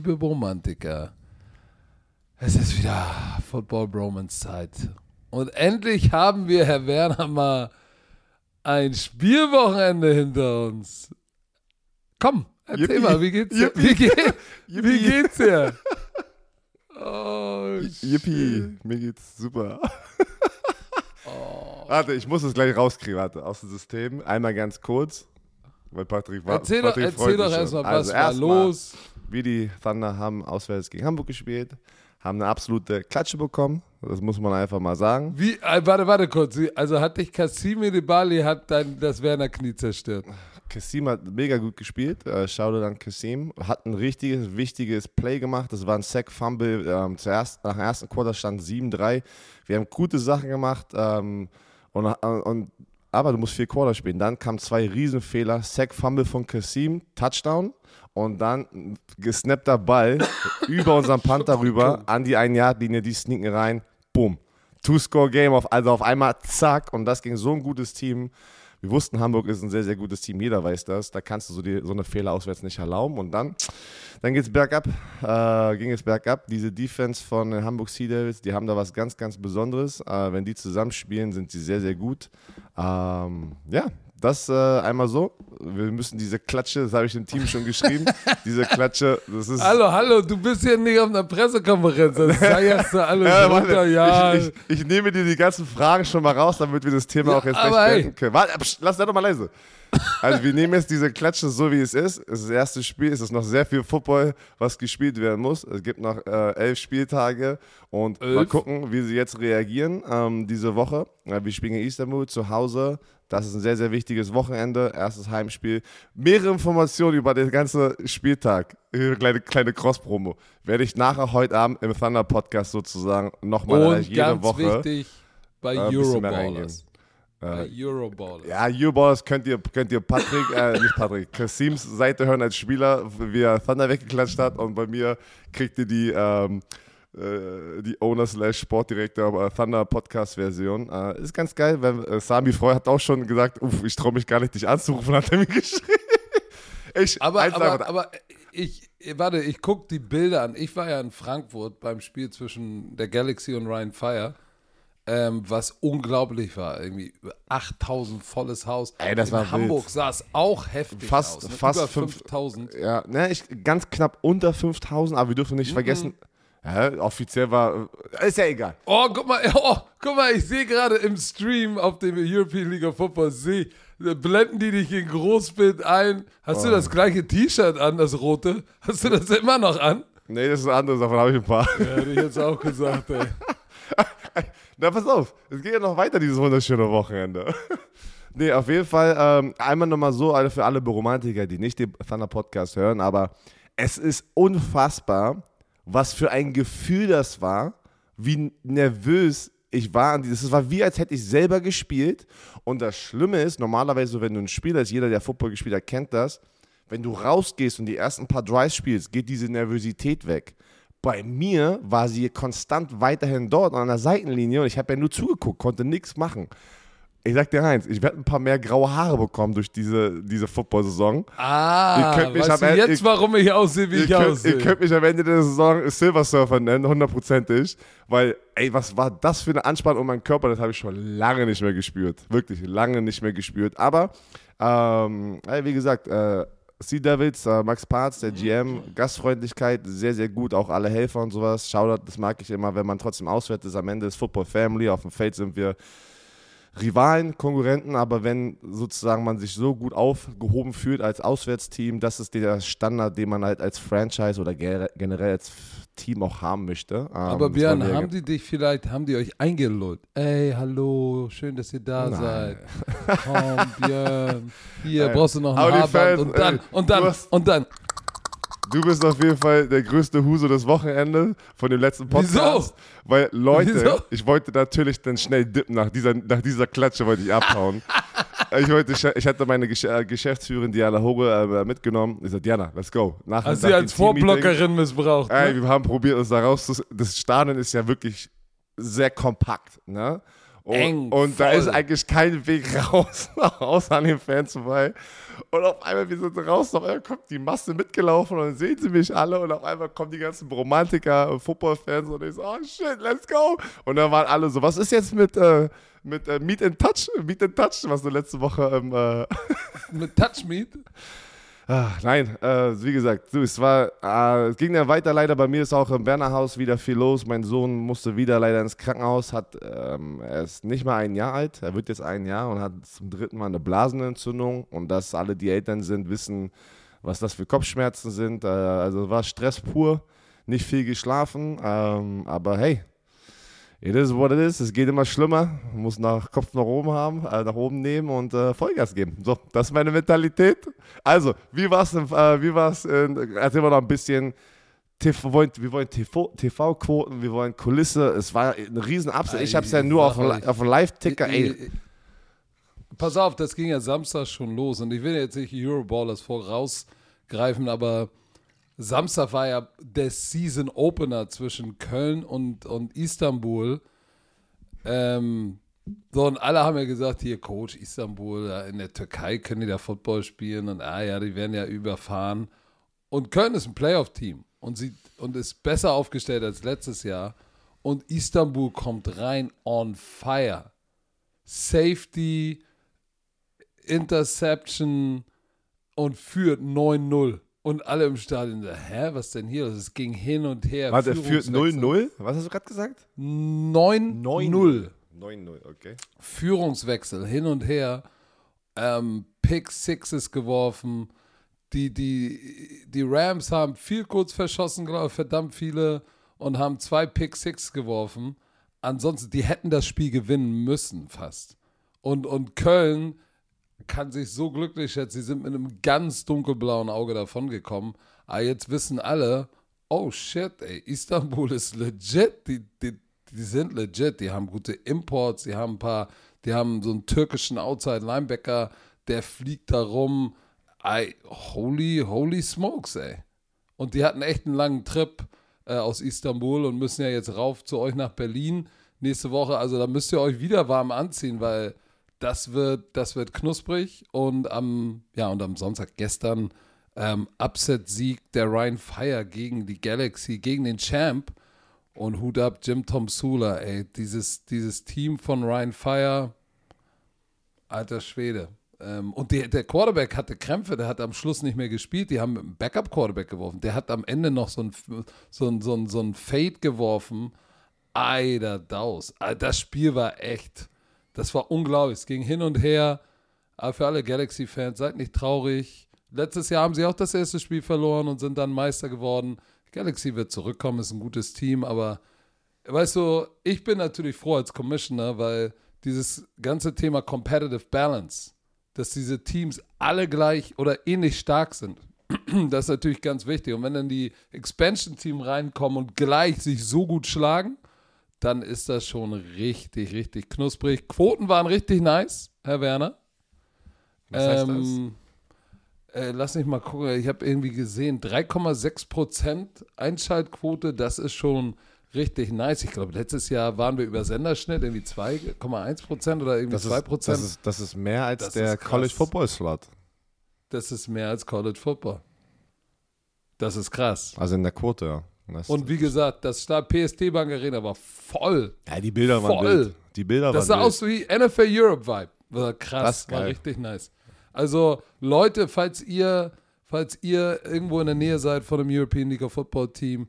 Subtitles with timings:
[0.00, 1.12] liebe Romantiker,
[2.38, 4.70] es ist wieder Football Bromance Zeit.
[5.28, 7.70] Und endlich haben wir, Herr Werner, mal
[8.62, 11.14] ein Spielwochenende hinter uns.
[12.18, 12.98] Komm, erzähl Yippie.
[13.00, 13.72] mal, wie geht's dir?
[13.74, 14.34] Wie, geht,
[14.68, 15.76] wie geht's dir?
[16.98, 19.80] Oh, Yippie, mir geht's super.
[21.26, 21.84] Oh.
[21.86, 24.22] Warte, ich muss es gleich rauskriegen, warte, aus dem System.
[24.24, 25.28] Einmal ganz kurz,
[25.90, 26.54] weil Patrick war.
[26.54, 27.60] Erzähl doch, Patrick erzähl doch sich schon.
[27.60, 28.94] erstmal, was Also war erstmal, los?
[29.30, 31.76] Wir die Thunder haben auswärts gegen Hamburg gespielt,
[32.18, 33.82] haben eine absolute Klatsche bekommen.
[34.02, 35.34] Das muss man einfach mal sagen.
[35.36, 36.58] Wie, äh, warte, warte kurz.
[36.74, 40.24] Also hat dich Kasim Bali hat dein, das Werner Knie zerstört.
[40.68, 42.26] Kassim hat mega gut gespielt.
[42.26, 43.52] Äh, Shoutout an Kassim.
[43.60, 45.72] Hat ein richtiges, wichtiges Play gemacht.
[45.72, 46.86] Das war ein Sack-Fumble.
[46.86, 49.22] Ähm, zuerst, nach dem ersten Quarter stand 7-3.
[49.66, 50.86] Wir haben gute Sachen gemacht.
[50.94, 51.48] Ähm,
[51.92, 52.70] und, und,
[53.12, 54.18] aber du musst vier Quarter spielen.
[54.18, 55.62] Dann kamen zwei Riesenfehler.
[55.62, 57.72] Sack-Fumble von Kassim, Touchdown.
[58.12, 60.18] Und dann gesnappter Ball
[60.68, 63.02] über unseren Panther rüber an die 1-Yard-Linie.
[63.02, 63.82] Die sneaken rein.
[64.12, 64.38] Boom.
[64.82, 66.92] Two-Score-Game, auf, also auf einmal zack.
[66.92, 68.30] Und das ging so ein gutes Team.
[68.80, 71.10] Wir wussten, Hamburg ist ein sehr, sehr gutes Team, jeder weiß das.
[71.10, 73.18] Da kannst du so, die, so eine Fehler auswärts nicht erlauben.
[73.18, 73.54] Und dann,
[74.22, 74.88] dann geht es bergab,
[75.22, 76.46] äh, ging es bergab.
[76.46, 80.00] Diese Defense von Hamburg Sea Devils, die haben da was ganz, ganz Besonderes.
[80.00, 82.30] Äh, wenn die zusammenspielen, sind sie sehr, sehr gut.
[82.78, 83.86] Ähm, ja,
[84.20, 85.32] das äh, einmal so.
[85.60, 88.04] Wir müssen diese Klatsche, das habe ich dem Team schon geschrieben,
[88.44, 89.62] diese Klatsche, das ist...
[89.62, 92.16] Hallo, hallo, du bist hier nicht auf einer Pressekonferenz.
[92.16, 94.34] Das feierst du alles Ja, runter, ja.
[94.34, 97.32] ich, ich, ich nehme dir die ganzen Fragen schon mal raus, damit wir das Thema
[97.32, 98.34] Ja, auch jetzt gleich beenden können.
[98.34, 99.50] Warte, psch, lass das doch mal leise.
[100.22, 102.18] Also wir nehmen jetzt diese Klatsche so, wie es ist.
[102.18, 105.64] Es ist das erste Spiel, es ist noch sehr viel Football, was gespielt werden muss.
[105.64, 107.58] Es gibt noch äh, elf Spieltage
[107.90, 108.48] und mal Elf?
[108.48, 111.06] gucken, wie sie jetzt reagieren ähm, diese Woche.
[111.24, 112.98] Wir spielen in Istanbul zu Hause.
[113.30, 114.92] Das ist ein sehr, sehr wichtiges Wochenende.
[114.92, 115.82] Erstes Heimspiel.
[116.14, 118.76] Mehrere Informationen über den ganzen Spieltag.
[118.92, 120.36] Eine kleine, kleine Cross-Promo.
[120.64, 125.06] Werde ich nachher heute Abend im Thunder Podcast sozusagen nochmal jede ganz Woche wichtig,
[125.60, 126.84] bei äh, Euroballers.
[127.38, 128.46] Bei Äh, Euroballers.
[128.48, 133.04] ja, Euroballers könnt ihr, könnt ihr Patrick, äh, nicht Patrick, Kasims Seite hören als Spieler,
[133.16, 135.16] wie er Thunder weggeklatscht hat und bei mir
[135.52, 136.62] kriegt ihr die, ähm,
[137.16, 140.88] äh, die Owner slash Sportdirektor äh, Thunder Podcast Version.
[140.90, 144.12] Äh, ist ganz geil, wenn äh, Sami Freu hat auch schon gesagt, uff, ich traue
[144.12, 145.86] mich gar nicht, dich anzurufen, hat er mir geschrieben.
[146.98, 148.10] Ich, Aber, aber, aber
[148.52, 150.54] ich, warte, ich gucke die Bilder an.
[150.56, 154.34] Ich war ja in Frankfurt beim Spiel zwischen der Galaxy und Ryan Fire,
[155.06, 156.80] ähm, was unglaublich war.
[156.82, 158.94] Irgendwie über 8000 volles Haus.
[158.98, 159.90] Ey, das in war Hamburg wild.
[159.90, 161.48] sah es auch heftig Fast- aus.
[161.50, 161.56] Ne?
[161.56, 162.74] fast über fünf- 5000.
[162.74, 166.14] Ja, ne, ich, ganz knapp unter 5000, aber wir dürfen nicht vergessen,
[166.64, 167.88] ja, offiziell war,
[168.20, 168.76] äh, ist ja egal.
[168.84, 172.84] Oh, guck mal, oh, guck mal, ich sehe gerade im Stream auf dem European League
[172.84, 176.24] of Football, seh, blenden die dich in Großbild ein.
[176.42, 176.64] Hast Oh.
[176.66, 178.62] du das gleiche T-Shirt an, das rote?
[178.80, 180.04] Hast du das immer noch an?
[180.28, 181.68] Nee, das ist ein anderes, davon habe ich ein paar.
[181.78, 183.26] Ja, hätte ich jetzt auch gesagt, ey.
[184.76, 187.52] Na, pass auf, es geht ja noch weiter dieses wunderschöne Wochenende.
[188.34, 192.26] nee, auf jeden Fall ähm, einmal nochmal so für alle Romantiker, die nicht den Thunder
[192.26, 193.30] Podcast hören, aber
[193.76, 195.42] es ist unfassbar,
[195.92, 197.74] was für ein Gefühl das war,
[198.16, 200.14] wie nervös ich war.
[200.14, 202.26] an Es war wie, als hätte ich selber gespielt.
[202.64, 205.86] Und das Schlimme ist, normalerweise, wenn du ein Spieler ist, jeder, der Football gespielt hat,
[205.86, 206.40] kennt das,
[206.88, 210.56] wenn du rausgehst und die ersten paar Drives spielst, geht diese Nervosität weg.
[211.02, 215.10] Bei mir war sie konstant weiterhin dort an der Seitenlinie und ich habe ja nur
[215.10, 216.48] zugeguckt, konnte nichts machen.
[217.22, 220.48] Ich sag dir eins, ich werde ein paar mehr graue Haare bekommen durch diese, diese
[220.48, 221.26] Football-Saison.
[221.36, 224.26] Ah, Ihr könnt mich weißt am Ende- jetzt, ihr- warum ich aussehe, wie ich könnt,
[224.26, 224.52] aussehe?
[224.54, 227.76] ihr könnt mich am Ende der Saison Silver Surfer nennen, hundertprozentig.
[228.08, 230.48] Weil, ey, was war das für eine Anspannung um meinen Körper?
[230.48, 232.24] Das habe ich schon lange nicht mehr gespürt.
[232.30, 233.78] Wirklich lange nicht mehr gespürt.
[233.78, 234.10] Aber,
[234.58, 236.46] ähm, wie gesagt, äh,
[236.82, 240.54] Sea Devils, äh, Max Parz, der GM, Gastfreundlichkeit, sehr, sehr gut.
[240.54, 241.68] Auch alle Helfer und sowas.
[241.68, 243.74] Shoutout, das mag ich immer, wenn man trotzdem auswärts ist.
[243.76, 244.88] Am Ende ist Football Family.
[244.88, 245.76] Auf dem Feld sind wir
[246.80, 252.32] Rivalen, Konkurrenten, aber wenn sozusagen man sich so gut aufgehoben fühlt als Auswärtsteam, das ist
[252.34, 255.50] der Standard, den man halt als Franchise oder ge- generell als
[255.96, 256.94] Team auch haben möchte.
[257.10, 260.00] Ähm, Aber das Björn, haben die dich vielleicht, haben die euch eingelullt?
[260.14, 262.20] Ey, hallo, schön, dass ihr da Nein.
[262.20, 262.58] seid.
[263.24, 264.52] Komm, Björn,
[264.84, 265.14] hier Nein.
[265.14, 267.48] brauchst du noch ein Aber die Haarband Fans, und dann, ey, und dann, hast- und
[267.48, 267.66] dann.
[268.70, 272.34] Du bist auf jeden Fall der größte Huso des Wochenendes von dem letzten Podcast.
[272.34, 272.74] Wieso?
[273.04, 274.00] Weil Leute, Wieso?
[274.10, 277.82] ich wollte natürlich dann schnell dippen nach dieser, nach dieser Klatsche wollte ich abhauen.
[278.58, 281.28] ich, wollte, ich hatte meine äh, Geschäftsführerin Diana Hoge
[281.60, 282.18] äh, mitgenommen.
[282.22, 283.18] Ich sagte, Diana, let's go.
[283.26, 285.30] Nach, Hast sie als Vorblockerin missbraucht.
[285.32, 285.62] Ey, Ne?
[285.62, 286.82] wir haben probiert, uns da raus.
[286.90, 288.30] Das Stadion ist ja wirklich
[288.76, 289.80] sehr kompakt.
[289.86, 290.22] Ne?
[290.64, 294.92] Und, Eng, und da ist eigentlich kein Weg raus, raus an den Fans vorbei.
[295.50, 298.78] Und auf einmal, wir sind raus, auf einmal kommt die Masse mitgelaufen und dann sehen
[298.78, 302.44] sie mich alle und auf einmal kommen die ganzen Romantiker, und Football-Fans und ich so,
[302.44, 303.56] oh shit, let's go.
[303.84, 305.68] Und dann waren alle so, was ist jetzt mit, äh,
[306.02, 307.08] mit äh, Meet and Touch?
[307.22, 309.26] Meet and Touch, was du letzte Woche ähm, äh,
[309.92, 310.68] Mit Touchmeat.
[311.72, 315.36] Ah, nein, äh, wie gesagt, du, es war, äh, ging dann weiter leider.
[315.36, 317.24] Bei mir ist auch im Bernerhaus wieder viel los.
[317.24, 319.32] Mein Sohn musste wieder leider ins Krankenhaus.
[319.32, 321.62] Hat, ähm, er ist nicht mal ein Jahr alt.
[321.62, 324.64] Er wird jetzt ein Jahr und hat zum dritten Mal eine Blasenentzündung.
[324.64, 326.50] Und dass alle, die Eltern sind, wissen,
[327.02, 328.42] was das für Kopfschmerzen sind.
[328.42, 330.02] Äh, also war Stress pur,
[330.46, 331.60] nicht viel geschlafen.
[331.62, 332.82] Ähm, aber hey,
[333.82, 334.60] It is what it is.
[334.60, 335.58] Es geht immer schlimmer.
[335.72, 339.16] Man muss nach Kopf nach oben haben, äh, nach oben nehmen und äh, Vollgas geben.
[339.24, 340.58] So, das ist meine Mentalität.
[341.02, 341.94] Also, wie war es?
[341.94, 342.84] Äh, wie war's?
[342.84, 344.34] in- Erzähl mal noch ein bisschen.
[344.98, 348.08] TV, wir wollen, wir wollen TV TV-Quoten, wir wollen Kulisse.
[348.10, 349.40] Es war eine riesen Upset.
[349.40, 351.26] Ich habe es ja nur auf, auf Live-Ticker.
[352.98, 357.70] Pass auf, das ging ja Samstag schon los und ich will jetzt nicht Euroballers vorausgreifen,
[357.70, 358.10] aber
[358.82, 363.82] Samstag war ja der Season Opener zwischen Köln und, und Istanbul.
[364.86, 365.58] Ähm,
[366.12, 369.76] so, und alle haben ja gesagt, hier Coach Istanbul, in der Türkei können die da
[369.76, 372.48] Football spielen und ah ja, die werden ja überfahren.
[373.10, 374.82] Und Köln ist ein Playoff-Team und,
[375.18, 377.34] und ist besser aufgestellt als letztes Jahr.
[377.82, 380.70] Und Istanbul kommt rein on fire.
[381.44, 382.62] Safety,
[383.84, 385.24] Interception
[385.96, 387.40] und führt 9-0.
[387.62, 389.66] Und alle im Stadion so, hä, was denn hier?
[389.66, 390.92] Es ging hin und her.
[390.92, 391.80] warte, führt Führungswechsel.
[391.80, 392.10] 0-0?
[392.18, 393.06] Was hast du gerade gesagt?
[393.18, 394.90] 9-0.
[395.18, 395.96] 9-0, okay.
[396.18, 398.02] Führungswechsel hin und her.
[398.76, 401.08] Ähm, Pick Sixes geworfen.
[401.72, 406.02] Die, die, die Rams haben viel kurz verschossen, glaube ich, verdammt viele
[406.38, 408.36] und haben zwei Pick Six geworfen.
[408.80, 411.56] Ansonsten, die hätten das Spiel gewinnen müssen fast.
[412.00, 413.20] Und, und Köln
[413.86, 417.94] kann sich so glücklich schätzen, sie sind mit einem ganz dunkelblauen Auge davongekommen.
[418.26, 419.48] Aber jetzt wissen alle,
[419.88, 422.98] oh shit, ey, Istanbul ist legit, die, die,
[423.32, 426.08] die sind legit, die haben gute Imports, die haben ein paar,
[426.44, 428.70] die haben so einen türkischen Outside-Linebacker,
[429.08, 430.34] der fliegt da rum.
[430.82, 433.16] Ey, holy, holy smokes, ey.
[433.76, 435.24] Und die hatten echt einen langen Trip
[435.66, 438.68] äh, aus Istanbul und müssen ja jetzt rauf zu euch nach Berlin
[439.00, 439.58] nächste Woche.
[439.58, 441.74] Also da müsst ihr euch wieder warm anziehen, weil
[442.20, 444.04] das wird, das wird knusprig.
[444.12, 446.50] Und am, ja, und am Sonntag gestern
[446.96, 451.32] ähm, Upset-Sieg der Ryan Fire gegen die Galaxy, gegen den Champ.
[451.92, 453.84] Und Hut ab, Jim Tom Sula, ey.
[453.84, 456.34] Dieses, dieses Team von Ryan Fire,
[457.68, 458.48] alter Schwede.
[458.80, 462.10] Ähm, und die, der Quarterback hatte Krämpfe, der hat am Schluss nicht mehr gespielt.
[462.10, 463.60] Die haben mit einem Backup-Quarterback geworfen.
[463.60, 464.72] Der hat am Ende noch so ein,
[465.30, 467.32] so ein, so ein, so ein Fade geworfen.
[467.92, 469.12] Eider Daus.
[469.18, 470.70] Ah, Das Spiel war echt,
[471.12, 471.98] das war unglaublich.
[471.98, 473.00] Es ging hin und her.
[473.56, 475.88] Aber für alle Galaxy-Fans, seid nicht traurig.
[476.10, 479.36] Letztes Jahr haben sie auch das erste Spiel verloren und sind dann Meister geworden.
[479.70, 482.00] Galaxy wird zurückkommen, ist ein gutes Team, aber
[482.64, 485.54] weißt du, ich bin natürlich froh als Commissioner, weil
[485.84, 488.32] dieses ganze Thema Competitive Balance,
[488.74, 491.78] dass diese Teams alle gleich oder ähnlich stark sind,
[492.50, 493.54] das ist natürlich ganz wichtig.
[493.54, 497.56] Und wenn dann die Expansion-Team reinkommen und gleich sich so gut schlagen,
[498.20, 500.88] dann ist das schon richtig, richtig knusprig.
[500.88, 502.98] Quoten waren richtig nice, Herr Werner.
[504.10, 504.56] Was heißt das?
[504.56, 504.94] Ähm,
[505.92, 506.88] äh, lass mich mal gucken.
[507.00, 511.56] Ich habe irgendwie gesehen, 3,6 Prozent Einschaltquote, das ist schon
[511.94, 512.62] richtig nice.
[512.62, 516.76] Ich glaube, letztes Jahr waren wir über Senderschnitt, irgendwie 2,1 Prozent oder irgendwie Das 2
[516.76, 517.18] ist, Prozent.
[517.18, 518.56] das, ist, das ist mehr als Das der.
[518.56, 519.66] College Football Slot.
[520.50, 522.00] Das ist mehr als College Football.
[523.38, 524.14] Das ist krass.
[524.16, 525.04] Also in der Quote, ja.
[525.34, 528.54] Das, Und wie gesagt, das PSD Bank Arena war voll.
[528.68, 529.46] ja, die Bilder waren voll.
[529.46, 529.74] wild.
[529.96, 530.68] Die Bilder Das sah waren wild.
[530.68, 532.08] aus wie NFL Europe Vibe.
[532.30, 533.90] War krass, Das war richtig nice.
[534.32, 536.30] Also Leute, falls ihr,
[536.66, 540.06] falls ihr irgendwo in der Nähe seid von einem European League of Football Team,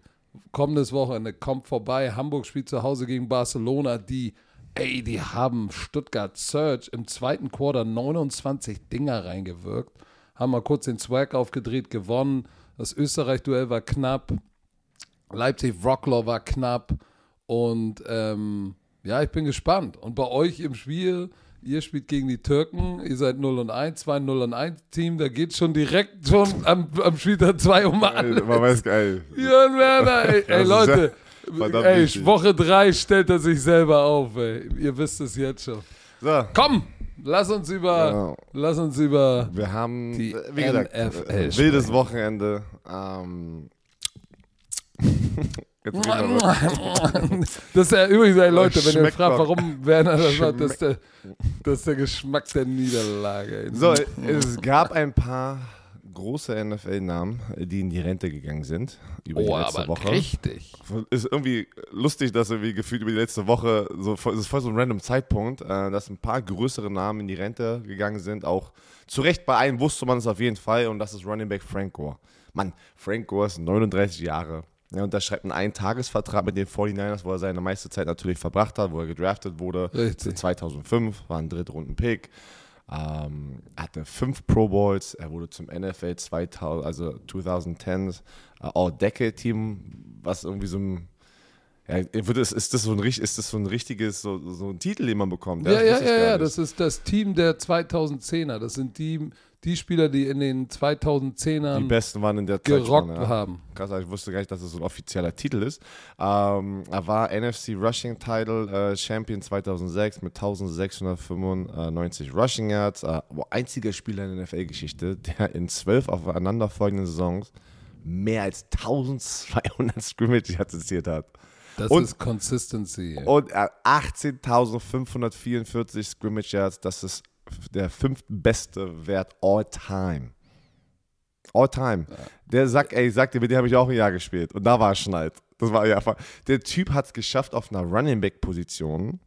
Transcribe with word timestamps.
kommendes 0.51 0.91
Wochenende, 0.93 1.33
kommt 1.33 1.67
vorbei. 1.67 2.11
Hamburg 2.11 2.45
spielt 2.45 2.69
zu 2.69 2.83
Hause 2.83 3.05
gegen 3.07 3.27
Barcelona, 3.27 3.97
die, 3.97 4.33
ey, 4.75 5.01
die 5.01 5.19
haben 5.19 5.69
Stuttgart 5.71 6.37
Surge 6.37 6.89
im 6.91 7.07
zweiten 7.07 7.51
Quarter 7.51 7.83
29 7.85 8.87
Dinger 8.89 9.25
reingewirkt, 9.25 9.91
haben 10.35 10.51
mal 10.51 10.61
kurz 10.61 10.85
den 10.85 10.99
Swag 10.99 11.33
aufgedreht, 11.33 11.89
gewonnen. 11.89 12.45
Das 12.77 12.93
Österreich-Duell 12.95 13.69
war 13.69 13.81
knapp. 13.81 14.31
Leipzig-Wroclaw 15.33 16.25
war 16.25 16.39
knapp. 16.39 16.93
Und 17.45 18.03
ähm, 18.07 18.75
ja, 19.03 19.21
ich 19.21 19.29
bin 19.29 19.45
gespannt. 19.45 19.97
Und 19.97 20.15
bei 20.15 20.27
euch 20.27 20.59
im 20.59 20.73
Spiel, 20.75 21.29
ihr 21.61 21.81
spielt 21.81 22.07
gegen 22.07 22.27
die 22.27 22.37
Türken, 22.41 23.01
ihr 23.05 23.17
seid 23.17 23.37
0 23.39 23.59
und 23.59 23.69
1, 23.71 23.99
2 24.01 24.19
0 24.19 24.41
und 24.43 24.53
1 24.53 24.79
Team, 24.91 25.17
da 25.17 25.27
geht 25.27 25.53
schon 25.55 25.73
direkt 25.73 26.27
schon 26.27 26.47
am, 26.65 26.87
am 27.03 27.17
Spieltag 27.17 27.59
2 27.59 27.87
um 27.87 28.03
an. 28.03 28.33
Man 28.47 28.61
weiß 28.61 28.83
geil. 28.83 29.21
Jörn 29.35 29.77
Werner, 29.77 30.29
ey, 30.29 30.43
ey 30.47 30.63
Leute, 30.63 31.13
verdammt 31.57 31.85
ey. 31.85 32.25
Woche 32.25 32.53
3 32.53 32.93
stellt 32.93 33.29
er 33.29 33.39
sich 33.39 33.61
selber 33.61 34.03
auf, 34.03 34.35
ey. 34.37 34.69
Ihr 34.79 34.95
wisst 34.97 35.19
es 35.21 35.35
jetzt 35.35 35.65
schon. 35.65 35.79
So, 36.21 36.43
Komm, 36.53 36.83
lass 37.23 37.49
uns 37.49 37.69
über, 37.69 38.11
Ja. 38.11 38.35
lass 38.53 38.77
uns 38.77 38.97
über 38.99 39.49
wir 39.51 39.71
haben, 39.73 40.13
Die 40.17 40.35
wie 40.53 40.63
gesagt, 40.63 40.93
NFL 40.95 41.57
wildes. 41.57 41.91
Wochenende. 41.91 42.61
Ähm, 42.89 43.69
Das 47.73 47.87
ist 47.87 47.91
ja 47.91 48.07
übrigens, 48.07 48.37
ey, 48.37 48.49
Leute, 48.51 48.85
wenn 48.85 49.03
ihr 49.03 49.11
fragt, 49.11 49.39
warum 49.39 49.83
Werner 49.83 50.15
das 50.15 50.37
macht, 50.37 50.61
das 50.61 50.71
ist 50.73 50.81
der, 50.81 50.97
das 51.63 51.79
ist 51.79 51.87
der 51.87 51.95
Geschmack 51.95 52.47
der 52.53 52.65
Niederlage. 52.65 53.71
So, 53.73 53.93
es 53.93 54.61
gab 54.61 54.91
ein 54.91 55.11
paar 55.11 55.59
große 56.13 56.63
NFL-Namen, 56.63 57.39
die 57.57 57.79
in 57.79 57.89
die 57.89 57.99
Rente 57.99 58.29
gegangen 58.29 58.63
sind 58.63 58.99
über 59.27 59.41
die 59.41 59.49
oh, 59.49 59.57
letzte 59.57 59.79
aber 59.79 59.87
Woche. 59.87 60.11
richtig. 60.11 60.73
Ist 61.09 61.27
irgendwie 61.31 61.67
lustig, 61.91 62.31
dass 62.31 62.49
irgendwie 62.49 62.73
gefühlt 62.73 63.01
über 63.01 63.11
die 63.11 63.17
letzte 63.17 63.47
Woche, 63.47 63.87
so, 63.97 64.13
es 64.13 64.25
ist 64.25 64.47
voll 64.47 64.61
so 64.61 64.69
ein 64.69 64.77
random 64.77 64.99
Zeitpunkt, 64.99 65.61
äh, 65.61 65.89
dass 65.89 66.09
ein 66.09 66.17
paar 66.17 66.41
größere 66.41 66.91
Namen 66.91 67.21
in 67.21 67.27
die 67.27 67.35
Rente 67.35 67.81
gegangen 67.85 68.19
sind. 68.19 68.45
Auch 68.45 68.71
zu 69.07 69.21
Recht 69.21 69.45
bei 69.45 69.57
einem 69.57 69.79
wusste 69.79 70.05
man 70.05 70.17
es 70.17 70.27
auf 70.27 70.39
jeden 70.39 70.57
Fall 70.57 70.87
und 70.87 70.99
das 70.99 71.13
ist 71.13 71.25
Running 71.25 71.49
Back 71.49 71.63
Frank 71.63 71.93
Gore. 71.93 72.17
Mann, 72.53 72.73
Frank 72.95 73.27
Gore 73.27 73.47
ist 73.47 73.59
39 73.59 74.19
Jahre. 74.21 74.63
Er 74.93 75.03
unterschreibt 75.03 75.43
einen 75.45 75.51
Eintagesvertrag 75.53 76.45
mit 76.45 76.57
den 76.57 76.67
49ers, 76.67 77.23
wo 77.23 77.31
er 77.31 77.39
seine 77.39 77.61
meiste 77.61 77.89
Zeit 77.89 78.07
natürlich 78.07 78.37
verbracht 78.37 78.77
hat, 78.77 78.91
wo 78.91 78.99
er 78.99 79.07
gedraftet 79.07 79.59
wurde. 79.59 79.89
Richtig. 79.93 80.35
2005 80.35 81.23
war 81.29 81.39
ein 81.39 81.47
Drittrunden-Pick. 81.49 82.29
Ähm, 82.91 83.59
er 83.75 83.83
hatte 83.83 84.03
fünf 84.03 84.45
Pro 84.45 84.67
Bowls. 84.67 85.13
Er 85.13 85.31
wurde 85.31 85.49
zum 85.49 85.67
NFL 85.67 86.15
2000, 86.17 86.85
also 86.85 87.17
2010 87.31 88.09
äh, 88.09 88.13
All-Decade-Team, 88.73 89.79
was 90.23 90.43
irgendwie 90.43 90.67
so 90.67 90.77
ein 90.77 91.07
ja, 91.87 91.97
es- 91.97 92.51
ist, 92.51 92.73
das 92.73 92.83
so 92.83 92.91
ein, 92.93 92.99
ist 92.99 93.37
das 93.37 93.49
so 93.49 93.57
ein 93.57 93.65
richtiges, 93.65 94.21
so, 94.21 94.37
so 94.53 94.69
ein 94.69 94.79
Titel, 94.79 95.05
den 95.07 95.17
man 95.17 95.29
bekommt? 95.29 95.65
Ja, 95.65 95.81
ja, 95.81 95.99
ja, 95.99 96.17
ja, 96.17 96.37
das 96.37 96.57
ist 96.57 96.79
das 96.79 97.01
Team 97.03 97.33
der 97.33 97.57
2010er. 97.59 98.59
Das 98.59 98.75
sind 98.75 98.97
die, 98.97 99.29
die 99.63 99.77
Spieler, 99.77 100.09
die 100.09 100.25
in 100.25 100.39
den 100.39 100.67
Die 100.67 100.75
2010ern 100.75 101.87
besten 101.87 102.19
waren 102.21 102.39
in 102.39 102.47
der 102.47 102.57
Zeit 102.57 102.65
gerockt 102.65 103.09
ja. 103.09 103.27
haben. 103.27 103.61
Krass, 103.75 103.91
ich 103.91 104.09
wusste 104.09 104.31
gar 104.31 104.39
nicht, 104.39 104.49
dass 104.49 104.59
es 104.61 104.71
so 104.71 104.77
ein 104.77 104.83
offizieller 104.83 105.35
Titel 105.35 105.61
ist. 105.61 105.81
Ähm, 106.17 106.83
er 106.89 107.05
war 107.05 107.29
NFC 107.29 107.75
Rushing 107.75 108.17
Title 108.17 108.91
äh, 108.91 108.97
Champion 108.97 109.39
2006 109.41 110.23
mit 110.23 110.35
1695 110.35 112.33
Rushing 112.33 112.71
Yards. 112.71 113.03
Äh, 113.03 113.21
einziger 113.51 113.93
Spieler 113.93 114.25
in 114.25 114.35
der 114.35 114.45
NFL-Geschichte, 114.45 115.15
der 115.17 115.53
in 115.53 115.69
zwölf 115.69 116.09
aufeinanderfolgenden 116.09 117.05
Saisons 117.05 117.51
mehr 118.03 118.41
als 118.43 118.65
1200 118.71 120.01
Scrimmage 120.01 120.53
Yards 120.53 120.73
erzielt 120.73 121.07
hat. 121.07 121.25
Das 121.77 121.91
Und- 121.91 122.03
ist 122.03 122.17
Consistency. 122.17 123.19
Und 123.25 123.51
er 123.51 123.63
hat 123.63 123.73
18.544 123.85 126.03
Scrimmage 126.03 126.53
Yards, 126.53 126.79
das 126.79 127.03
ist 127.03 127.23
der 127.73 127.89
fünftbeste 127.89 129.07
Wert 129.07 129.35
all 129.41 129.65
time. 129.65 130.31
All 131.53 131.67
time. 131.67 132.05
Der 132.45 132.67
sagt, 132.67 132.93
ey, 132.93 133.09
sagt 133.09 133.33
dir, 133.33 133.41
mit 133.41 133.51
dem 133.51 133.57
habe 133.57 133.67
ich 133.67 133.75
auch 133.75 133.89
ein 133.89 133.95
Jahr 133.95 134.11
gespielt. 134.11 134.53
Und 134.53 134.63
da 134.63 134.79
war 134.79 134.91
er 134.91 134.95
schneit. 134.95 135.33
Das 135.57 135.71
war 135.71 135.85
ja 135.85 135.97
einfach. 135.97 136.15
Der 136.47 136.59
Typ 136.59 136.91
hat 136.91 137.07
es 137.07 137.13
geschafft, 137.13 137.53
auf 137.53 137.71
einer 137.71 137.81
Running 137.81 138.21
Back 138.21 138.41
Position 138.41 139.19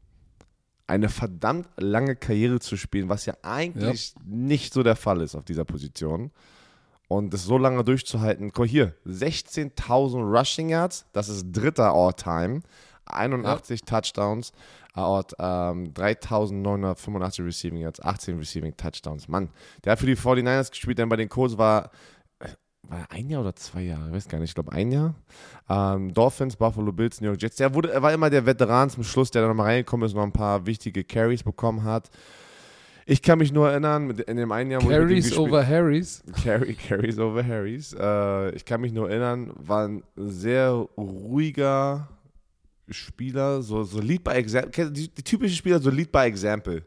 eine 0.87 1.09
verdammt 1.09 1.69
lange 1.76 2.14
Karriere 2.14 2.61
zu 2.61 2.76
spielen, 2.76 3.09
was 3.09 3.25
ja 3.26 3.35
eigentlich 3.43 4.14
nicht 4.25 4.75
so 4.75 4.83
der 4.83 4.97
Fall 4.97 5.23
ist 5.23 5.35
auf 5.35 5.45
dieser 5.45 5.64
Position. 5.64 6.31
Und 7.09 7.33
das 7.33 7.45
so 7.45 7.59
lange 7.59 7.85
durchzuhalten. 7.85 8.52
Guck 8.52 8.66
hier, 8.66 8.95
16.000 9.07 10.38
Rushing 10.38 10.69
Yards, 10.71 11.07
das 11.12 11.28
ist 11.28 11.52
dritter 11.52 11.93
All-Time. 11.93 12.61
81 13.07 13.83
Touchdowns, 13.83 14.52
out, 14.95 15.33
ähm, 15.39 15.93
3.985 15.93 17.45
Receiving 17.45 17.81
Yards, 17.81 18.01
18 18.01 18.39
Receiving 18.39 18.77
Touchdowns. 18.77 19.29
Mann, 19.29 19.49
der 19.85 19.93
hat 19.93 19.99
für 19.99 20.07
die 20.07 20.17
49ers 20.17 20.71
gespielt, 20.71 20.99
denn 20.99 21.09
bei 21.09 21.17
den 21.17 21.29
Colts 21.29 21.59
war, 21.59 21.91
äh, 22.39 22.49
war 22.83 23.01
er 23.01 23.11
ein 23.11 23.29
Jahr 23.29 23.41
oder 23.43 23.55
zwei 23.57 23.83
Jahre, 23.83 24.09
ich 24.09 24.15
weiß 24.15 24.29
gar 24.29 24.39
nicht, 24.39 24.51
ich 24.51 24.55
glaube 24.55 24.73
ein 24.73 24.93
Jahr. 24.93 25.15
Ähm, 25.69 26.13
Dolphins, 26.15 26.57
Buffalo 26.57 26.93
Bills, 26.93 27.21
New 27.21 27.29
York 27.29 27.43
Jets. 27.43 27.57
Der 27.57 27.75
wurde, 27.75 27.93
er 27.93 28.03
war 28.03 28.13
immer 28.13 28.31
der 28.31 28.47
Veteran 28.47 28.91
zum 28.91 29.03
Schluss, 29.05 29.31
der 29.31 29.43
dann 29.43 29.51
nochmal 29.51 29.67
reingekommen 29.67 30.07
ist 30.07 30.13
und 30.13 30.19
noch 30.19 30.27
ein 30.27 30.33
paar 30.33 30.67
wichtige 30.67 31.03
Carries 31.05 31.43
bekommen 31.43 31.83
hat. 31.85 32.11
Ich 33.07 33.21
kann 33.21 33.39
mich 33.39 33.53
nur 33.53 33.69
erinnern, 33.69 34.09
in 34.11 34.37
dem 34.39 34.51
einen 34.51 34.71
Jahr, 34.71 34.83
wo 34.83 34.91
ich 34.91 34.97
Carries 34.97 35.25
gespielt- 35.27 35.39
over 35.49 35.67
Harrys. 35.67 36.23
Carry, 36.43 36.73
Carries 36.75 37.19
over 37.19 37.45
Harrys. 37.47 37.93
Äh, 37.99 38.51
ich 38.55 38.65
kann 38.65 38.81
mich 38.81 38.93
nur 38.93 39.11
erinnern, 39.11 39.53
war 39.57 39.87
ein 39.89 40.03
sehr 40.17 40.71
ruhiger 40.97 42.09
Spieler, 42.91 43.62
so, 43.62 43.83
so 43.83 44.00
Lead 44.00 44.23
by 44.25 44.33
Example. 44.33 44.91
Die, 44.91 45.09
die 45.09 45.23
typische 45.23 45.55
Spieler, 45.57 45.79
so 45.81 45.91
Lead 45.91 46.11
by 46.12 46.21
Example. 46.21 46.85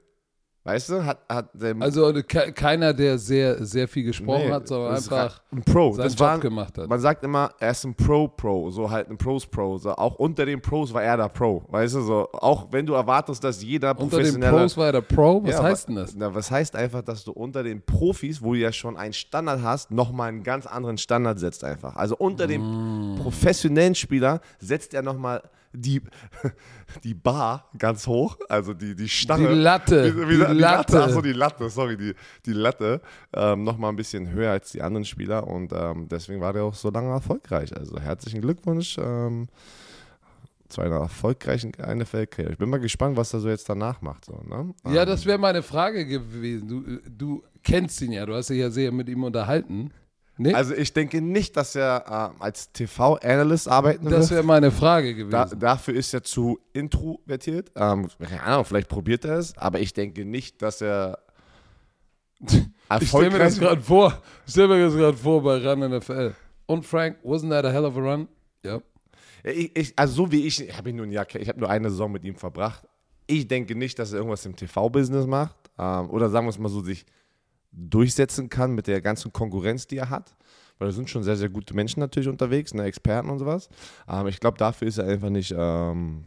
Weißt 0.64 0.90
du? 0.90 1.06
Hat, 1.06 1.20
hat 1.30 1.50
Also 1.80 2.12
ke 2.28 2.52
keiner, 2.52 2.94
der 2.94 3.18
sehr, 3.18 3.64
sehr 3.66 3.88
viel 3.88 4.04
gesprochen 4.04 4.48
Nee, 4.48 4.52
hat, 4.52 4.68
sondern 4.68 4.96
einfach 4.96 5.42
ein 5.50 5.64
Pro. 5.64 5.94
seinen 5.94 6.04
Das 6.04 6.12
Job 6.12 6.20
war, 6.20 6.40
gemacht 6.40 6.78
hat. 6.78 6.90
man 6.90 7.00
sagt 7.00 7.24
immer, 7.24 7.52
er 7.58 7.72
ist 7.72 7.86
ein 7.86 7.96
Pro-Pro, 7.96 8.70
so 8.70 8.92
halt 8.92 9.10
ein 9.10 9.18
Pros-Pro. 9.18 9.78
So, 9.78 9.92
auch 9.96 10.16
unter 10.16 10.46
den 10.46 10.60
Pros 10.62 10.94
war 10.94 11.02
er 11.04 11.16
der 11.16 11.30
Pro. 11.30 11.64
Weißt 11.70 11.96
du, 11.96 12.02
so, 12.02 12.28
auch 12.34 12.68
wenn 12.70 12.86
du 12.86 12.96
erwartest, 12.96 13.42
dass 13.46 13.64
jeder 13.64 13.92
Unter 13.92 14.02
den 14.02 14.10
professionelle 14.10 14.58
Pros 14.58 14.76
war 14.76 14.86
er 14.88 14.92
der 14.92 15.02
Pro. 15.02 15.42
Was 15.42 15.52
Ja, 15.52 15.64
heißt 15.64 15.88
denn 15.88 15.96
das? 15.96 16.14
Na, 16.18 16.36
was 16.36 16.52
heißt 16.52 16.76
einfach, 16.76 17.02
dass 17.02 17.24
du 17.24 17.32
unter 17.32 17.64
den 17.64 17.82
Profis, 17.82 18.42
wo 18.42 18.52
du 18.54 18.60
ja 18.60 18.74
schon 18.74 18.98
einen 18.98 19.14
Standard 19.14 19.62
hast, 19.64 19.90
nochmal 19.92 20.28
einen 20.28 20.44
ganz 20.44 20.66
anderen 20.66 20.98
Standard 20.98 21.40
setzt 21.40 21.64
einfach. 21.64 21.96
Also 21.96 22.18
unter 22.18 22.46
Mm. 22.46 22.50
dem 22.50 23.16
professionellen 23.24 23.96
Spieler 23.96 24.42
setzt 24.60 24.94
er 24.94 25.02
nochmal 25.02 25.42
die, 25.74 26.02
die 27.04 27.14
Bar 27.14 27.70
ganz 27.78 28.08
hoch, 28.08 28.38
also 28.50 28.74
die, 28.74 28.96
die 28.96 29.10
Stange. 29.10 29.50
Die 29.50 29.56
Latte, 29.56 30.16
Wie, 30.16 30.22
wie, 30.22 30.38
die 30.38 30.46
die 30.46 30.60
Latte. 30.60 30.94
Latte. 30.98 31.04
Achso, 31.04 31.22
die 31.22 31.34
Latte, 31.34 31.70
sorry, 31.70 31.98
die, 31.98 32.14
die 32.46 32.54
Latte 32.54 33.02
ähm, 33.34 33.64
nochmal 33.64 33.92
ein 33.92 33.96
bisschen 33.96 34.30
höher 34.32 34.52
als 34.52 34.72
die 34.72 34.82
anderen 34.82 35.06
Spieler 35.06 35.48
und 35.48 35.74
ähm, 35.74 36.08
deswegen 36.10 36.42
war 36.42 36.54
der 36.54 36.64
auch 36.64 36.74
so 36.76 36.90
lange 36.90 37.10
erfolgreich. 37.12 37.76
Also 37.76 38.00
herzlichen 38.00 38.42
Glückwunsch 38.42 38.98
ähm, 38.98 39.48
zu 40.70 40.82
einer 40.82 40.98
erfolgreichen 40.98 41.72
NFL-Karriere. 41.72 42.52
Ich 42.52 42.58
bin 42.58 42.70
mal 42.70 42.80
gespannt, 42.80 43.16
was 43.16 43.34
er 43.34 43.40
so 43.40 43.48
jetzt 43.50 43.70
danach 43.70 44.02
macht. 44.02 44.26
So, 44.26 44.34
ne? 44.48 44.74
Ja, 44.86 45.02
Ähm, 45.04 45.08
das 45.08 45.26
wäre 45.26 45.38
meine 45.38 45.64
Frage 45.64 46.06
gewesen. 46.06 46.68
Du, 46.68 46.84
du 47.10 47.44
kennst 47.64 48.02
ihn 48.02 48.12
ja, 48.12 48.26
du 48.26 48.34
hast 48.34 48.50
dich 48.50 48.58
ja 48.60 48.70
sehr 48.70 48.92
mit 48.92 49.08
ihm 49.10 49.24
unterhalten. 49.24 49.92
Nee? 50.40 50.54
Also 50.54 50.74
ich 50.76 50.94
denke 50.94 51.22
nicht, 51.22 51.58
dass 51.58 51.76
er 51.76 52.34
äh, 52.40 52.44
als 52.44 52.72
TV-Analyst 52.72 53.68
arbeiten 53.68 54.06
das 54.06 54.30
wird. 54.30 54.32
wäre 54.32 54.44
meine 54.44 54.72
Frage 54.72 55.16
Da, 55.28 55.44
gewesen. 55.46 55.60
dafür 55.60 55.96
ist 55.96 56.14
er 56.14 56.24
zu 56.24 56.60
introvertiert. 56.74 57.72
Ähm, 57.76 58.08
keine 58.20 58.44
Ahnung, 58.44 58.66
vielleicht 58.66 58.88
probiert 58.90 59.26
er 59.26 59.38
es, 59.40 59.58
aber 59.58 59.80
ich 59.80 59.94
denke 59.94 60.26
nicht, 60.26 60.62
dass 60.62 60.82
er 60.82 61.20
ich 63.02 63.10
stelle 63.10 63.32
mir 63.32 63.40
das 63.40 63.60
gerade 63.60 63.82
vor. 63.82 64.22
Ich 64.46 64.52
stelle 64.52 64.68
mir 64.68 64.86
das 64.86 64.94
gerade 64.94 65.18
vor 65.18 65.42
bei 65.42 65.58
Run 65.58 65.80
NFL. 65.98 66.36
Und 66.68 66.86
Frank, 66.86 67.18
wasn't 67.24 67.50
that 67.50 67.66
a 67.66 67.72
hell 67.72 67.86
of 67.86 67.98
a 67.98 68.00
run? 68.00 68.28
Ja. 68.64 68.80
Ja, 69.44 69.52
ich, 69.52 69.76
ich, 69.76 69.94
also 69.98 70.14
so 70.26 70.32
wie 70.32 70.46
ich, 70.46 70.62
ich 70.68 70.78
habe 70.78 70.94
nur 70.94 71.06
ein 71.06 71.12
Jahr, 71.12 71.26
ich 71.34 71.48
habe 71.50 71.60
nur 71.60 71.70
eine 71.70 71.90
Saison 71.90 72.12
mit 72.12 72.24
ihm 72.26 72.36
verbracht. 72.36 72.84
Ich 73.26 73.48
denke 73.48 73.76
nicht, 73.76 73.98
dass 73.98 74.12
er 74.12 74.18
irgendwas 74.20 74.46
im 74.46 74.56
TV-Business 74.56 75.26
macht 75.26 75.56
ähm, 75.80 76.10
oder 76.12 76.30
sagen 76.30 76.46
wir 76.46 76.50
es 76.52 76.60
mal 76.60 76.70
so, 76.70 76.82
sich 76.82 77.06
durchsetzen 77.72 78.50
kann 78.50 78.74
mit 78.74 78.88
der 78.88 79.02
ganzen 79.02 79.32
Konkurrenz, 79.34 79.88
die 79.88 79.98
er 79.98 80.10
hat. 80.10 80.36
Weil 80.80 80.90
da 80.90 80.94
sind 80.94 81.10
schon 81.10 81.24
sehr, 81.24 81.36
sehr 81.36 81.50
gute 81.50 81.74
Menschen 81.74 82.00
natürlich 82.02 82.30
unterwegs, 82.30 82.74
ne, 82.74 82.84
Experten 82.84 83.30
und 83.30 83.40
sowas. 83.40 83.68
Ähm, 84.08 84.28
ich 84.28 84.40
glaube, 84.40 84.58
dafür 84.58 84.88
ist 84.88 84.98
er 85.00 85.06
einfach 85.08 85.30
nicht, 85.30 85.54
ähm, 85.58 86.24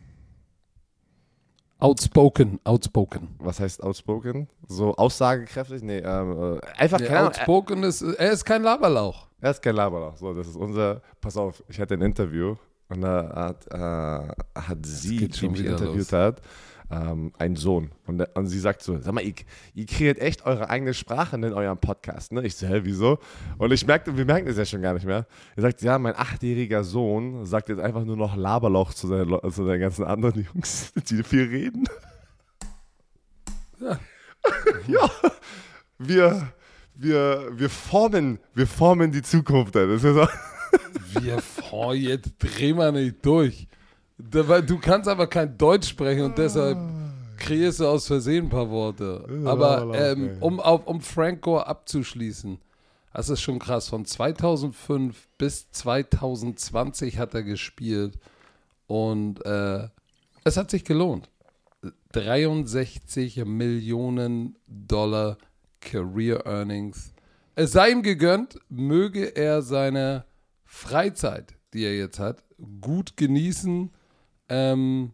Outspoken, 1.79 2.61
outspoken. 2.65 3.29
was 3.39 3.59
heißt 3.59 3.83
outspoken? 3.83 4.49
So 4.69 4.95
aussagekräftig? 4.97 5.83
Nee, 5.83 5.99
ähm, 5.99 6.59
äh, 6.59 6.61
einfach 6.77 6.99
keine 6.99 7.09
Der 7.09 7.19
Ahnung. 7.21 7.29
outspoken 7.31 7.83
ist, 7.85 8.03
er 8.03 8.33
ist 8.33 8.45
kein 8.45 8.63
Laberlauch. 8.63 9.29
Er 9.41 9.53
ist 9.53 9.63
kein 9.63 9.77
Laberlach. 9.77 10.17
So, 10.19 10.35
das 10.35 10.47
ist 10.47 10.57
unser. 10.57 11.01
Pass 11.23 11.39
auf, 11.39 11.63
ich 11.69 11.81
hatte 11.81 11.95
ein 11.95 12.03
Interview 12.03 12.57
und 12.91 13.01
da 13.01 13.33
hat, 13.35 13.67
äh, 13.73 14.61
hat 14.61 14.79
sie, 14.85 15.29
die 15.29 15.49
mich 15.49 15.65
interviewt 15.65 16.11
los. 16.11 16.13
hat, 16.13 16.43
ähm, 16.91 17.33
einen 17.39 17.57
Sohn. 17.57 17.91
Und, 18.07 18.19
der, 18.19 18.31
und 18.35 18.47
sie 18.47 18.59
sagt 18.59 18.83
so: 18.83 18.99
Sag 18.99 19.13
mal, 19.15 19.23
ihr, 19.25 19.35
ihr 19.75 19.87
kreiert 19.87 20.19
echt 20.19 20.45
eure 20.47 20.69
eigene 20.71 20.93
Sprache 20.95 21.37
in 21.37 21.45
eurem 21.45 21.79
Podcast. 21.79 22.33
Ne? 22.33 22.43
Ich 22.45 22.57
so: 22.57 22.67
Hä, 22.67 22.81
wieso? 22.85 23.19
Und 23.59 23.73
ich 23.73 23.87
merkte, 23.87 24.17
wir 24.17 24.25
merken 24.25 24.47
das 24.47 24.57
ja 24.57 24.65
schon 24.65 24.83
gar 24.83 24.95
nicht 24.95 25.07
mehr. 25.07 25.27
Er 25.57 25.63
sagt: 25.63 25.83
Ja, 25.83 25.99
mein 25.99 26.15
achtjähriger 26.17 26.85
Sohn 26.85 27.47
sagt 27.47 27.69
jetzt 27.69 27.81
einfach 27.81 28.05
nur 28.05 28.17
noch 28.17 28.37
Laberloch 28.37 28.93
zu 28.95 29.07
seinen, 29.07 29.29
Leu- 29.29 29.51
zu 29.51 29.65
seinen 29.65 29.81
ganzen 29.81 30.05
anderen 30.05 30.47
Jungs, 30.55 30.93
die 31.09 31.23
viel 31.23 31.45
reden. 31.49 31.85
Ja. 33.81 33.99
ja, 34.89 35.11
wir. 35.99 36.53
Wir, 37.03 37.49
wir, 37.53 37.71
formen, 37.71 38.39
wir 38.53 38.67
formen 38.67 39.11
die 39.11 39.23
Zukunft. 39.23 39.75
Das 39.75 39.89
ist 39.89 40.03
so. 40.03 40.29
Wir, 41.19 41.43
oh, 41.71 41.95
jetzt 41.95 42.33
dreh 42.39 42.75
mal 42.75 42.93
nicht 42.93 43.25
durch. 43.25 43.67
Du 44.31 44.79
kannst 44.79 45.09
aber 45.09 45.27
kein 45.27 45.57
Deutsch 45.57 45.89
sprechen 45.89 46.25
und 46.25 46.39
deshalb 46.39 46.79
kreierst 47.39 47.81
du 47.81 47.87
aus 47.87 48.07
Versehen 48.07 48.47
ein 48.47 48.51
paar 48.51 48.71
Worte. 48.71 49.25
Aber 49.45 49.93
ähm, 49.95 50.37
um, 50.41 50.61
auf, 50.61 50.87
um 50.87 51.01
Frank 51.01 51.43
Gore 51.43 51.67
abzuschließen, 51.67 52.59
das 53.13 53.29
ist 53.29 53.41
schon 53.41 53.59
krass. 53.59 53.89
Von 53.89 54.05
2005 54.05 55.29
bis 55.39 55.71
2020 55.71 57.19
hat 57.19 57.35
er 57.35 57.43
gespielt 57.43 58.19
und 58.87 59.45
äh, 59.45 59.89
es 60.45 60.57
hat 60.57 60.71
sich 60.71 60.85
gelohnt. 60.85 61.29
63 62.13 63.45
Millionen 63.45 64.57
Dollar 64.67 65.39
Career 65.81 66.45
Earnings. 66.47 67.13
Es 67.55 67.73
sei 67.73 67.91
ihm 67.91 68.03
gegönnt, 68.03 68.59
möge 68.69 69.37
er 69.37 69.63
seine 69.63 70.25
Freizeit 70.65 71.55
die 71.73 71.85
er 71.85 71.97
jetzt 71.97 72.19
hat, 72.19 72.43
gut 72.81 73.17
genießen. 73.17 73.91
Ähm, 74.51 75.13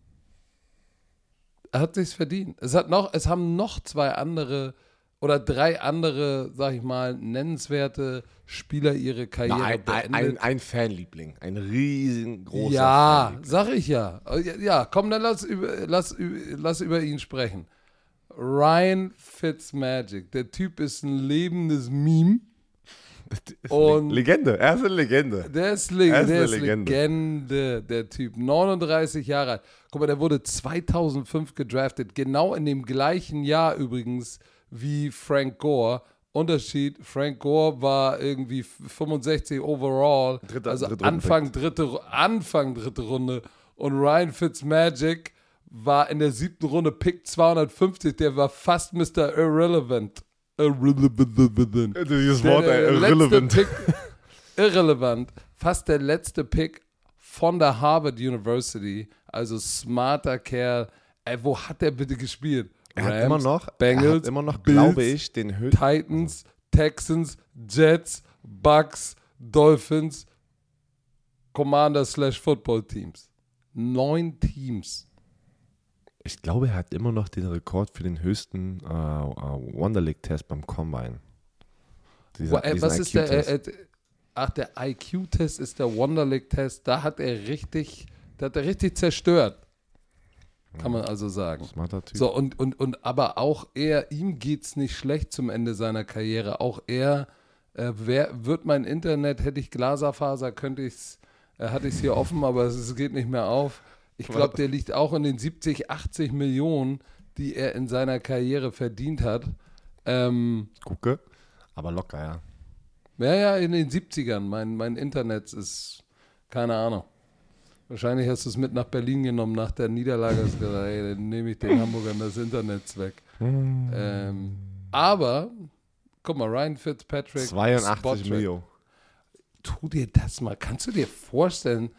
er 1.70 1.80
hat 1.80 1.94
sich's 1.94 2.14
verdient. 2.14 2.56
Es, 2.60 2.74
hat 2.74 2.88
noch, 2.90 3.12
es 3.12 3.26
haben 3.26 3.54
noch 3.54 3.80
zwei 3.80 4.12
andere 4.12 4.74
oder 5.20 5.38
drei 5.38 5.80
andere, 5.80 6.50
sag 6.54 6.74
ich 6.74 6.82
mal, 6.82 7.14
nennenswerte 7.14 8.22
Spieler 8.44 8.94
ihre 8.94 9.26
Karriere 9.26 9.58
Na, 9.58 9.64
ein, 9.64 9.84
beendet. 9.84 10.14
ein, 10.14 10.38
ein 10.38 10.58
Fanliebling, 10.58 11.36
ein 11.40 11.56
riesengroßer 11.56 12.74
ja, 12.74 13.38
sag 13.42 13.68
ich 13.68 13.88
ja. 13.88 14.20
Ja, 14.60 14.84
komm, 14.84 15.10
dann 15.10 15.22
lass 15.22 15.42
über, 15.42 15.86
lass, 15.86 16.14
lass 16.18 16.80
über 16.80 17.02
ihn 17.02 17.18
sprechen. 17.18 17.66
Ryan 18.36 19.12
Fitzmagic. 19.16 20.30
Der 20.32 20.50
Typ 20.50 20.80
ist 20.80 21.02
ein 21.02 21.18
lebendes 21.18 21.88
Meme. 21.90 22.40
Und 23.68 24.10
Legende, 24.10 24.58
er 24.58 24.74
ist 24.74 24.80
eine 24.84 24.94
Legende. 24.94 25.50
der 25.50 25.72
ist, 25.72 25.90
Le 25.90 26.08
Er 26.08 26.20
ist 26.22 26.28
der 26.28 26.36
eine 26.36 26.44
ist 26.44 26.50
Legende. 26.52 26.92
Legende, 26.92 27.82
der 27.82 28.08
Typ. 28.08 28.36
39 28.36 29.26
Jahre 29.26 29.50
alt. 29.52 29.62
Guck 29.90 30.00
mal, 30.00 30.06
der 30.06 30.20
wurde 30.20 30.42
2005 30.42 31.54
gedraftet. 31.54 32.14
Genau 32.14 32.54
in 32.54 32.64
dem 32.64 32.84
gleichen 32.84 33.42
Jahr 33.44 33.74
übrigens 33.76 34.38
wie 34.70 35.10
Frank 35.10 35.58
Gore. 35.58 36.02
Unterschied, 36.32 36.98
Frank 37.00 37.38
Gore 37.38 37.80
war 37.80 38.20
irgendwie 38.20 38.62
65 38.62 39.58
overall, 39.60 40.38
Dritter- 40.46 40.70
also 40.70 40.86
dritte 40.86 41.04
Anfang 41.06 41.50
dritte, 41.50 41.98
Anfang 42.10 42.74
dritte 42.74 43.02
Runde. 43.02 43.42
Und 43.74 43.94
Ryan 43.94 44.32
Fitzmagic 44.32 45.32
war 45.64 46.10
in 46.10 46.18
der 46.18 46.32
siebten 46.32 46.66
Runde 46.66 46.92
Pick 46.92 47.26
250, 47.26 48.16
der 48.16 48.36
war 48.36 48.50
fast 48.50 48.92
Mr. 48.92 49.36
Irrelevant. 49.36 50.22
Irrelevant. 50.58 51.96
Dieses 52.08 52.42
Der, 52.42 52.50
Wort, 52.52 52.66
der 52.66 52.92
letzte 52.92 53.06
irrelevant. 53.06 53.52
Pick, 53.52 53.68
irrelevant. 54.56 55.32
Fast 55.54 55.88
der 55.88 55.98
letzte 55.98 56.44
Pick 56.44 56.82
von 57.16 57.58
der 57.58 57.80
Harvard 57.80 58.18
University. 58.18 59.08
Also 59.26 59.58
smarter 59.58 60.38
Kerl. 60.38 60.88
Ey, 61.24 61.42
wo 61.42 61.58
hat 61.58 61.82
der 61.82 61.90
bitte 61.90 62.16
gespielt? 62.16 62.70
Er 62.94 63.04
hat 63.04 63.24
immer 63.24 63.38
noch, 63.38 63.68
er 63.68 63.74
Bengals, 63.76 64.22
hat 64.22 64.26
immer 64.26 64.42
noch, 64.42 64.56
Bills, 64.58 64.78
glaube 64.78 65.02
ich, 65.02 65.32
den 65.32 65.58
höchsten. 65.58 65.78
Titans, 65.78 66.44
Texans, 66.70 67.36
Jets, 67.68 68.22
Bucks, 68.42 69.16
Dolphins, 69.38 70.24
Commander 71.52 72.04
slash 72.06 72.40
Football 72.40 72.82
Teams. 72.84 73.28
Neun 73.74 74.40
Teams. 74.40 75.06
Ich 76.26 76.42
glaube, 76.42 76.68
er 76.68 76.74
hat 76.74 76.92
immer 76.92 77.12
noch 77.12 77.28
den 77.28 77.46
Rekord 77.46 77.90
für 77.96 78.02
den 78.02 78.20
höchsten 78.22 78.80
äh, 78.80 78.86
äh, 78.86 79.74
Wonder 79.74 80.00
League 80.00 80.22
Test 80.22 80.48
beim 80.48 80.66
Combine. 80.66 81.20
Dieser, 82.38 82.56
Wo- 82.56 82.60
äh, 82.60 82.82
was 82.82 82.98
ist 82.98 83.14
der? 83.14 83.24
IQ-Test. 83.24 83.68
Äh, 83.68 83.70
äh, 83.70 83.74
ach, 84.34 84.50
der 84.50 84.70
IQ-Test 84.78 85.60
ist 85.60 85.78
der 85.78 85.94
Wonderlick-Test. 85.96 86.86
Da 86.86 87.02
hat 87.02 87.20
er 87.20 87.46
richtig, 87.48 88.06
da 88.38 88.46
hat 88.46 88.56
er 88.56 88.64
richtig 88.64 88.96
zerstört. 88.98 89.66
Kann 90.78 90.92
man 90.92 91.02
also 91.02 91.28
sagen. 91.28 91.64
Smarter 91.64 92.04
Typ. 92.04 92.18
So, 92.18 92.34
und, 92.34 92.58
und, 92.58 92.78
und 92.78 93.02
aber 93.04 93.38
auch 93.38 93.66
er, 93.74 94.12
ihm 94.12 94.38
geht's 94.38 94.76
nicht 94.76 94.94
schlecht 94.94 95.32
zum 95.32 95.48
Ende 95.48 95.74
seiner 95.74 96.04
Karriere. 96.04 96.60
Auch 96.60 96.82
er, 96.86 97.28
äh, 97.74 97.92
wer, 97.96 98.44
wird 98.44 98.66
mein 98.66 98.84
Internet, 98.84 99.42
hätte 99.42 99.58
ich 99.60 99.70
Glaserfaser, 99.70 100.52
könnte 100.52 100.82
ich's, 100.82 101.18
äh, 101.58 101.68
hatte 101.68 101.88
ich 101.88 101.94
es 101.94 102.00
hier 102.00 102.14
offen, 102.14 102.44
aber 102.44 102.64
es, 102.64 102.74
es 102.74 102.94
geht 102.94 103.14
nicht 103.14 103.28
mehr 103.28 103.46
auf. 103.46 103.80
Ich 104.18 104.28
glaube, 104.28 104.56
der 104.56 104.68
liegt 104.68 104.92
auch 104.92 105.12
in 105.12 105.22
den 105.22 105.38
70, 105.38 105.90
80 105.90 106.32
Millionen, 106.32 107.00
die 107.36 107.54
er 107.54 107.74
in 107.74 107.86
seiner 107.86 108.18
Karriere 108.18 108.72
verdient 108.72 109.20
hat. 109.20 109.44
Ähm, 110.06 110.68
Gucke. 110.84 111.20
Aber 111.74 111.92
locker, 111.92 112.40
ja. 113.18 113.26
ja, 113.26 113.34
ja, 113.34 113.56
in 113.56 113.72
den 113.72 113.90
70ern. 113.90 114.40
Mein, 114.40 114.76
mein 114.76 114.96
Internet 114.96 115.52
ist, 115.52 116.02
keine 116.48 116.74
Ahnung. 116.74 117.04
Wahrscheinlich 117.88 118.28
hast 118.28 118.46
du 118.46 118.50
es 118.50 118.56
mit 118.56 118.72
nach 118.72 118.84
Berlin 118.84 119.22
genommen 119.22 119.52
nach 119.52 119.70
der 119.70 119.88
Niederlage. 119.88 120.42
Hast 120.42 120.58
gesagt, 120.58 120.86
ey, 120.86 121.14
dann 121.14 121.28
nehme 121.28 121.50
ich 121.50 121.58
den 121.58 121.78
Hamburgern 121.78 122.18
das 122.18 122.36
Internet 122.36 122.98
weg. 122.98 123.22
Ähm, 123.40 124.56
aber, 124.90 125.50
guck 126.22 126.36
mal, 126.36 126.48
Ryan 126.48 126.76
Fitzpatrick. 126.76 127.46
82 127.46 127.98
Spottrack. 127.98 128.30
Millionen. 128.30 128.62
Tu 129.62 129.88
dir 129.88 130.06
das 130.08 130.40
mal. 130.40 130.56
Kannst 130.56 130.86
du 130.88 130.90
dir 130.90 131.06
vorstellen, 131.06 131.90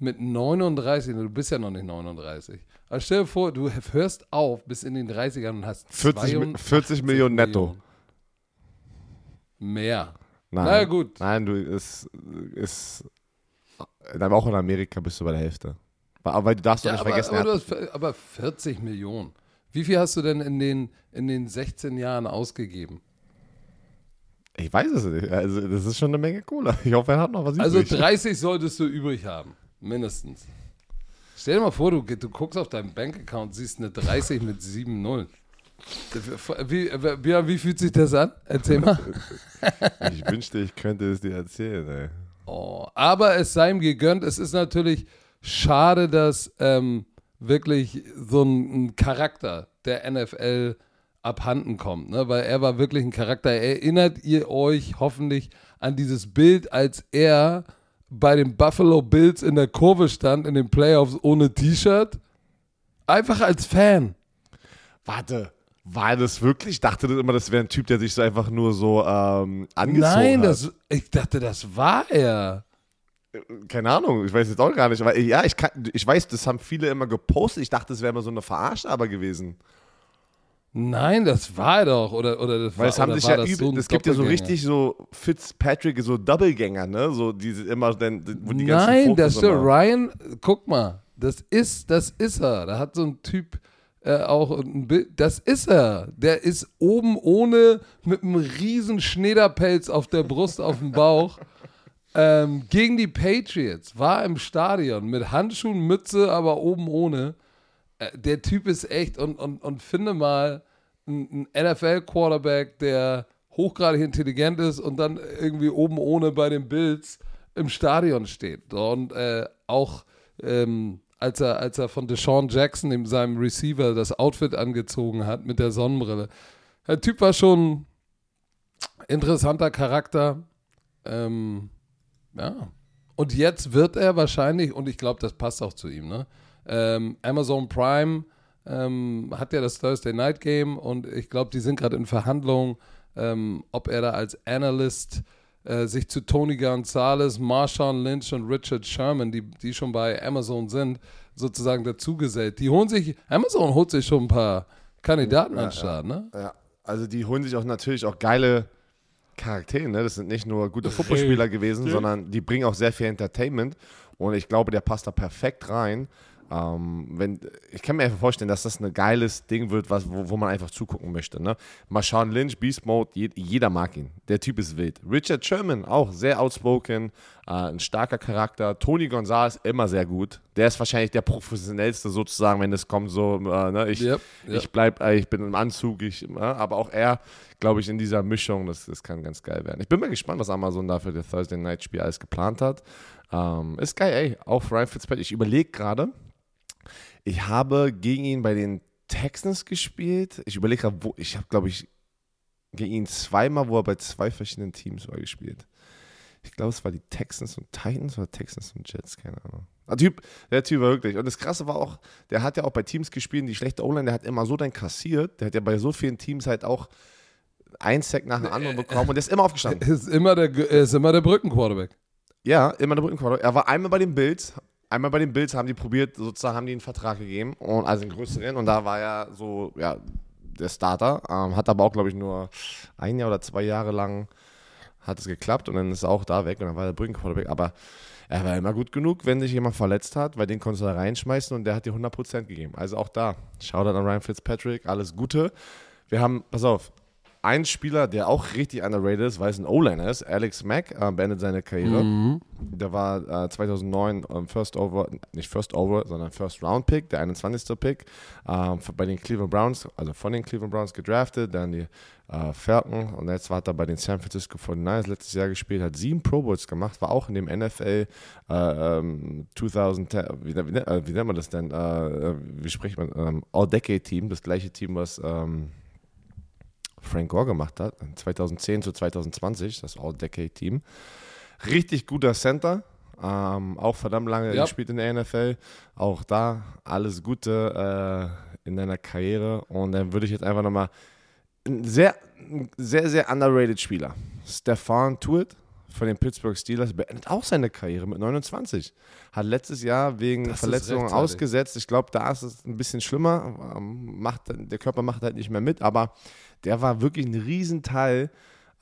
mit 0.00 0.20
39, 0.20 1.14
du 1.14 1.28
bist 1.28 1.50
ja 1.50 1.58
noch 1.58 1.70
nicht 1.70 1.84
39. 1.84 2.60
Aber 2.88 3.00
stell 3.00 3.20
dir 3.20 3.26
vor, 3.26 3.52
du 3.52 3.70
hörst 3.92 4.26
auf 4.32 4.64
bis 4.64 4.82
in 4.82 4.94
den 4.94 5.10
30ern 5.10 5.50
und 5.50 5.66
hast 5.66 5.86
40, 5.92 6.22
Mi- 6.34 6.38
82 6.56 6.60
40 6.66 7.02
Millionen 7.02 7.34
netto. 7.36 7.76
Mehr. 9.58 10.14
Nein. 10.50 10.64
Na 10.64 10.78
ja, 10.78 10.84
gut. 10.84 11.20
Nein, 11.20 11.46
du 11.46 11.52
ist, 11.54 12.08
ist 12.54 13.04
dann 14.14 14.32
auch 14.32 14.46
in 14.46 14.54
Amerika 14.54 15.00
bist 15.00 15.20
du 15.20 15.24
bei 15.24 15.32
der 15.32 15.40
Hälfte. 15.40 15.76
Aber 16.22 16.54
du 16.54 16.62
darfst 16.62 16.84
doch 16.84 16.88
Ja, 16.90 16.92
nicht 16.94 17.00
aber, 17.02 17.10
vergessen, 17.10 17.34
aber, 17.36 17.48
er 17.50 17.54
hast, 17.54 17.94
aber 17.94 18.14
40 18.14 18.82
Millionen. 18.82 19.32
Wie 19.72 19.84
viel 19.84 19.98
hast 19.98 20.16
du 20.16 20.22
denn 20.22 20.40
in 20.40 20.58
den, 20.58 20.90
in 21.12 21.28
den 21.28 21.48
16 21.48 21.96
Jahren 21.96 22.26
ausgegeben? 22.26 23.00
ich 24.56 24.70
weiß 24.70 24.88
es 24.92 25.04
nicht. 25.04 25.30
Also 25.30 25.66
das 25.66 25.86
ist 25.86 25.96
schon 25.96 26.10
eine 26.10 26.18
Menge 26.18 26.42
Kohle. 26.42 26.76
Ich 26.84 26.92
hoffe, 26.92 27.12
er 27.12 27.20
hat 27.20 27.30
noch 27.32 27.44
was 27.46 27.58
Also 27.58 27.78
übrig. 27.78 27.98
30 27.98 28.38
solltest 28.38 28.78
du 28.80 28.84
übrig 28.84 29.24
haben. 29.24 29.54
Mindestens. 29.80 30.46
Stell 31.36 31.54
dir 31.56 31.60
mal 31.62 31.70
vor, 31.70 31.90
du, 31.90 32.02
du 32.02 32.28
guckst 32.28 32.58
auf 32.58 32.68
deinen 32.68 32.92
Bankaccount, 32.92 33.54
siehst 33.54 33.78
eine 33.78 33.90
30 33.90 34.42
mit 34.42 34.60
7 34.60 35.00
Nullen. 35.00 35.28
Wie, 36.68 36.90
wie, 36.90 37.46
wie 37.48 37.58
fühlt 37.58 37.78
sich 37.78 37.92
das 37.92 38.12
an? 38.12 38.32
Erzähl 38.44 38.80
mal. 38.80 38.98
Ich 40.12 40.26
wünschte, 40.26 40.58
ich 40.58 40.74
könnte 40.74 41.10
es 41.10 41.20
dir 41.20 41.34
erzählen. 41.34 41.86
Ey. 41.88 42.08
Oh, 42.46 42.86
aber 42.94 43.36
es 43.36 43.52
sei 43.52 43.70
ihm 43.70 43.80
gegönnt. 43.80 44.24
Es 44.24 44.38
ist 44.38 44.52
natürlich 44.52 45.06
schade, 45.42 46.08
dass 46.08 46.52
ähm, 46.58 47.04
wirklich 47.38 48.04
so 48.16 48.42
ein, 48.42 48.86
ein 48.86 48.96
Charakter 48.96 49.68
der 49.84 50.10
NFL 50.10 50.76
abhanden 51.22 51.76
kommt, 51.76 52.10
ne? 52.10 52.28
weil 52.28 52.44
er 52.44 52.62
war 52.62 52.78
wirklich 52.78 53.04
ein 53.04 53.10
Charakter. 53.10 53.50
Erinnert 53.50 54.24
ihr 54.24 54.50
euch 54.50 54.98
hoffentlich 54.98 55.50
an 55.78 55.96
dieses 55.96 56.32
Bild, 56.32 56.72
als 56.72 57.04
er 57.12 57.64
bei 58.10 58.36
den 58.36 58.56
Buffalo 58.56 59.00
Bills 59.00 59.42
in 59.42 59.54
der 59.54 59.68
Kurve 59.68 60.08
stand, 60.08 60.46
in 60.46 60.54
den 60.54 60.68
Playoffs 60.68 61.16
ohne 61.22 61.52
T-Shirt? 61.54 62.18
Einfach 63.06 63.40
als 63.40 63.66
Fan. 63.66 64.14
Warte, 65.04 65.52
war 65.84 66.16
das 66.16 66.42
wirklich? 66.42 66.74
Ich 66.74 66.80
dachte 66.80 67.06
immer, 67.06 67.32
das 67.32 67.50
wäre 67.50 67.64
ein 67.64 67.68
Typ, 67.68 67.86
der 67.86 67.98
sich 67.98 68.12
so 68.12 68.22
einfach 68.22 68.50
nur 68.50 68.72
so 68.72 69.04
ähm, 69.04 69.66
angezogen 69.74 70.00
Nein, 70.00 70.38
hat. 70.40 70.46
das, 70.46 70.72
ich 70.88 71.10
dachte, 71.10 71.40
das 71.40 71.74
war 71.74 72.10
er. 72.10 72.64
Keine 73.68 73.90
Ahnung, 73.90 74.24
ich 74.24 74.32
weiß 74.32 74.48
jetzt 74.48 74.60
auch 74.60 74.74
gar 74.74 74.88
nicht. 74.88 75.00
Aber 75.00 75.16
ja, 75.16 75.44
ich, 75.44 75.56
kann, 75.56 75.70
ich 75.92 76.04
weiß, 76.04 76.28
das 76.28 76.46
haben 76.46 76.58
viele 76.58 76.88
immer 76.88 77.06
gepostet. 77.06 77.62
Ich 77.62 77.70
dachte, 77.70 77.92
das 77.92 78.00
wäre 78.00 78.10
immer 78.10 78.22
so 78.22 78.30
eine 78.30 78.42
Verarsche 78.42 78.88
aber 78.88 79.06
gewesen. 79.08 79.56
Nein, 80.72 81.24
das 81.24 81.56
war 81.56 81.80
er 81.80 81.84
doch. 81.86 82.12
Oder, 82.12 82.40
oder 82.40 82.64
das 82.64 82.78
Weil 82.78 82.84
war, 82.84 82.88
es 82.88 82.98
haben 83.00 83.10
oder 83.10 83.20
sich 83.20 83.24
war 83.24 83.36
ja 83.38 83.42
das 83.42 83.50
übel, 83.50 83.72
so 83.72 83.76
es 83.78 83.88
gibt 83.88 84.06
ja 84.06 84.12
so 84.12 84.22
richtig 84.22 84.62
so 84.62 85.08
Fitzpatrick, 85.10 86.00
so 86.00 86.16
Doppelgänger, 86.16 86.86
ne? 86.86 87.10
So 87.12 87.32
diese 87.32 87.64
immer, 87.64 87.92
dann, 87.94 88.22
wo 88.42 88.52
die 88.52 88.64
ganzen 88.66 88.86
Nein, 88.86 89.16
das 89.16 89.36
immer- 89.42 89.52
Ryan, 89.60 90.12
guck 90.40 90.68
mal, 90.68 91.02
das 91.16 91.44
ist, 91.50 91.90
das 91.90 92.10
ist 92.18 92.40
er. 92.40 92.66
Da 92.66 92.78
hat 92.78 92.94
so 92.94 93.02
ein 93.04 93.22
Typ 93.22 93.58
äh, 94.02 94.22
auch 94.22 94.60
ein 94.60 94.86
Bild. 94.86 95.08
Das 95.16 95.40
ist 95.40 95.68
er. 95.68 96.08
Der 96.16 96.44
ist 96.44 96.68
oben 96.78 97.16
ohne 97.16 97.80
mit 98.04 98.22
einem 98.22 98.36
riesen 98.36 99.00
Schneiderpelz 99.00 99.90
auf 99.90 100.06
der 100.06 100.22
Brust, 100.22 100.60
auf 100.60 100.78
dem 100.78 100.92
Bauch. 100.92 101.38
Ähm, 102.14 102.62
gegen 102.70 102.96
die 102.96 103.06
Patriots, 103.06 103.96
war 103.98 104.24
im 104.24 104.36
Stadion 104.36 105.04
mit 105.06 105.30
Handschuhen, 105.30 105.80
Mütze, 105.86 106.30
aber 106.32 106.56
oben 106.58 106.88
ohne. 106.88 107.34
Äh, 108.00 108.18
der 108.18 108.42
Typ 108.42 108.66
ist 108.66 108.90
echt 108.90 109.18
und, 109.18 109.38
und, 109.38 109.62
und 109.62 109.82
finde 109.82 110.14
mal 110.14 110.64
einen 111.06 111.46
NFL-Quarterback, 111.54 112.78
der 112.80 113.26
hochgradig 113.56 114.00
intelligent 114.00 114.58
ist 114.58 114.80
und 114.80 114.96
dann 114.96 115.18
irgendwie 115.18 115.68
oben 115.68 115.98
ohne 115.98 116.32
bei 116.32 116.48
den 116.48 116.68
Bills 116.68 117.18
im 117.54 117.68
Stadion 117.68 118.26
steht. 118.26 118.72
Und 118.72 119.12
äh, 119.12 119.46
auch 119.66 120.04
ähm, 120.42 121.00
als, 121.18 121.40
er, 121.40 121.58
als 121.58 121.78
er 121.78 121.88
von 121.88 122.06
Deshaun 122.06 122.48
Jackson, 122.48 122.90
dem, 122.90 123.06
seinem 123.06 123.36
Receiver, 123.36 123.94
das 123.94 124.18
Outfit 124.18 124.54
angezogen 124.54 125.26
hat 125.26 125.44
mit 125.44 125.58
der 125.58 125.70
Sonnenbrille. 125.70 126.28
Der 126.86 127.00
Typ 127.00 127.20
war 127.20 127.32
schon 127.32 127.86
interessanter 129.08 129.70
Charakter. 129.70 130.42
Ähm, 131.04 131.70
ja. 132.34 132.68
Und 133.16 133.34
jetzt 133.34 133.72
wird 133.72 133.96
er 133.96 134.16
wahrscheinlich, 134.16 134.72
und 134.72 134.88
ich 134.88 134.96
glaube, 134.96 135.20
das 135.20 135.34
passt 135.34 135.62
auch 135.62 135.74
zu 135.74 135.88
ihm, 135.88 136.08
ne? 136.08 136.26
Ähm, 136.66 137.16
Amazon 137.22 137.68
Prime 137.68 138.24
ähm, 138.66 139.32
hat 139.36 139.52
ja 139.52 139.60
das 139.60 139.78
Thursday 139.78 140.12
Night 140.12 140.40
Game 140.40 140.78
und 140.78 141.06
ich 141.06 141.30
glaube, 141.30 141.50
die 141.50 141.60
sind 141.60 141.78
gerade 141.78 141.96
in 141.96 142.06
Verhandlungen, 142.06 142.76
ähm, 143.16 143.64
ob 143.72 143.88
er 143.88 144.02
da 144.02 144.10
als 144.10 144.38
Analyst 144.46 145.22
äh, 145.64 145.86
sich 145.86 146.08
zu 146.08 146.20
Tony 146.20 146.56
Gonzalez, 146.56 147.38
Marshawn 147.38 148.02
Lynch 148.02 148.32
und 148.32 148.48
Richard 148.48 148.86
Sherman, 148.86 149.30
die, 149.32 149.42
die 149.42 149.74
schon 149.74 149.92
bei 149.92 150.22
Amazon 150.22 150.68
sind, 150.68 151.00
sozusagen 151.34 151.84
dazugesellt. 151.84 152.58
Die 152.58 152.70
holen 152.70 152.88
sich, 152.88 153.16
Amazon 153.28 153.74
holt 153.74 153.90
sich 153.90 154.06
schon 154.06 154.24
ein 154.24 154.28
paar 154.28 154.66
Kandidaten 155.02 155.58
an 155.58 155.66
den 155.66 155.72
Start, 155.72 156.06
ne? 156.06 156.28
Ja, 156.34 156.54
also 156.84 157.06
die 157.06 157.24
holen 157.24 157.42
sich 157.42 157.56
auch 157.56 157.64
natürlich 157.64 158.04
auch 158.04 158.18
geile, 158.18 158.68
Charaktere, 159.40 159.88
ne? 159.88 160.02
Das 160.02 160.16
sind 160.16 160.28
nicht 160.28 160.46
nur 160.46 160.70
gute 160.70 160.90
Footballspieler 160.90 161.48
gewesen, 161.48 161.88
sondern 161.88 162.30
die 162.30 162.40
bringen 162.40 162.64
auch 162.64 162.74
sehr 162.74 162.92
viel 162.92 163.06
Entertainment. 163.06 163.74
Und 164.18 164.34
ich 164.34 164.48
glaube, 164.48 164.70
der 164.70 164.82
passt 164.82 165.06
da 165.06 165.10
perfekt 165.10 165.68
rein. 165.70 166.08
Ähm, 166.50 167.06
wenn, 167.12 167.38
ich 167.70 167.80
kann 167.80 167.96
mir 167.96 168.04
einfach 168.04 168.18
vorstellen, 168.18 168.48
dass 168.48 168.64
das 168.64 168.80
ein 168.80 168.92
geiles 168.92 169.46
Ding 169.46 169.70
wird, 169.70 169.88
was, 169.88 170.10
wo, 170.10 170.30
wo 170.30 170.36
man 170.36 170.48
einfach 170.48 170.70
zugucken 170.70 171.12
möchte. 171.12 171.40
Ne? 171.40 171.56
Marshawn 171.88 172.32
Lynch, 172.32 172.58
Beast 172.58 172.84
Mode, 172.84 173.10
je, 173.14 173.30
jeder 173.36 173.70
mag 173.70 173.96
ihn. 173.96 174.10
Der 174.26 174.40
Typ 174.40 174.58
ist 174.58 174.76
wild. 174.76 175.00
Richard 175.08 175.44
Sherman, 175.44 175.84
auch 175.84 176.10
sehr 176.10 176.40
outspoken, 176.40 177.12
äh, 177.46 177.52
ein 177.52 177.78
starker 177.78 178.18
Charakter. 178.18 178.76
Tony 178.80 179.06
Gonzalez, 179.06 179.60
immer 179.62 179.86
sehr 179.86 180.04
gut. 180.04 180.40
Der 180.56 180.66
ist 180.66 180.78
wahrscheinlich 180.80 181.12
der 181.12 181.22
professionellste 181.22 182.10
sozusagen, 182.10 182.60
wenn 182.60 182.72
es 182.72 182.88
kommt, 182.88 183.10
so, 183.10 183.36
äh, 183.36 183.70
ne? 183.70 183.88
ich, 183.88 184.02
yep, 184.02 184.20
yep. 184.48 184.56
ich 184.56 184.70
bleib, 184.70 185.00
äh, 185.00 185.14
ich 185.14 185.28
bin 185.28 185.42
im 185.42 185.54
Anzug, 185.54 186.02
ich, 186.02 186.28
äh, 186.28 186.36
aber 186.36 186.76
auch 186.76 186.90
er, 186.90 187.20
glaube 187.60 187.78
ich, 187.78 187.88
in 187.88 187.96
dieser 187.96 188.24
Mischung, 188.24 188.66
das, 188.66 188.86
das 188.86 189.04
kann 189.04 189.22
ganz 189.22 189.40
geil 189.40 189.64
werden. 189.64 189.80
Ich 189.80 189.88
bin 189.88 190.00
mal 190.00 190.10
gespannt, 190.10 190.40
was 190.40 190.50
Amazon 190.50 190.88
da 190.88 190.98
für 190.98 191.12
das 191.12 191.28
Thursday 191.28 191.58
Night 191.58 191.84
Spiel 191.84 192.00
alles 192.00 192.18
geplant 192.18 192.60
hat. 192.60 192.82
Ähm, 193.32 193.78
ist 193.78 193.94
geil, 193.94 194.12
ey. 194.12 194.36
Auch 194.44 194.68
Ryan 194.70 194.88
Fitzpatrick. 194.88 195.22
Ich 195.22 195.32
überlege 195.32 195.70
gerade, 195.70 196.08
ich 197.24 197.46
habe 197.48 197.92
gegen 197.92 198.24
ihn 198.24 198.42
bei 198.42 198.54
den 198.54 198.80
Texans 199.08 199.64
gespielt. 199.64 200.42
Ich 200.46 200.56
überlege 200.56 200.82
gerade, 200.82 200.98
wo, 201.00 201.14
ich 201.16 201.36
habe, 201.36 201.46
glaube 201.48 201.68
ich, 201.68 201.88
gegen 202.72 202.92
ihn 202.92 203.06
zweimal, 203.06 203.68
wo 203.68 203.78
er 203.78 203.82
bei 203.82 203.96
zwei 203.96 204.30
verschiedenen 204.30 204.72
Teams 204.72 205.08
war, 205.08 205.18
gespielt. 205.18 205.66
Ich 206.42 206.52
glaube, 206.52 206.70
es 206.70 206.84
war 206.84 206.92
die 206.92 207.02
Texans 207.10 207.58
und 207.58 207.70
Titans 207.72 208.16
oder 208.16 208.30
Texans 208.30 208.72
und 208.76 208.90
Jets, 208.90 209.16
keine 209.16 209.44
Ahnung. 209.44 209.66
Der 209.88 209.96
Typ, 209.96 210.22
der 210.50 210.62
Typ 210.62 210.80
war 210.80 210.90
wirklich. 210.90 211.16
Und 211.16 211.24
das 211.24 211.36
Krasse 211.36 211.66
war 211.66 211.76
auch, 211.76 211.98
der 212.30 212.42
hat 212.42 212.56
ja 212.56 212.64
auch 212.64 212.70
bei 212.70 212.82
Teams 212.82 213.10
gespielt, 213.10 213.48
die 213.48 213.54
schlechte 213.54 213.84
O-Line, 213.84 214.04
der 214.04 214.14
hat 214.14 214.24
immer 214.24 214.46
so 214.46 214.56
dann 214.56 214.72
kassiert. 214.72 215.40
Der 215.40 215.46
hat 215.46 215.54
ja 215.54 215.60
bei 215.60 215.78
so 215.78 215.92
vielen 215.92 216.16
Teams 216.16 216.46
halt 216.46 216.64
auch 216.64 216.88
ein 217.78 218.02
Sack 218.02 218.26
nach 218.26 218.40
dem 218.40 218.52
anderen 218.52 218.76
bekommen 218.76 219.08
und 219.08 219.14
der 219.16 219.18
ist 219.18 219.32
immer 219.32 219.44
aufgestanden. 219.44 219.88
Ist 219.92 220.08
immer 220.08 220.34
der, 220.34 220.50
ist 220.50 220.94
immer 220.94 221.12
der 221.12 221.20
Brückenquarterback. 221.20 221.96
Ja, 222.42 222.70
immer 222.70 222.94
der 222.94 223.02
Brückenquarterback. 223.02 223.44
Er 223.44 223.54
war 223.54 223.68
einmal 223.68 223.90
bei 223.90 223.98
den 223.98 224.14
Bills, 224.14 224.54
einmal 224.90 225.10
bei 225.10 225.20
den 225.20 225.32
Bills 225.32 225.54
haben 225.54 225.66
die 225.66 225.74
probiert, 225.74 226.16
sozusagen 226.16 226.56
haben 226.56 226.66
die 226.66 226.72
einen 226.72 226.80
Vertrag 226.80 227.18
gegeben, 227.18 227.54
und, 227.54 227.86
also 227.86 228.02
einen 228.02 228.10
größeren, 228.10 228.56
und 228.56 228.66
da 228.66 228.84
war 228.84 228.98
er 228.98 229.28
so, 229.32 229.72
ja, 229.76 229.96
der 230.58 230.68
Starter, 230.68 231.22
ähm, 231.30 231.56
hat 231.56 231.68
aber 231.68 231.84
auch, 231.84 231.92
glaube 231.92 232.10
ich, 232.10 232.14
nur 232.14 232.50
ein 232.98 233.18
Jahr 233.18 233.28
oder 233.28 233.40
zwei 233.40 233.62
Jahre 233.62 233.92
lang 233.92 234.28
hat 235.00 235.18
es 235.18 235.26
geklappt 235.26 235.68
und 235.70 235.76
dann 235.76 235.90
ist 235.92 236.02
er 236.02 236.10
auch 236.10 236.24
da 236.24 236.44
weg 236.44 236.60
und 236.60 236.66
dann 236.66 236.76
war 236.76 236.84
der 236.84 236.92
Brückenquarterback, 236.92 237.48
aber 237.48 237.72
er 238.28 238.44
war 238.44 238.56
immer 238.56 238.72
gut 238.72 238.92
genug, 238.92 239.24
wenn 239.24 239.40
sich 239.40 239.52
jemand 239.52 239.74
verletzt 239.74 240.14
hat, 240.14 240.36
weil 240.36 240.46
den 240.46 240.60
konntest 240.60 240.82
du 240.82 240.86
da 240.86 240.92
reinschmeißen 240.92 241.56
und 241.56 241.64
der 241.64 241.74
hat 241.74 241.86
dir 241.86 241.92
100% 241.92 242.42
gegeben. 242.42 242.74
Also 242.76 242.96
auch 242.96 243.08
da, 243.08 243.34
Shoutout 243.60 243.96
an 243.96 244.04
Ryan 244.04 244.20
Fitzpatrick, 244.20 244.86
alles 244.86 245.16
Gute. 245.16 245.52
Wir 246.08 246.20
haben, 246.20 246.44
pass 246.50 246.62
auf, 246.62 246.92
ein 247.42 247.64
Spieler, 247.64 248.06
der 248.06 248.28
auch 248.28 248.54
richtig 248.54 248.82
underrated 248.82 249.26
ist, 249.26 249.40
weil 249.40 249.50
es 249.50 249.58
ein 249.58 249.66
O-Liner 249.66 250.10
ist, 250.10 250.22
Alex 250.22 250.62
Mack, 250.62 250.90
äh, 250.92 251.10
beendet 251.10 251.40
seine 251.40 251.62
Karriere. 251.62 252.04
Mhm. 252.04 252.40
Der 252.60 252.92
war 252.92 253.44
äh, 253.44 253.48
2009 253.48 254.26
ähm, 254.28 254.46
First 254.46 254.76
Over, 254.76 255.08
nicht 255.32 255.48
First 255.48 255.72
Over, 255.72 256.04
sondern 256.06 256.30
First 256.30 256.62
Round 256.62 256.84
Pick, 256.86 257.08
der 257.08 257.20
21. 257.20 257.78
Pick, 257.80 258.04
äh, 258.46 258.76
bei 258.94 259.06
den 259.06 259.18
Cleveland 259.18 259.50
Browns, 259.50 259.88
also 259.96 260.12
von 260.12 260.34
den 260.34 260.42
Cleveland 260.42 260.70
Browns 260.70 260.92
gedraftet, 260.92 261.54
dann 261.54 261.72
die 261.72 261.86
äh, 262.28 262.52
Falcon 262.52 263.14
und 263.14 263.28
jetzt 263.28 263.48
hat 263.48 263.66
er 263.68 263.74
bei 263.74 263.86
den 263.86 263.96
San 263.96 264.20
Francisco 264.20 264.58
49ers 264.58 265.08
letztes 265.08 265.32
Jahr 265.32 265.48
gespielt, 265.48 265.82
hat 265.82 265.96
sieben 265.96 266.22
Pro 266.22 266.42
Bowls 266.42 266.66
gemacht, 266.66 267.00
war 267.00 267.10
auch 267.10 267.30
in 267.30 267.34
dem 267.34 267.46
NFL 267.46 268.06
äh, 268.50 268.98
ähm, 268.98 269.46
2010, 269.54 270.24
wie, 270.42 270.54
wie, 270.54 270.78
äh, 270.78 271.06
wie, 271.06 271.12
nennt 271.12 271.26
man 271.26 271.36
das 271.36 271.48
denn, 271.48 271.70
äh, 271.70 272.34
wie 272.62 272.68
spricht 272.68 272.98
man, 272.98 273.10
ähm, 273.16 273.44
All-Decade-Team, 273.52 274.28
das 274.28 274.42
gleiche 274.42 274.70
Team, 274.70 274.94
was 274.94 275.20
ähm, 275.24 275.70
Frank 277.00 277.30
Gore 277.30 277.46
gemacht 277.46 277.80
hat, 277.80 277.94
2010 278.16 278.82
zu 278.82 278.92
2020, 278.92 279.80
das 279.80 279.98
All-Decade-Team. 279.98 280.82
Richtig 281.66 282.06
guter 282.06 282.32
Center, 282.34 282.82
ähm, 283.22 283.78
auch 283.78 283.96
verdammt 283.96 284.28
lange 284.28 284.54
ja. 284.54 284.62
gespielt 284.62 284.90
in 284.90 284.96
der 284.96 285.12
NFL. 285.12 285.56
Auch 285.94 286.24
da 286.24 286.62
alles 286.84 287.22
Gute 287.22 288.32
äh, 288.64 288.68
in 288.68 288.76
deiner 288.76 288.98
Karriere. 288.98 289.62
Und 289.66 289.92
dann 289.92 290.12
würde 290.12 290.26
ich 290.26 290.32
jetzt 290.32 290.44
einfach 290.44 290.62
nochmal 290.62 290.88
ein 291.66 291.84
sehr, 291.84 292.14
sehr, 292.76 293.08
sehr 293.08 293.30
underrated 293.30 293.80
Spieler. 293.80 294.14
Stefan 294.46 295.20
Tuitt 295.20 295.56
von 295.92 296.06
den 296.06 296.16
Pittsburgh 296.16 296.56
Steelers 296.56 296.92
beendet 296.92 297.28
auch 297.28 297.44
seine 297.44 297.70
Karriere 297.70 298.06
mit 298.06 298.18
29. 298.18 298.94
Hat 299.32 299.46
letztes 299.46 299.82
Jahr 299.82 300.20
wegen 300.20 300.44
das 300.48 300.60
Verletzungen 300.60 301.12
ausgesetzt. 301.12 301.76
Ich 301.76 301.86
glaube, 301.86 302.08
da 302.12 302.30
ist 302.30 302.42
es 302.42 302.64
ein 302.64 302.76
bisschen 302.76 303.00
schlimmer. 303.00 303.74
Ähm, 303.76 304.20
macht, 304.20 304.42
der 304.48 304.78
Körper 304.78 305.02
macht 305.02 305.22
halt 305.22 305.36
nicht 305.36 305.50
mehr 305.50 305.60
mit, 305.60 305.82
aber 305.82 306.14
der 306.64 306.80
war 306.80 307.00
wirklich 307.00 307.26
ein 307.26 307.34
Riesenteil 307.34 308.30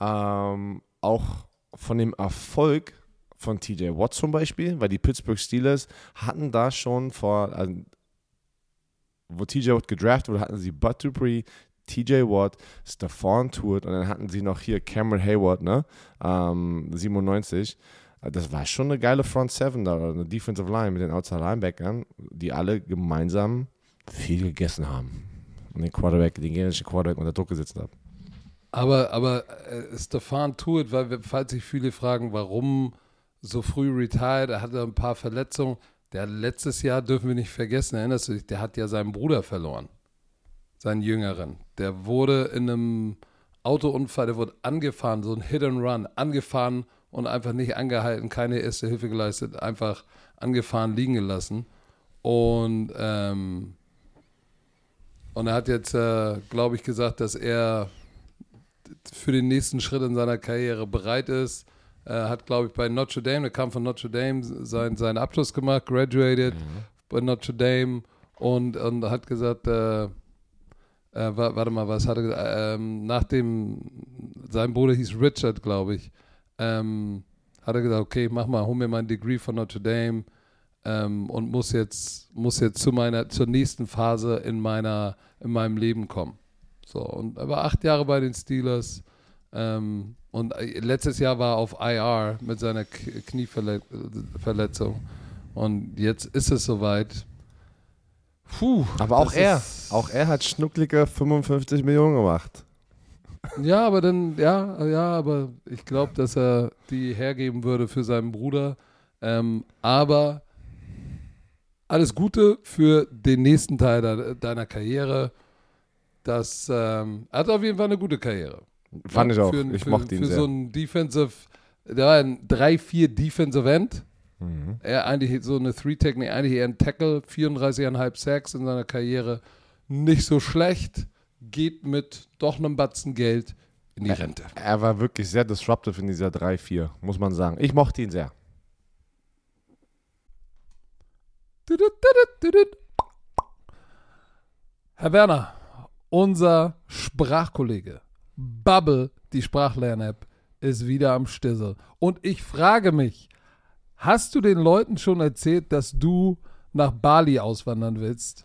ähm, 0.00 0.82
auch 1.00 1.46
von 1.74 1.98
dem 1.98 2.14
Erfolg 2.14 2.94
von 3.36 3.60
TJ 3.60 3.90
Watt 3.90 4.14
zum 4.14 4.30
Beispiel, 4.30 4.80
weil 4.80 4.88
die 4.88 4.98
Pittsburgh 4.98 5.38
Steelers 5.38 5.86
hatten 6.14 6.50
da 6.50 6.70
schon 6.70 7.10
vor, 7.10 7.52
also, 7.52 7.72
wo 9.28 9.44
TJ 9.44 9.70
Watt 9.70 9.88
gedraftet 9.88 10.28
wurde, 10.28 10.40
hatten 10.40 10.58
sie 10.58 10.72
Bud 10.72 11.04
Dupree, 11.04 11.44
TJ 11.88 12.22
Watt, 12.22 12.56
Stephon 12.84 13.50
Tuitt 13.50 13.84
und 13.84 13.92
dann 13.92 14.06
hatten 14.06 14.28
sie 14.28 14.42
noch 14.42 14.60
hier 14.60 14.80
Cameron 14.80 15.24
Hayward, 15.24 15.62
ne? 15.62 15.84
Ähm, 16.22 16.90
97. 16.92 17.76
Das 18.20 18.50
war 18.50 18.66
schon 18.66 18.86
eine 18.86 18.98
geile 18.98 19.22
Front 19.22 19.52
Seven 19.52 19.84
da, 19.84 19.96
eine 19.96 20.24
Defensive 20.24 20.70
Line 20.70 20.90
mit 20.90 21.02
den 21.02 21.10
Outside 21.10 21.40
Linebackern, 21.40 22.04
die 22.18 22.52
alle 22.52 22.80
gemeinsam 22.80 23.68
viel 24.10 24.42
gegessen 24.42 24.88
haben 24.88 25.24
und 25.74 25.82
den 25.82 25.92
Quarterback, 25.92 26.34
den 26.34 26.52
generischen 26.52 26.86
Quarterback 26.86 27.18
unter 27.18 27.32
Druck 27.32 27.48
gesetzt 27.48 27.76
haben. 27.76 27.92
Aber, 28.70 29.12
aber 29.12 29.44
äh, 29.70 29.96
Stefan 29.96 30.56
Tuitt, 30.56 30.92
weil 30.92 31.22
falls 31.22 31.52
sich 31.52 31.64
viele 31.64 31.92
fragen, 31.92 32.32
warum 32.32 32.92
so 33.40 33.62
früh 33.62 33.90
retired, 33.90 34.50
er 34.50 34.60
hatte 34.62 34.82
ein 34.82 34.94
paar 34.94 35.14
Verletzungen. 35.14 35.76
Der 36.12 36.26
letztes 36.26 36.82
Jahr 36.82 37.02
dürfen 37.02 37.28
wir 37.28 37.34
nicht 37.34 37.50
vergessen, 37.50 37.96
erinnerst 37.96 38.28
du 38.28 38.32
dich, 38.32 38.46
der 38.46 38.60
hat 38.60 38.76
ja 38.76 38.88
seinen 38.88 39.12
Bruder 39.12 39.42
verloren. 39.42 39.88
Seinen 40.78 41.02
Jüngeren. 41.02 41.56
Der 41.76 42.06
wurde 42.06 42.44
in 42.54 42.70
einem 42.70 43.16
Autounfall, 43.62 44.26
der 44.26 44.36
wurde 44.36 44.54
angefahren, 44.62 45.22
so 45.22 45.34
ein 45.34 45.42
Hit 45.42 45.62
and 45.62 45.80
Run, 45.80 46.08
angefahren 46.14 46.84
und 47.10 47.26
einfach 47.26 47.52
nicht 47.52 47.76
angehalten, 47.76 48.28
keine 48.28 48.58
erste 48.58 48.88
Hilfe 48.88 49.08
geleistet, 49.08 49.60
einfach 49.60 50.04
angefahren 50.36 50.96
liegen 50.96 51.14
gelassen. 51.14 51.66
Und 52.22 52.92
ähm, 52.96 53.74
und 55.38 55.46
er 55.46 55.54
hat 55.54 55.68
jetzt, 55.68 55.94
äh, 55.94 56.40
glaube 56.50 56.74
ich, 56.74 56.82
gesagt, 56.82 57.20
dass 57.20 57.36
er 57.36 57.88
für 59.12 59.30
den 59.30 59.46
nächsten 59.46 59.80
Schritt 59.80 60.02
in 60.02 60.16
seiner 60.16 60.36
Karriere 60.36 60.84
bereit 60.84 61.28
ist. 61.28 61.64
Er 62.04 62.28
hat, 62.28 62.44
glaube 62.44 62.66
ich, 62.66 62.72
bei 62.72 62.88
Notre 62.88 63.22
Dame, 63.22 63.46
er 63.46 63.50
kam 63.50 63.70
von 63.70 63.84
Notre 63.84 64.10
Dame, 64.10 64.42
sein, 64.42 64.96
seinen 64.96 65.16
Abschluss 65.16 65.52
gemacht, 65.52 65.86
graduated 65.86 66.54
mhm. 66.54 66.84
bei 67.08 67.20
Notre 67.20 67.54
Dame 67.54 68.02
und, 68.36 68.76
und 68.76 69.04
hat 69.04 69.28
gesagt, 69.28 69.68
äh, 69.68 70.08
äh, 71.12 71.30
warte 71.34 71.70
mal, 71.70 71.88
was 71.88 72.06
hat 72.06 72.16
er 72.16 72.22
gesagt? 72.22 72.54
Ähm, 72.56 73.06
nach 73.06 73.24
dem, 73.24 73.80
sein 74.50 74.72
Bruder 74.72 74.94
hieß 74.94 75.20
Richard, 75.20 75.62
glaube 75.62 75.96
ich, 75.96 76.10
ähm, 76.58 77.24
hat 77.62 77.74
er 77.74 77.82
gesagt, 77.82 78.00
okay, 78.00 78.28
mach 78.30 78.46
mal, 78.46 78.64
hol 78.64 78.74
mir 78.74 78.88
mein 78.88 79.06
Degree 79.06 79.38
von 79.38 79.54
Notre 79.54 79.80
Dame 79.80 80.24
ähm, 80.84 81.28
und 81.30 81.50
muss 81.50 81.72
jetzt, 81.72 82.34
muss 82.34 82.60
jetzt 82.60 82.80
zu 82.80 82.92
meiner, 82.92 83.28
zur 83.28 83.46
nächsten 83.46 83.86
Phase 83.86 84.36
in 84.36 84.60
meiner, 84.60 85.16
in 85.40 85.50
meinem 85.50 85.76
Leben 85.76 86.08
kommen. 86.08 86.38
So, 86.86 87.00
und 87.00 87.36
er 87.36 87.48
war 87.48 87.64
acht 87.64 87.84
Jahre 87.84 88.06
bei 88.06 88.20
den 88.20 88.32
Steelers. 88.32 89.02
Ähm, 89.52 90.14
und 90.30 90.54
äh, 90.54 90.80
letztes 90.80 91.18
Jahr 91.18 91.38
war 91.38 91.54
er 91.54 91.58
auf 91.58 91.76
IR 91.80 92.38
mit 92.40 92.58
seiner 92.58 92.84
Knieverletzung. 92.84 95.00
Und 95.54 95.98
jetzt 95.98 96.26
ist 96.26 96.50
es 96.50 96.64
soweit. 96.64 97.26
Puh, 98.58 98.86
aber 98.98 99.18
auch 99.18 99.32
er, 99.32 99.62
auch 99.90 100.08
er 100.10 100.26
hat 100.26 100.44
schnucklige 100.44 101.06
55 101.06 101.84
Millionen 101.84 102.16
gemacht. 102.16 102.64
Ja, 103.62 103.86
aber 103.86 104.00
dann, 104.00 104.36
ja, 104.36 104.84
ja, 104.84 105.12
aber 105.12 105.50
ich 105.66 105.84
glaube, 105.84 106.12
dass 106.14 106.36
er 106.36 106.72
die 106.90 107.14
hergeben 107.14 107.64
würde 107.64 107.88
für 107.88 108.04
seinen 108.04 108.32
Bruder. 108.32 108.76
Ähm, 109.20 109.64
aber 109.82 110.42
alles 111.88 112.14
Gute 112.14 112.58
für 112.62 113.06
den 113.10 113.42
nächsten 113.42 113.78
Teil 113.78 114.02
de 114.02 114.34
deiner 114.34 114.66
Karriere. 114.66 115.32
Das 116.22 116.70
ähm, 116.70 117.26
hat 117.32 117.48
auf 117.48 117.62
jeden 117.62 117.78
Fall 117.78 117.86
eine 117.86 117.98
gute 117.98 118.18
Karriere. 118.18 118.62
Fand 119.06 119.32
ich 119.32 119.38
auch. 119.38 119.50
Für, 119.50 119.74
ich 119.74 119.84
für, 119.84 119.90
mochte 119.90 120.14
ihn 120.14 120.22
für 120.22 120.26
sehr. 120.26 120.36
so 120.36 120.44
ein 120.44 120.70
Defensive, 120.72 121.32
der 121.84 122.04
war 122.04 122.16
ein 122.16 122.46
3-4 122.46 123.08
Defensive 123.08 123.70
End. 123.70 124.04
Mhm. 124.40 124.78
Er 124.80 125.06
eigentlich 125.06 125.42
so 125.42 125.56
eine 125.56 125.74
Three-Technik, 125.74 126.30
eigentlich 126.30 126.54
eher 126.54 126.64
ein 126.64 126.78
Tackle, 126.78 127.20
34,5 127.20 128.16
Sacks 128.16 128.54
in 128.54 128.64
seiner 128.64 128.84
Karriere. 128.84 129.40
Nicht 129.88 130.24
so 130.24 130.38
schlecht, 130.40 131.06
geht 131.40 131.84
mit 131.84 132.28
doch 132.38 132.58
einem 132.58 132.76
Batzen 132.76 133.14
Geld 133.14 133.54
in 133.94 134.04
die 134.04 134.10
Rente. 134.10 134.44
Er, 134.54 134.64
er 134.64 134.80
war 134.80 135.00
wirklich 135.00 135.28
sehr 135.28 135.44
disruptive 135.44 136.00
in 136.00 136.06
dieser 136.06 136.28
3-4, 136.28 136.90
muss 137.00 137.18
man 137.18 137.32
sagen. 137.32 137.56
Ich 137.60 137.74
mochte 137.74 138.02
ihn 138.02 138.10
sehr. 138.10 138.32
Herr 144.94 145.12
Werner, 145.12 145.54
unser 146.08 146.76
Sprachkollege 146.86 148.00
Bubble, 148.36 149.10
die 149.32 149.42
Sprachlern-App, 149.42 150.26
ist 150.60 150.86
wieder 150.86 151.12
am 151.12 151.26
Stissel. 151.26 151.76
Und 151.98 152.18
ich 152.22 152.42
frage 152.42 152.92
mich, 152.92 153.28
hast 153.98 154.34
du 154.34 154.40
den 154.40 154.58
Leuten 154.58 154.96
schon 154.96 155.20
erzählt, 155.20 155.72
dass 155.72 155.92
du 155.92 156.38
nach 156.72 156.92
Bali 156.92 157.38
auswandern 157.38 158.00
willst? 158.00 158.44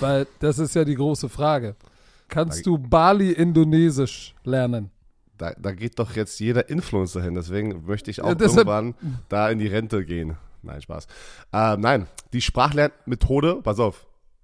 Weil 0.00 0.26
das 0.40 0.58
ist 0.58 0.74
ja 0.74 0.84
die 0.84 0.96
große 0.96 1.28
Frage. 1.28 1.76
Kannst 2.28 2.66
du 2.66 2.78
Bali-Indonesisch 2.78 4.34
lernen? 4.42 4.90
Da, 5.38 5.52
da 5.58 5.72
geht 5.72 5.98
doch 5.98 6.16
jetzt 6.16 6.40
jeder 6.40 6.68
Influencer 6.68 7.22
hin, 7.22 7.34
deswegen 7.34 7.84
möchte 7.86 8.10
ich 8.10 8.22
auch 8.22 8.28
Ja, 8.28 8.40
irgendwann 8.40 8.94
da 9.28 9.50
in 9.50 9.58
die 9.58 9.66
Rente 9.66 10.04
gehen. 10.04 10.36
Nein, 10.62 10.80
Spaß. 10.80 11.06
Ähm, 11.52 11.80
nein, 11.80 12.06
die 12.32 12.40
Sprachlernmethode, 12.40 13.60
pass 13.62 13.80
auf, 13.80 14.06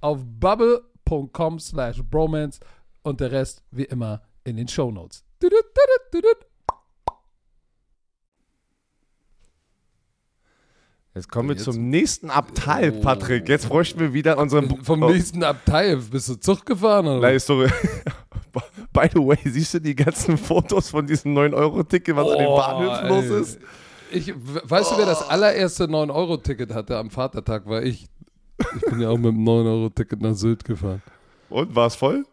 auf 0.00 0.20
bubble.com 0.24 1.58
slash 1.60 2.02
bromance 2.02 2.60
und 3.02 3.20
der 3.20 3.32
Rest 3.32 3.62
wie 3.70 3.84
immer 3.84 4.22
in 4.44 4.56
den 4.56 4.68
Shownotes. 4.68 5.24
Jetzt 11.14 11.30
kommen 11.30 11.48
wir 11.48 11.56
Jetzt- 11.56 11.64
zum 11.64 11.88
nächsten 11.90 12.30
Abteil, 12.30 12.92
Oh. 12.96 13.00
Patrick. 13.00 13.48
Jetzt 13.48 13.68
bräuchten 13.68 13.98
wir 13.98 14.12
wieder 14.12 14.38
unseren. 14.38 14.84
Vom 14.84 15.02
oh, 15.02 15.10
nächsten 15.10 15.42
Abteil 15.42 15.96
bist 15.96 16.28
du 16.28 16.36
Zug 16.36 16.64
gefahren 16.64 17.06
oder? 17.06 17.20
Nein, 17.20 17.38
sorry. 17.40 17.68
By 18.92 19.08
the 19.12 19.20
way, 19.20 19.38
siehst 19.44 19.74
du 19.74 19.80
die 19.80 19.94
ganzen 19.94 20.36
Fotos 20.38 20.90
von 20.90 21.06
diesem 21.06 21.36
9-Euro-Ticket, 21.36 22.16
was 22.16 22.30
an 22.30 22.38
den 22.38 22.46
Oh, 22.46 22.56
Bahnhöfen 22.56 23.08
los 23.30 23.40
ist? 23.48 23.58
Ich, 24.10 24.28
we- 24.28 24.62
weißt 24.64 24.92
du, 24.92 24.98
wer 24.98 25.06
das 25.06 25.28
allererste 25.28 25.84
9-Euro-Ticket 25.84 26.72
hatte 26.72 26.96
am 26.96 27.10
Vatertag, 27.10 27.66
war 27.66 27.82
ich. 27.82 28.06
Ich 28.76 28.82
bin 28.90 29.00
ja 29.00 29.08
auch 29.10 29.16
mit 29.16 29.26
dem 29.26 29.44
9-Euro-Ticket 29.44 30.20
nach 30.20 30.34
Sylt 30.34 30.64
gefahren. 30.64 31.02
Und 31.48 31.74
war 31.74 31.86
es 31.86 31.94
voll? 31.94 32.24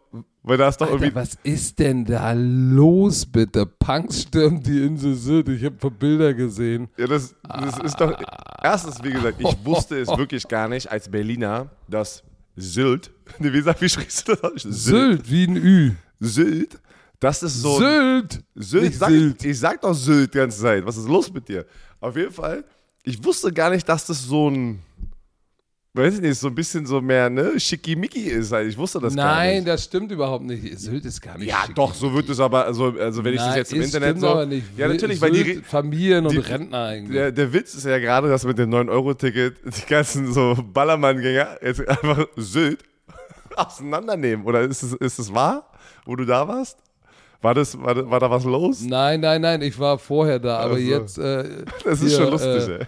Weil 0.43 0.57
da 0.57 0.69
ist 0.69 0.77
doch 0.77 0.85
Alter, 0.87 1.01
irgendwie. 1.05 1.15
was 1.15 1.37
ist 1.43 1.79
denn 1.79 2.05
da 2.05 2.31
los, 2.33 3.25
bitte? 3.25 3.65
Punks 3.65 4.23
stürmt 4.23 4.65
die 4.67 4.83
Insel 4.83 5.15
Sylt. 5.15 5.49
Ich 5.49 5.63
habe 5.63 5.89
Bilder 5.89 6.33
gesehen. 6.33 6.87
Ja, 6.97 7.07
das, 7.07 7.35
das 7.43 7.79
ist 7.79 7.95
doch. 7.99 8.13
Erstens, 8.61 9.03
wie 9.03 9.11
gesagt, 9.11 9.39
ich 9.39 9.65
wusste 9.65 9.99
es 9.99 10.07
wirklich 10.17 10.47
gar 10.47 10.67
nicht 10.67 10.91
als 10.91 11.09
Berliner, 11.09 11.69
dass 11.87 12.23
Sylt. 12.55 13.11
Nee, 13.39 13.51
wie, 13.51 13.61
sag, 13.61 13.81
wie 13.81 13.89
schriebst 13.89 14.27
du 14.27 14.35
das? 14.35 14.61
Sylt, 14.61 15.29
wie 15.31 15.45
ein 15.47 15.57
Ü. 15.57 15.91
Sylt. 16.19 16.79
Das 17.19 17.41
ist 17.41 17.61
so. 17.61 17.79
Sylt! 17.79 18.43
Sylt, 18.53 18.83
Nicht 18.83 18.99
sag 18.99 19.09
Sylt. 19.09 19.43
Ich, 19.43 19.49
ich 19.51 19.59
sag 19.59 19.81
doch 19.81 19.93
Sylt 19.95 20.33
die 20.33 20.37
ganze 20.37 20.61
Zeit. 20.61 20.85
Was 20.85 20.95
ist 20.95 21.07
los 21.07 21.33
mit 21.33 21.47
dir? 21.49 21.65
Auf 21.99 22.15
jeden 22.15 22.31
Fall, 22.31 22.63
ich 23.03 23.23
wusste 23.23 23.51
gar 23.51 23.71
nicht, 23.71 23.89
dass 23.89 24.05
das 24.05 24.23
so 24.23 24.49
ein 24.49 24.79
weiß 25.95 26.15
ich 26.15 26.21
nicht, 26.21 26.37
so 26.39 26.47
ein 26.47 26.55
bisschen 26.55 26.85
so 26.85 26.99
mehr, 27.01 27.29
ne, 27.29 27.59
schickimicki 27.59 28.21
ist. 28.29 28.51
Halt. 28.51 28.67
Ich 28.69 28.77
wusste 28.77 28.99
das 28.99 29.13
Nein, 29.15 29.25
gar 29.25 29.53
nicht. 29.55 29.67
das 29.67 29.83
stimmt 29.85 30.11
überhaupt 30.11 30.43
nicht. 30.45 30.77
Sylt 30.79 31.05
ist 31.05 31.21
gar 31.21 31.37
nicht 31.37 31.47
Ja, 31.49 31.63
doch, 31.73 31.93
so 31.93 32.13
wird 32.13 32.27
es 32.29 32.39
aber, 32.39 32.65
also, 32.65 32.93
also 32.99 33.23
wenn 33.23 33.33
ich 33.33 33.39
das 33.39 33.47
Nein, 33.49 33.57
jetzt 33.57 33.73
im 33.73 33.81
Internet 33.81 34.09
stimmt 34.09 34.21
so. 34.21 34.27
aber 34.27 34.45
nicht. 34.45 34.65
Ja, 34.77 34.87
natürlich, 34.87 35.21
weil 35.21 35.31
die, 35.31 35.43
Sylt, 35.43 35.65
Familien 35.65 36.25
und 36.25 36.33
die- 36.33 36.39
Rentner 36.39 36.83
eigentlich. 36.85 37.13
der, 37.13 37.31
der 37.31 37.53
Witz 37.53 37.73
ist 37.75 37.85
ja 37.85 37.97
gerade, 37.99 38.27
dass 38.29 38.43
mit 38.45 38.57
dem 38.57 38.69
9-Euro-Ticket 38.69 39.55
die 39.65 39.85
ganzen 39.89 40.31
so 40.33 40.55
Ballermann-Gänger 40.73 41.57
jetzt 41.63 41.87
einfach 41.87 42.25
Sylt 42.35 42.79
auseinandernehmen. 43.55 44.45
Oder 44.45 44.61
ist 44.61 44.83
es, 44.83 44.93
ist 44.93 45.19
es 45.19 45.33
wahr, 45.33 45.69
wo 46.05 46.15
du 46.15 46.25
da 46.25 46.47
warst? 46.47 46.77
War, 47.41 47.53
das, 47.53 47.79
war, 47.79 47.93
da- 47.93 48.09
war 48.09 48.19
da 48.19 48.29
was 48.31 48.43
los? 48.43 48.81
Nein, 48.81 49.19
nein, 49.19 49.39
nein, 49.41 49.61
ich 49.61 49.77
war 49.77 49.99
vorher 49.99 50.39
da, 50.39 50.57
aber 50.57 50.73
Also, 50.75 50.83
jetzt. 50.85 51.17
Äh, 51.19 51.43
Das 51.83 52.01
ist 52.01 52.09
hier, 52.09 52.17
schon 52.17 52.31
lustig, 52.31 52.67
äh, 52.67 52.79
ey. 52.79 52.85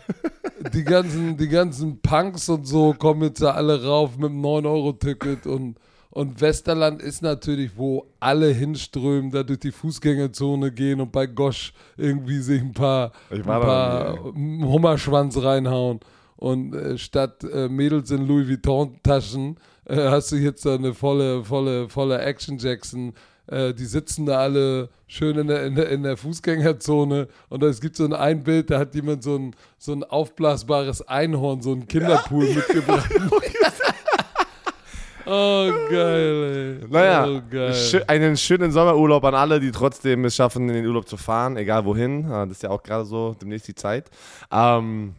Die 0.73 0.83
ganzen, 0.83 1.37
die 1.37 1.47
ganzen 1.47 1.99
Punks 2.01 2.49
und 2.49 2.65
so 2.65 2.93
kommen 2.93 3.23
jetzt 3.23 3.41
da 3.41 3.51
alle 3.51 3.83
rauf 3.83 4.17
mit 4.17 4.29
dem 4.29 4.41
9-Euro-Ticket 4.41 5.45
und, 5.45 5.75
und 6.09 6.41
Westerland 6.41 7.01
ist 7.01 7.21
natürlich, 7.21 7.71
wo 7.75 8.05
alle 8.19 8.47
hinströmen, 8.49 9.31
da 9.31 9.43
durch 9.43 9.59
die 9.59 9.71
Fußgängerzone 9.71 10.71
gehen 10.71 11.01
und 11.01 11.11
bei 11.11 11.27
Gosch 11.27 11.73
irgendwie 11.95 12.39
sich 12.39 12.61
ein 12.61 12.73
paar, 12.73 13.11
ein 13.29 13.43
paar 13.43 14.23
Hummerschwanz 14.33 15.41
reinhauen. 15.41 15.99
Und 16.37 16.75
äh, 16.75 16.97
statt 16.99 17.43
äh, 17.43 17.67
Mädels 17.67 18.11
in 18.11 18.27
Louis 18.27 18.47
Vuitton-Taschen 18.47 19.57
äh, 19.85 19.95
hast 20.09 20.31
du 20.31 20.35
jetzt 20.35 20.65
da 20.65 20.75
eine 20.75 20.93
volle, 20.93 21.43
volle, 21.43 21.89
volle 21.89 22.19
Action 22.19 22.57
Jackson. 22.59 23.13
Äh, 23.47 23.73
die 23.73 23.85
sitzen 23.85 24.25
da 24.25 24.39
alle 24.39 24.89
schön 25.07 25.37
in 25.37 25.47
der, 25.47 25.65
in, 25.65 25.75
der, 25.75 25.89
in 25.89 26.03
der 26.03 26.17
Fußgängerzone 26.17 27.27
und 27.49 27.63
es 27.63 27.79
gibt 27.79 27.95
so 27.95 28.05
ein, 28.05 28.13
ein 28.13 28.43
Bild, 28.43 28.69
da 28.69 28.79
hat 28.79 28.93
jemand 28.93 29.23
so 29.23 29.37
ein, 29.37 29.55
so 29.77 29.93
ein 29.93 30.03
aufblasbares 30.03 31.07
Einhorn, 31.07 31.61
so 31.61 31.73
ein 31.73 31.87
Kinderpool 31.87 32.45
mitgebracht. 32.53 33.09
oh, 35.25 35.71
geil, 35.89 36.79
ey. 36.83 36.87
Naja, 36.89 37.27
oh, 37.27 37.41
geil. 37.49 37.73
einen 38.07 38.35
schönen 38.35 38.71
Sommerurlaub 38.71 39.23
an 39.23 39.35
alle, 39.35 39.59
die 39.59 39.71
trotzdem 39.71 40.25
es 40.25 40.35
schaffen, 40.35 40.67
in 40.67 40.75
den 40.75 40.85
Urlaub 40.85 41.07
zu 41.07 41.17
fahren, 41.17 41.55
egal 41.57 41.85
wohin. 41.85 42.25
Äh, 42.25 42.47
Das 42.47 42.51
ist 42.51 42.63
ja 42.63 42.69
auch 42.69 42.83
gerade 42.83 43.05
so 43.05 43.35
demnächst 43.41 43.67
die 43.67 43.75
Zeit. 43.75 44.09
Ähm, 44.51 45.15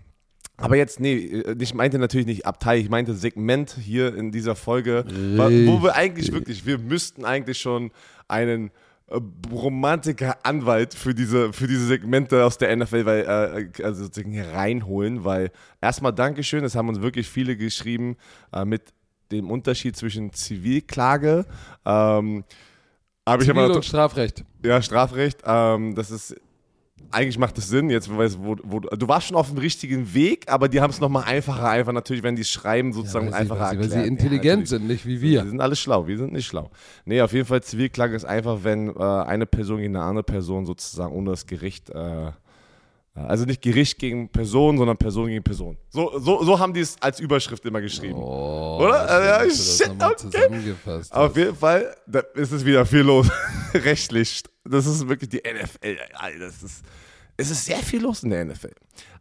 aber 0.59 0.77
jetzt, 0.77 1.01
nee, 1.01 1.15
äh, 1.17 1.57
ich 1.59 1.73
meinte 1.73 1.99
natürlich 1.99 2.27
nicht 2.27 2.45
Abtei, 2.47 2.79
ich 2.79 2.91
meinte 2.91 3.15
Segment 3.15 3.77
hier 3.81 4.15
in 4.15 4.31
dieser 4.33 4.55
Folge, 4.57 5.05
wa- 5.37 5.49
wo 5.67 5.83
wir 5.83 5.95
eigentlich 5.95 6.33
wirklich, 6.33 6.67
wir 6.67 6.79
müssten 6.79 7.25
eigentlich 7.25 7.59
schon 7.59 7.91
einen 8.29 8.71
äh, 9.11 9.19
Romantiker-Anwalt 9.51 10.95
für 10.95 11.15
diese, 11.15 11.53
für 11.53 11.67
diese 11.67 11.87
Segmente 11.87 12.45
aus 12.45 12.59
der 12.59 12.77
NFL 12.77 13.07
weil, 13.07 13.71
äh, 13.79 13.83
also 13.85 14.05
sozusagen 14.05 14.33
hier 14.33 14.49
reinholen, 14.53 15.25
weil 15.25 15.51
erstmal 15.81 16.13
Dankeschön, 16.13 16.63
das 16.63 16.75
haben 16.75 16.89
uns 16.89 17.01
wirklich 17.01 17.29
viele 17.29 17.57
geschrieben 17.57 18.17
äh, 18.53 18.65
mit 18.65 18.83
dem 19.33 19.51
Unterschied 19.51 19.97
zwischen 19.97 20.33
Zivilklage, 20.33 21.45
ähm, 21.85 22.45
aber 23.25 23.43
ich 23.43 23.49
Zivil- 23.49 23.71
und 23.77 23.85
Strafrecht. 23.85 24.45
ja, 24.65 24.81
Strafrecht, 24.83 25.41
ähm, 25.45 25.95
das 25.95 26.11
ist, 26.11 26.35
eigentlich 27.11 27.39
macht 27.39 27.57
es 27.59 27.69
Sinn, 27.69 27.91
jetzt, 27.91 28.15
weißt, 28.15 28.39
wo, 28.41 28.57
wo, 28.63 28.81
du 28.81 29.09
warst 29.09 29.29
schon 29.29 29.37
auf 29.37 29.49
dem 29.49 29.59
richtigen 29.59 30.13
Weg, 30.15 30.51
aber 30.51 30.69
die 30.69 30.81
haben 30.81 30.91
es 30.91 31.01
nochmal 31.01 31.25
einfacher, 31.25 31.69
einfach 31.69 31.93
natürlich, 31.93 32.23
wenn 32.23 32.37
die 32.37 32.45
schreiben, 32.45 32.93
sozusagen 32.93 33.27
weil, 33.27 33.33
sie, 33.33 33.39
einfacher 33.39 33.61
weil, 33.61 33.71
sie, 33.71 33.77
weil 33.77 33.85
erklärt. 33.85 34.05
sie 34.05 34.09
intelligent 34.09 34.61
ja, 34.63 34.67
sind, 34.79 34.87
nicht 34.87 35.07
wie 35.07 35.21
Wir 35.21 35.43
wir. 35.45 35.51
sind 35.51 35.61
alle 35.61 35.77
schlau, 35.77 36.07
wir 36.07 36.19
sind 36.19 36.33
nicht 36.33 36.47
schlau. 36.47 36.71
Nee, 37.05 37.21
auf 37.23 37.33
jeden 37.33 37.47
Fall 37.47 37.63
Zivilklage 37.63 38.15
ist 38.15 38.25
einfach, 38.25 38.59
wenn 38.63 38.95
äh, 38.95 39.03
eine 39.03 39.47
Person 39.47 39.79
gegen 39.79 39.97
eine 39.97 40.05
andere 40.05 40.25
Person 40.25 40.67
sozusagen 40.67 41.13
ohne 41.13 41.31
das 41.31 41.47
Gericht, 41.47 41.91
äh, 41.91 42.33
also 43.15 43.45
nicht 43.47 43.63
Gericht 43.63 43.99
gegen 43.99 44.29
Person, 44.29 44.79
sondern 44.79 44.97
Person 44.97 45.27
gegen 45.29 45.43
Person. 45.43 45.77
So, 45.91 46.19
so, 46.19 46.45
so 46.45 46.59
haben 46.59 46.73
die 46.73 46.81
es 46.81 46.97
als 47.01 47.19
Überschrift 47.21 47.65
immer 47.65 47.81
geschrieben. 47.81 48.19
Oh, 48.19 48.79
Oder? 48.81 49.09
schön, 49.09 49.25
Ja, 49.25 49.45
das 49.45 49.77
shit, 49.79 49.91
okay. 49.91 50.15
zusammengefasst 50.17 51.13
Auf 51.13 51.37
jeden 51.37 51.57
Fall, 51.57 51.97
da 52.07 52.21
ist 52.35 52.53
es 52.53 52.65
wieder 52.65 52.85
viel 52.87 53.01
los, 53.01 53.29
rechtlich. 53.85 54.43
Das 54.65 54.87
ist 54.87 55.09
wirklich 55.09 55.31
die 55.31 55.39
NFL. 55.39 55.97
Das 56.39 56.63
ist, 56.63 56.85
es 57.37 57.51
ist 57.51 57.65
sehr 57.65 57.79
viel 57.79 58.03
los 58.03 58.23
in 58.23 58.31
der 58.31 58.45
NFL. 58.45 58.73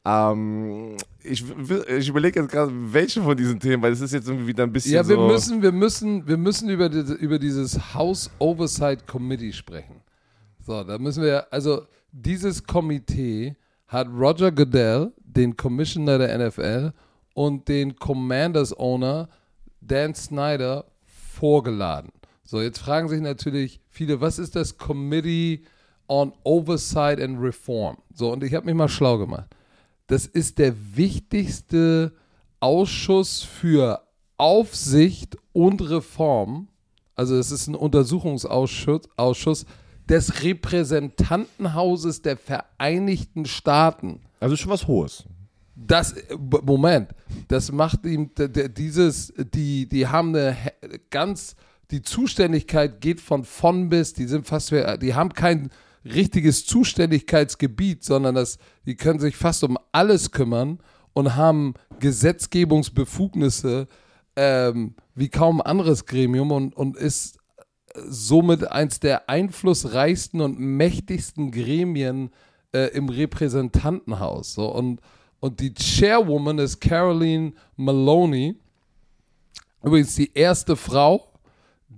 Ähm, 0.06 0.96
ich 1.22 1.44
ich 1.90 2.10
überlege 2.10 2.40
jetzt 2.42 2.52
gerade, 2.52 2.72
welche 2.74 3.22
von 3.22 3.36
diesen 3.36 3.60
Themen, 3.60 3.84
weil 3.84 3.92
es 3.92 4.02
ist 4.02 4.14
jetzt 4.14 4.28
irgendwie 4.28 4.48
wieder 4.48 4.64
ein 4.64 4.72
bisschen 4.72 4.94
Ja, 4.94 5.08
wir 5.08 5.16
so. 5.16 5.28
müssen, 5.28 5.62
wir 5.62 5.72
müssen, 5.72 6.28
wir 6.28 6.38
müssen 6.38 6.70
über, 6.70 6.90
diese, 6.90 7.14
über 7.14 7.38
dieses 7.40 7.94
House 7.94 8.30
Oversight 8.40 9.06
Committee 9.06 9.52
sprechen. 9.52 10.02
So, 10.66 10.84
da 10.84 10.98
müssen 10.98 11.24
wir, 11.24 11.52
also 11.52 11.86
dieses 12.12 12.64
Komitee 12.64 13.56
hat 13.88 14.08
Roger 14.08 14.52
Goodell, 14.52 15.12
den 15.18 15.56
Commissioner 15.56 16.18
der 16.18 16.48
NFL 16.48 16.92
und 17.34 17.68
den 17.68 17.96
Commanders 17.96 18.78
Owner 18.78 19.30
Dan 19.82 20.16
Snyder 20.16 20.86
vorgeladen. 21.06 22.12
So, 22.50 22.62
jetzt 22.62 22.80
fragen 22.80 23.10
sich 23.10 23.20
natürlich 23.20 23.82
viele, 23.90 24.22
was 24.22 24.40
ist 24.40 24.56
das 24.56 24.78
Committee 24.78 25.64
on 26.08 26.32
Oversight 26.46 27.20
and 27.20 27.42
Reform? 27.42 27.98
So, 28.14 28.32
und 28.32 28.42
ich 28.42 28.54
habe 28.54 28.66
mich 28.66 28.76
mal 28.76 28.88
schlau 28.88 29.18
gemacht. 29.18 29.50
Das 30.08 30.26
ist 30.26 30.58
der 30.58 30.74
wichtigste 30.96 32.14
Ausschuss 32.62 33.44
für 33.44 34.02
Aufsicht 34.38 35.38
und 35.52 35.82
Reform. 35.90 36.70
Also 37.16 37.36
es 37.36 37.52
ist 37.52 37.68
ein 37.68 37.76
Untersuchungsausschuss 37.76 39.10
Ausschuss 39.18 39.66
des 40.08 40.42
Repräsentantenhauses 40.42 42.22
der 42.22 42.38
Vereinigten 42.38 43.46
Staaten. 43.46 44.22
also 44.40 44.56
schon 44.56 44.72
was 44.72 44.88
Hohes. 44.88 45.26
Das, 45.76 46.16
Moment, 46.64 47.10
das 47.50 47.74
macht 47.74 48.06
ihm, 48.06 48.32
dieses, 48.38 49.34
die, 49.54 49.90
die 49.90 50.08
haben 50.08 50.30
eine 50.30 50.56
ganz, 51.10 51.58
die 51.92 52.02
Zuständigkeit 52.02 53.02
geht 53.02 53.22
von 53.22 53.44
von 53.44 53.90
bis, 53.90 54.14
die 54.14 54.26
sind 54.26 54.46
fast, 54.46 54.72
die 54.72 55.14
haben 55.14 55.34
kein 55.34 55.70
richtiges 56.04 56.66
Zuständigkeitsgebiet, 56.66 58.04
sondern 58.04 58.36
das, 58.36 58.58
die 58.86 58.96
können 58.96 59.20
sich 59.20 59.36
fast 59.36 59.64
um 59.64 59.78
alles 59.92 60.32
kümmern 60.32 60.80
und 61.14 61.36
haben 61.36 61.74
Gesetzgebungsbefugnisse 62.00 63.88
ähm, 64.36 64.96
wie 65.16 65.30
kaum 65.30 65.62
anderes 65.62 66.06
Gremium 66.06 66.52
und, 66.52 66.76
und 66.76 66.96
ist 66.96 67.40
somit 68.06 68.72
eins 68.72 69.00
der 69.00 69.30
einflussreichsten 69.30 70.42
und 70.42 70.60
mächtigsten 70.60 71.52
Gremien 71.52 72.30
äh, 72.74 72.92
im 72.96 73.10
Repräsentantenhaus. 73.10 74.54
So. 74.54 74.68
Und, 74.68 75.02
und 75.40 75.60
die 75.60 75.74
Chairwoman 75.74 76.60
ist 76.60 76.80
Caroline 76.80 77.54
Maloney. 77.76 78.56
Übrigens 79.84 80.16
die 80.16 80.32
erste 80.34 80.76
Frau, 80.76 81.34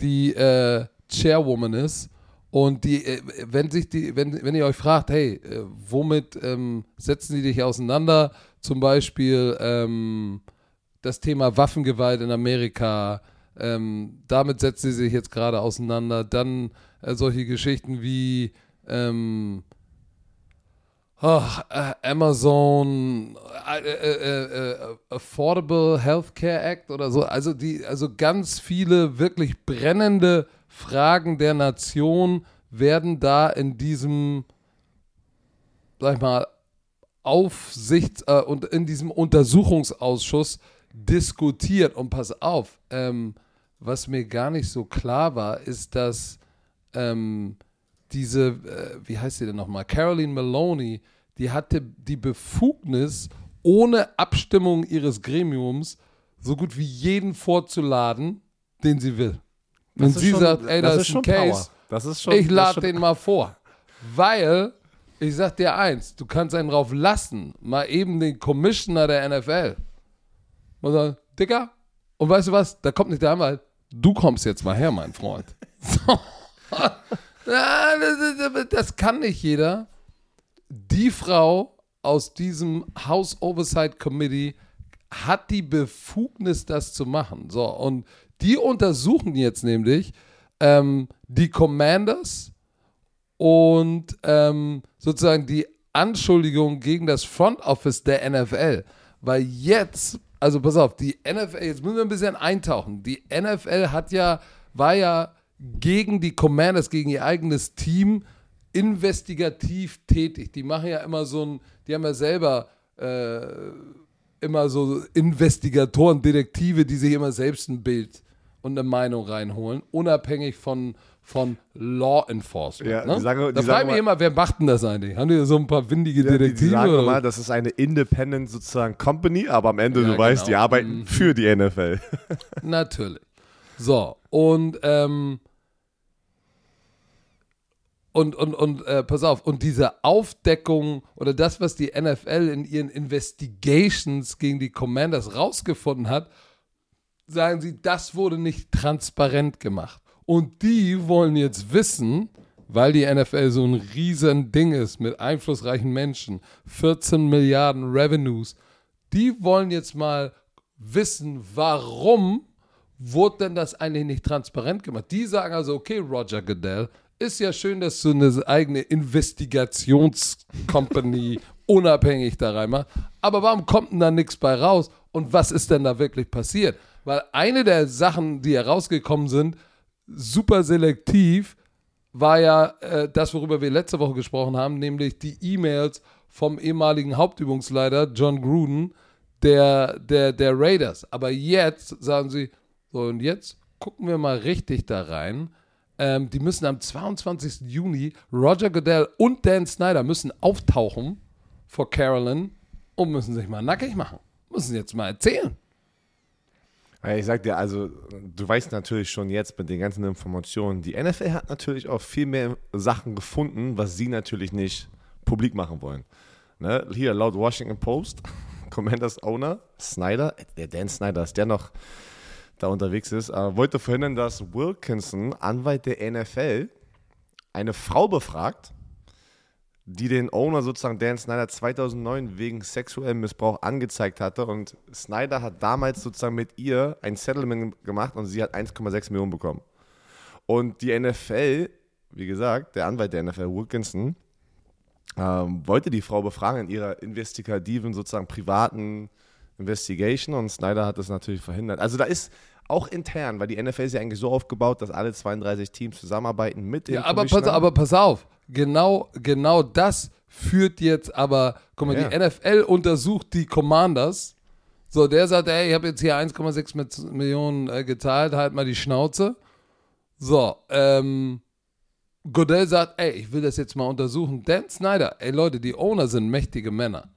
die 0.02 0.34
äh, 0.34 0.86
Chairwoman 1.10 1.74
ist. 1.74 2.10
Und 2.52 2.84
die, 2.84 3.06
äh, 3.06 3.22
wenn 3.46 3.70
sich 3.70 3.90
die, 3.90 4.16
wenn, 4.16 4.44
wenn 4.44 4.56
ihr 4.56 4.66
euch 4.66 4.76
fragt, 4.76 5.12
hey, 5.12 5.36
äh, 5.36 5.64
womit 5.90 6.38
ähm, 6.42 6.86
setzen 6.98 7.36
sie 7.36 7.42
dich 7.42 7.62
auseinander? 7.62 8.32
Zum 8.60 8.80
Beispiel 8.80 9.56
ähm, 9.60 10.42
das 11.02 11.20
Thema 11.20 11.56
Waffengewalt 11.58 12.22
in 12.22 12.32
Amerika, 12.32 13.22
ähm, 13.58 14.24
damit 14.28 14.60
setzt 14.60 14.82
sie 14.82 14.92
sich 14.92 15.14
jetzt 15.14 15.32
gerade 15.32 15.60
auseinander. 15.60 16.24
Dann 16.24 16.72
äh, 17.02 17.14
solche 17.14 17.46
Geschichten 17.46 18.02
wie 18.02 18.54
ähm, 18.88 19.64
oh, 21.22 21.44
äh, 21.70 21.94
Amazon 22.02 23.38
äh, 23.68 23.80
äh, 23.80 24.72
äh, 24.72 24.98
Affordable 25.10 26.00
Healthcare 26.00 26.62
Act 26.62 26.90
oder 26.90 27.12
so. 27.12 27.24
Also 27.24 27.54
die, 27.54 27.86
also 27.86 28.14
ganz 28.16 28.60
viele 28.60 29.20
wirklich 29.20 29.66
brennende 29.66 30.48
Fragen 30.68 31.38
der 31.38 31.54
Nation 31.54 32.46
werden 32.70 33.20
da 33.20 33.50
in 33.50 33.78
diesem, 33.78 34.46
sag 36.00 36.16
ich 36.16 36.22
mal, 36.22 36.48
Aufsichts- 37.24 38.24
äh, 38.28 38.42
und 38.42 38.66
in 38.66 38.86
diesem 38.86 39.12
Untersuchungsausschuss 39.12 40.60
diskutiert. 40.94 41.96
Und 41.96 42.10
pass 42.10 42.42
auf, 42.42 42.80
ähm, 42.90 43.36
was 43.80 44.08
mir 44.08 44.26
gar 44.26 44.52
nicht 44.52 44.70
so 44.70 44.86
klar 44.86 45.36
war, 45.36 45.60
ist, 45.62 45.96
dass 45.96 46.40
ähm, 46.94 47.58
diese, 48.12 48.48
äh, 48.50 49.00
wie 49.04 49.18
heißt 49.18 49.38
sie 49.40 49.46
denn 49.46 49.56
nochmal, 49.56 49.86
Caroline 49.86 50.34
Maloney, 50.34 51.02
die 51.38 51.52
hatte 51.52 51.82
die 51.82 52.18
Befugnis, 52.18 53.30
ohne 53.64 54.18
Abstimmung 54.18 54.84
ihres 54.86 55.22
Gremiums 55.22 55.98
so 56.40 56.56
gut 56.56 56.78
wie 56.78 56.84
jeden 56.86 57.34
vorzuladen, 57.34 58.42
den 58.84 59.00
sie 59.00 59.18
will. 59.18 59.40
Wenn 59.96 60.14
Das 60.14 60.22
sie 60.22 60.32
schon- 60.32 60.40
sagt, 60.40 60.66
ey, 60.66 60.82
da 60.82 60.90
das 60.90 61.02
ist, 61.02 61.10
ein 61.10 61.12
schon 61.14 61.22
Case. 61.22 61.70
Das 61.90 62.22
schon, 62.22 62.34
ich 62.34 62.48
das 62.48 62.56
lade 62.56 62.82
den 62.82 63.00
mal 63.00 63.16
vor. 63.16 63.56
Weil, 64.16 64.74
ich 65.20 65.36
sag 65.36 65.58
dir 65.58 65.76
eins, 65.76 66.16
du 66.16 66.26
kannst 66.26 66.56
einen 66.56 66.70
drauf 66.70 66.94
lassen, 66.94 67.54
mal 67.60 67.84
eben 67.86 68.20
den 68.20 68.40
Commissioner 68.40 69.08
der 69.08 69.26
NFL. 69.28 69.76
Und 70.82 70.94
sagen, 70.94 71.18
Dicker, 71.38 71.72
und 72.18 72.30
weißt 72.30 72.48
du 72.48 72.52
was, 72.54 72.80
da 72.82 72.92
kommt 72.92 73.10
nicht 73.10 73.22
der 73.22 73.32
Anwalt, 73.32 73.60
du 73.92 74.14
kommst 74.14 74.46
jetzt 74.46 74.64
mal 74.64 74.76
her, 74.76 74.92
mein 74.92 75.14
Freund. 75.14 75.46
So. 75.82 76.20
Das, 77.50 78.68
das 78.70 78.96
kann 78.96 79.20
nicht 79.20 79.42
jeder. 79.42 79.88
Die 80.70 81.10
Frau 81.10 81.78
aus 82.02 82.34
diesem 82.34 82.86
House 83.08 83.38
Oversight 83.42 84.00
Committee 84.00 84.56
hat 85.12 85.50
die 85.50 85.64
Befugnis, 85.64 86.66
das 86.66 86.94
zu 86.94 87.06
machen. 87.06 87.50
So, 87.50 87.66
und 87.66 88.06
die 88.42 88.58
untersuchen 88.58 89.36
jetzt 89.36 89.64
nämlich 89.64 90.14
ähm, 90.60 91.08
die 91.28 91.50
Commanders 91.50 92.52
und 93.38 94.18
ähm, 94.24 94.84
sozusagen 94.98 95.46
die 95.46 95.66
Anschuldigung 95.94 96.80
gegen 96.80 97.08
das 97.08 97.24
Front 97.24 97.62
Office 97.62 98.04
der 98.04 98.30
NFL. 98.30 98.86
Weil 99.22 99.42
jetzt, 99.42 100.20
also 100.40 100.62
pass 100.62 100.78
auf, 100.78 100.96
die 100.96 101.18
NFL, 101.28 101.64
jetzt 101.64 101.84
müssen 101.84 101.96
wir 101.96 102.04
ein 102.04 102.10
bisschen 102.10 102.36
eintauchen. 102.36 103.02
Die 103.02 103.24
NFL 103.34 103.88
hat 103.88 104.12
ja, 104.12 104.40
war 104.74 104.94
ja 104.94 105.34
gegen 105.80 106.22
die 106.22 106.36
Commanders, 106.36 106.90
gegen 106.90 107.10
ihr 107.10 107.24
eigenes 107.26 107.76
Team 107.76 108.24
investigativ 108.72 110.00
tätig. 110.08 110.54
Die 110.54 110.64
machen 110.64 110.88
ja 110.90 111.00
immer 111.00 111.26
so 111.26 111.46
ein, 111.46 111.60
die 111.88 111.96
haben 111.96 112.04
ja 112.04 112.14
selber 112.14 112.68
äh, 112.98 113.42
immer 114.42 114.70
so 114.70 115.02
Investigatoren, 115.14 116.22
Detektive, 116.22 116.86
die 116.86 116.96
sich 116.96 117.14
immer 117.14 117.32
selbst 117.32 117.70
ein 117.70 117.84
Bild 117.84 118.24
und 118.62 118.78
eine 118.78 118.88
Meinung 118.88 119.26
reinholen, 119.26 119.82
unabhängig 119.92 120.56
von, 120.56 120.96
von 121.22 121.58
Law 121.74 122.26
Enforcement. 122.30 122.92
Ja, 122.92 123.06
ne? 123.06 123.16
die 123.16 123.22
sagen- 123.22 123.48
die 123.48 123.54
da 123.54 123.62
sagen 123.62 123.66
frage 123.68 123.86
ich 123.86 123.92
mich 123.92 124.00
immer, 124.00 124.20
wer 124.20 124.32
macht 124.32 124.60
denn 124.60 124.68
das 124.68 124.84
eigentlich? 124.84 125.16
Haben 125.18 125.30
die 125.30 125.46
so 125.46 125.56
ein 125.58 125.68
paar 125.68 125.90
windige 125.90 126.24
Ja, 126.24 126.32
die, 126.34 126.38
Detektive? 126.38 126.66
die 126.66 126.72
sagen 126.72 126.94
oder? 126.94 127.04
mal, 127.04 127.22
das 127.22 127.38
ist 127.38 127.50
eine 127.52 127.70
Independent 127.70 128.50
sozusagen 128.50 128.98
Company, 128.98 129.48
aber 129.48 129.70
am 129.70 129.80
Ende, 129.80 130.02
Ja, 130.02 130.08
du 130.12 130.18
weißt, 130.18 130.48
die 130.48 130.52
genau. 130.52 130.64
arbeiten 130.64 131.00
Mhm. 131.00 131.06
für 131.06 131.34
die 131.34 131.54
NFL. 131.56 132.00
Natürlich. 132.64 133.22
So, 133.78 134.18
und, 134.30 134.80
ähm, 134.84 135.40
und, 138.12 138.36
und, 138.36 138.56
und 138.56 138.86
äh, 138.86 139.04
pass 139.04 139.24
auf, 139.24 139.46
und 139.46 139.64
diese 139.64 140.04
Aufdeckung 140.04 141.04
oder 141.16 141.34
das, 141.34 141.62
was 141.62 141.76
die 141.76 141.92
NFL 141.96 142.50
in 142.52 142.66
ihren 142.66 142.90
Investigations 142.90 144.38
gegen 144.38 144.60
die 144.60 144.72
Commanders 144.72 145.36
rausgefunden 145.36 146.10
hat, 146.10 146.30
sagen 147.28 147.62
sie, 147.62 147.82
das 147.82 148.16
wurde 148.16 148.38
nicht 148.38 148.72
transparent 148.72 149.60
gemacht. 149.60 150.02
Und 150.26 150.62
die 150.64 151.08
wollen 151.08 151.36
jetzt 151.36 151.74
wissen, 151.74 152.30
weil 152.68 152.94
die 152.94 153.06
NFL 153.06 153.50
so 153.52 153.66
ein 153.66 153.76
riesen 153.76 154.52
Ding 154.52 154.74
ist 154.74 155.00
mit 155.00 155.20
einflussreichen 155.20 155.92
Menschen, 155.92 156.40
14 156.66 157.28
Milliarden 157.28 157.92
Revenues, 157.92 158.56
die 159.12 159.36
wollen 159.40 159.72
jetzt 159.72 159.96
mal 159.96 160.34
wissen, 160.78 161.44
warum 161.56 162.46
wurde 163.00 163.46
denn 163.46 163.56
das 163.56 163.74
eigentlich 163.76 164.06
nicht 164.06 164.24
transparent 164.24 164.84
gemacht? 164.84 165.06
Die 165.10 165.26
sagen 165.26 165.54
also, 165.54 165.76
okay, 165.76 165.98
Roger 165.98 166.42
Goodell, 166.42 166.90
ist 167.20 167.40
ja 167.40 167.54
schön, 167.54 167.80
dass 167.82 168.02
du 168.02 168.10
eine 168.12 168.48
eigene 168.48 168.82
Investigations-Company 168.82 171.40
unabhängig 171.68 172.38
da 172.38 172.54
reinmachst, 172.54 172.90
aber 173.22 173.44
warum 173.44 173.66
kommt 173.66 173.92
denn 173.92 174.00
da 174.00 174.10
nichts 174.10 174.38
bei 174.38 174.56
raus? 174.56 174.90
Und 175.12 175.34
was 175.34 175.52
ist 175.52 175.70
denn 175.72 175.84
da 175.84 176.00
wirklich 176.00 176.32
passiert? 176.32 176.78
Weil 177.04 177.22
eine 177.32 177.64
der 177.64 177.88
Sachen, 177.88 178.42
die 178.42 178.56
herausgekommen 178.56 179.28
sind, 179.28 179.56
super 180.08 180.64
selektiv, 180.64 181.56
war 182.14 182.40
ja 182.40 182.74
äh, 182.82 183.10
das, 183.10 183.34
worüber 183.34 183.62
wir 183.62 183.70
letzte 183.70 184.00
Woche 184.00 184.14
gesprochen 184.14 184.58
haben, 184.58 184.80
nämlich 184.80 185.20
die 185.20 185.38
E-Mails 185.42 186.02
vom 186.28 186.60
ehemaligen 186.60 187.18
Hauptübungsleiter 187.18 188.12
John 188.14 188.42
Gruden 188.42 188.94
der, 189.44 190.00
der, 190.00 190.34
der 190.34 190.58
Raiders. 190.58 191.12
Aber 191.12 191.30
jetzt 191.30 192.04
sagen 192.04 192.30
sie, 192.30 192.52
so 192.92 193.02
und 193.02 193.22
jetzt 193.22 193.58
gucken 193.80 194.08
wir 194.08 194.18
mal 194.18 194.38
richtig 194.38 194.86
da 194.86 195.04
rein. 195.04 195.50
Ähm, 196.00 196.30
die 196.30 196.40
müssen 196.40 196.66
am 196.66 196.80
22. 196.80 197.62
Juni, 197.70 198.14
Roger 198.32 198.70
Goodell 198.70 199.10
und 199.18 199.46
Dan 199.46 199.66
Snyder 199.66 200.02
müssen 200.02 200.32
auftauchen 200.42 201.20
vor 201.68 201.90
Carolyn 201.90 202.52
und 202.96 203.12
müssen 203.12 203.36
sich 203.36 203.48
mal 203.48 203.62
nackig 203.62 203.96
machen. 203.96 204.20
Müssen 204.50 204.76
jetzt 204.76 204.96
mal 204.96 205.10
erzählen. 205.10 205.56
Ich 207.16 207.26
sag 207.26 207.44
dir, 207.44 207.56
also 207.56 207.88
du 207.88 208.48
weißt 208.48 208.72
natürlich 208.72 209.10
schon 209.10 209.30
jetzt 209.30 209.58
mit 209.58 209.70
den 209.70 209.80
ganzen 209.80 210.04
Informationen, 210.04 210.82
die 210.82 211.02
NFL 211.02 211.32
hat 211.32 211.50
natürlich 211.50 211.88
auch 211.88 212.02
viel 212.02 212.26
mehr 212.26 212.58
Sachen 212.74 213.16
gefunden, 213.16 213.78
was 213.78 213.96
sie 213.96 214.10
natürlich 214.10 214.52
nicht 214.52 214.90
publik 215.24 215.56
machen 215.56 215.82
wollen. 215.82 216.04
Ne? 216.60 216.86
Hier 216.94 217.14
laut 217.14 217.36
Washington 217.36 217.78
Post, 217.78 218.22
Commanders 218.70 219.22
Owner 219.24 219.60
Snyder, 219.80 220.36
der 220.58 220.68
Dan 220.68 220.90
Snyder, 220.90 221.24
ist 221.24 221.38
der 221.38 221.46
noch 221.46 221.72
da 222.60 222.68
unterwegs 222.68 223.12
ist, 223.12 223.30
äh, 223.30 223.56
wollte 223.56 223.80
verhindern, 223.80 224.16
dass 224.16 224.54
Wilkinson, 224.54 225.34
Anwalt 225.34 225.86
der 225.86 226.02
NFL, 226.12 226.70
eine 227.54 227.74
Frau 227.74 228.08
befragt, 228.08 228.74
die 229.86 230.08
den 230.08 230.32
Owner 230.32 230.62
sozusagen 230.62 231.00
Dan 231.00 231.18
Snyder 231.18 231.48
2009 231.48 232.38
wegen 232.38 232.62
sexuellem 232.62 233.22
Missbrauch 233.22 233.62
angezeigt 233.64 234.22
hatte 234.22 234.46
und 234.46 234.78
Snyder 234.94 235.42
hat 235.42 235.64
damals 235.64 236.04
sozusagen 236.04 236.36
mit 236.36 236.52
ihr 236.58 236.98
ein 237.02 237.16
Settlement 237.16 237.84
gemacht 237.84 238.16
und 238.16 238.28
sie 238.28 238.44
hat 238.44 238.54
1,6 238.54 239.12
Millionen 239.12 239.32
bekommen. 239.32 239.62
Und 240.46 240.82
die 240.82 240.98
NFL, 240.98 241.70
wie 242.12 242.28
gesagt, 242.28 242.76
der 242.76 242.86
Anwalt 242.86 243.14
der 243.14 243.24
NFL, 243.24 243.50
Wilkinson, 243.50 244.16
ähm, 245.18 245.68
wollte 245.68 245.90
die 245.90 246.02
Frau 246.02 246.22
befragen 246.22 246.62
in 246.62 246.70
ihrer 246.70 247.02
investigativen, 247.02 247.94
sozusagen 247.94 248.28
privaten 248.28 249.10
Investigation 249.58 250.36
und 250.36 250.50
Snyder 250.50 250.86
hat 250.86 250.98
das 250.98 251.10
natürlich 251.10 251.42
verhindert. 251.42 251.80
Also 251.80 251.98
da 251.98 252.06
ist 252.06 252.32
auch 252.70 252.88
intern, 252.88 253.40
weil 253.40 253.48
die 253.48 253.62
NFL 253.62 253.82
ist 253.84 253.94
ja 253.94 254.02
eigentlich 254.02 254.20
so 254.20 254.30
aufgebaut, 254.32 254.82
dass 254.82 254.92
alle 254.92 255.12
32 255.14 255.72
Teams 255.72 256.00
zusammenarbeiten 256.00 256.62
mit 256.64 256.88
dem 256.88 256.96
Ja, 256.96 257.06
aber 257.06 257.26
pass, 257.26 257.44
aber 257.44 257.72
pass 257.72 257.94
auf, 257.94 258.28
genau, 258.48 259.10
genau 259.14 259.64
das 259.64 260.12
führt 260.28 260.80
jetzt 260.82 261.14
aber, 261.16 261.56
guck 261.76 261.88
mal, 261.88 261.98
Ja. 262.00 262.08
die 262.10 262.16
NFL 262.20 262.62
untersucht 262.68 263.34
die 263.34 263.46
Commanders. 263.46 264.36
So, 264.88 265.08
der 265.08 265.28
sagt, 265.28 265.48
ey, 265.48 265.70
ich 265.70 265.74
habe 265.74 265.88
jetzt 265.88 266.02
hier 266.02 266.16
1,6 266.16 266.76
mit- 266.76 267.12
Millionen 267.12 267.68
äh, 267.70 267.84
gezahlt, 267.84 268.34
halt 268.34 268.54
mal 268.54 268.66
die 268.66 268.76
Schnauze. 268.76 269.36
So, 270.18 270.56
ähm, 270.70 271.42
Goodell 272.32 272.68
sagt, 272.68 273.00
ey, 273.00 273.12
ich 273.12 273.32
will 273.32 273.42
das 273.42 273.58
jetzt 273.58 273.76
mal 273.76 273.88
untersuchen. 273.88 274.44
Dan 274.44 274.70
Snyder, 274.70 275.16
ey 275.20 275.32
Leute, 275.32 275.60
die 275.60 275.74
Owner 275.76 276.08
sind 276.08 276.28
mächtige 276.30 276.70
Männer. 276.70 277.10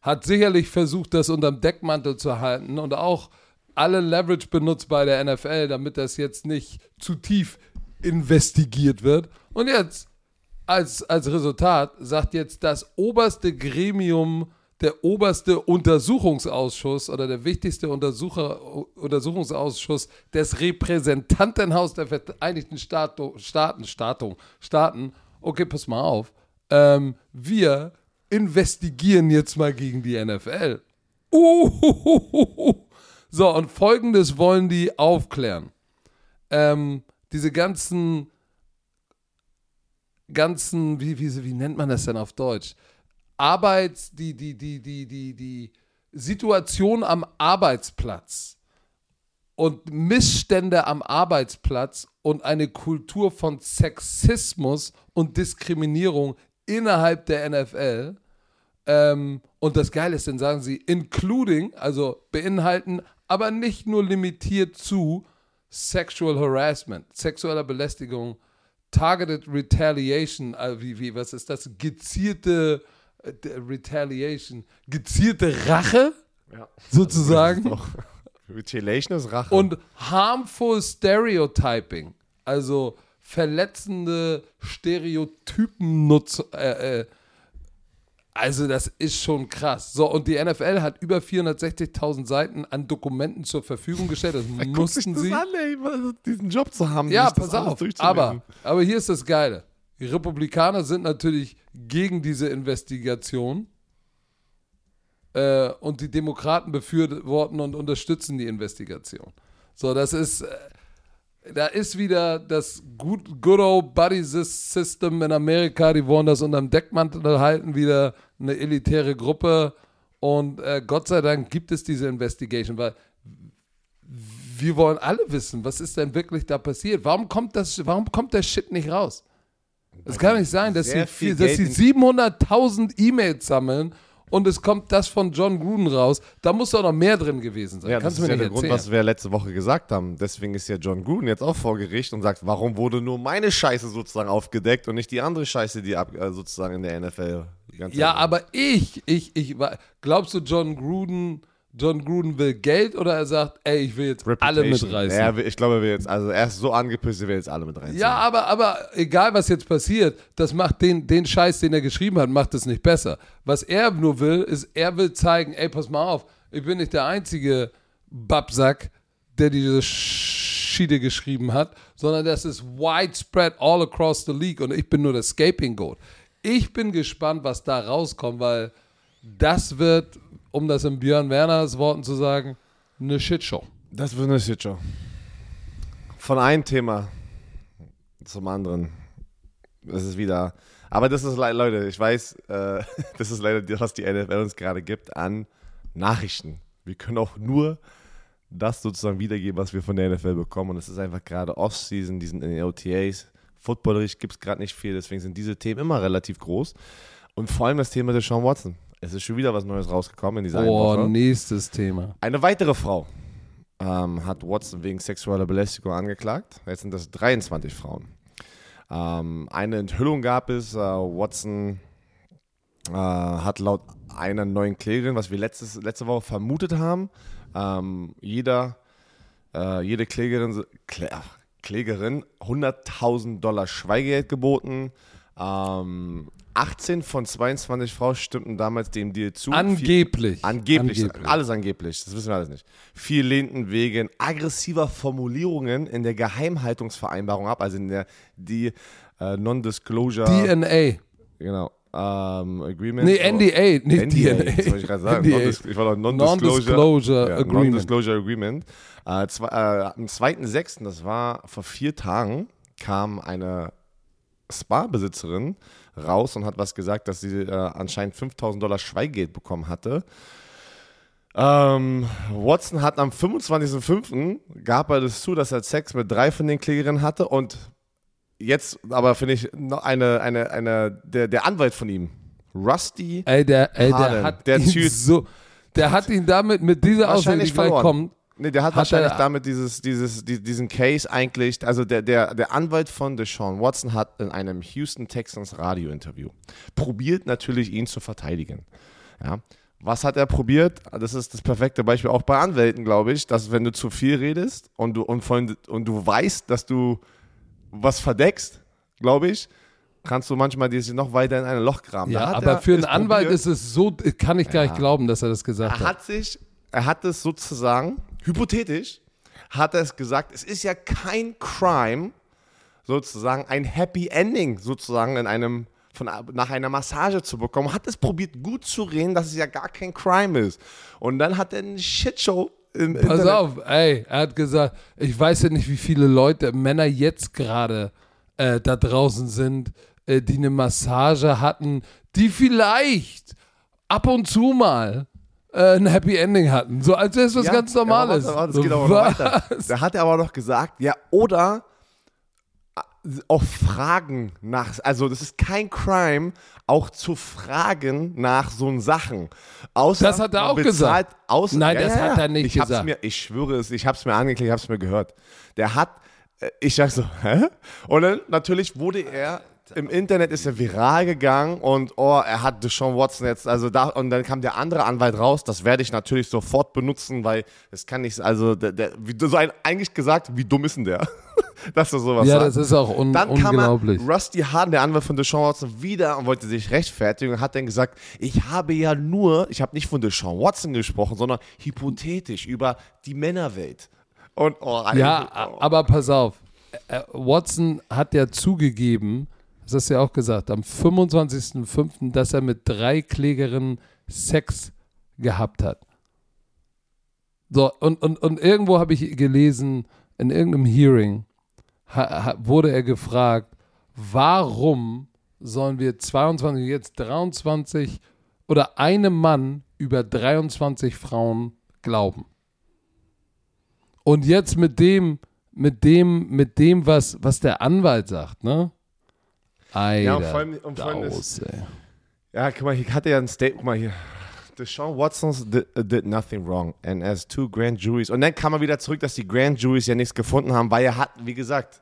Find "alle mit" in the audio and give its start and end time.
157.48-157.76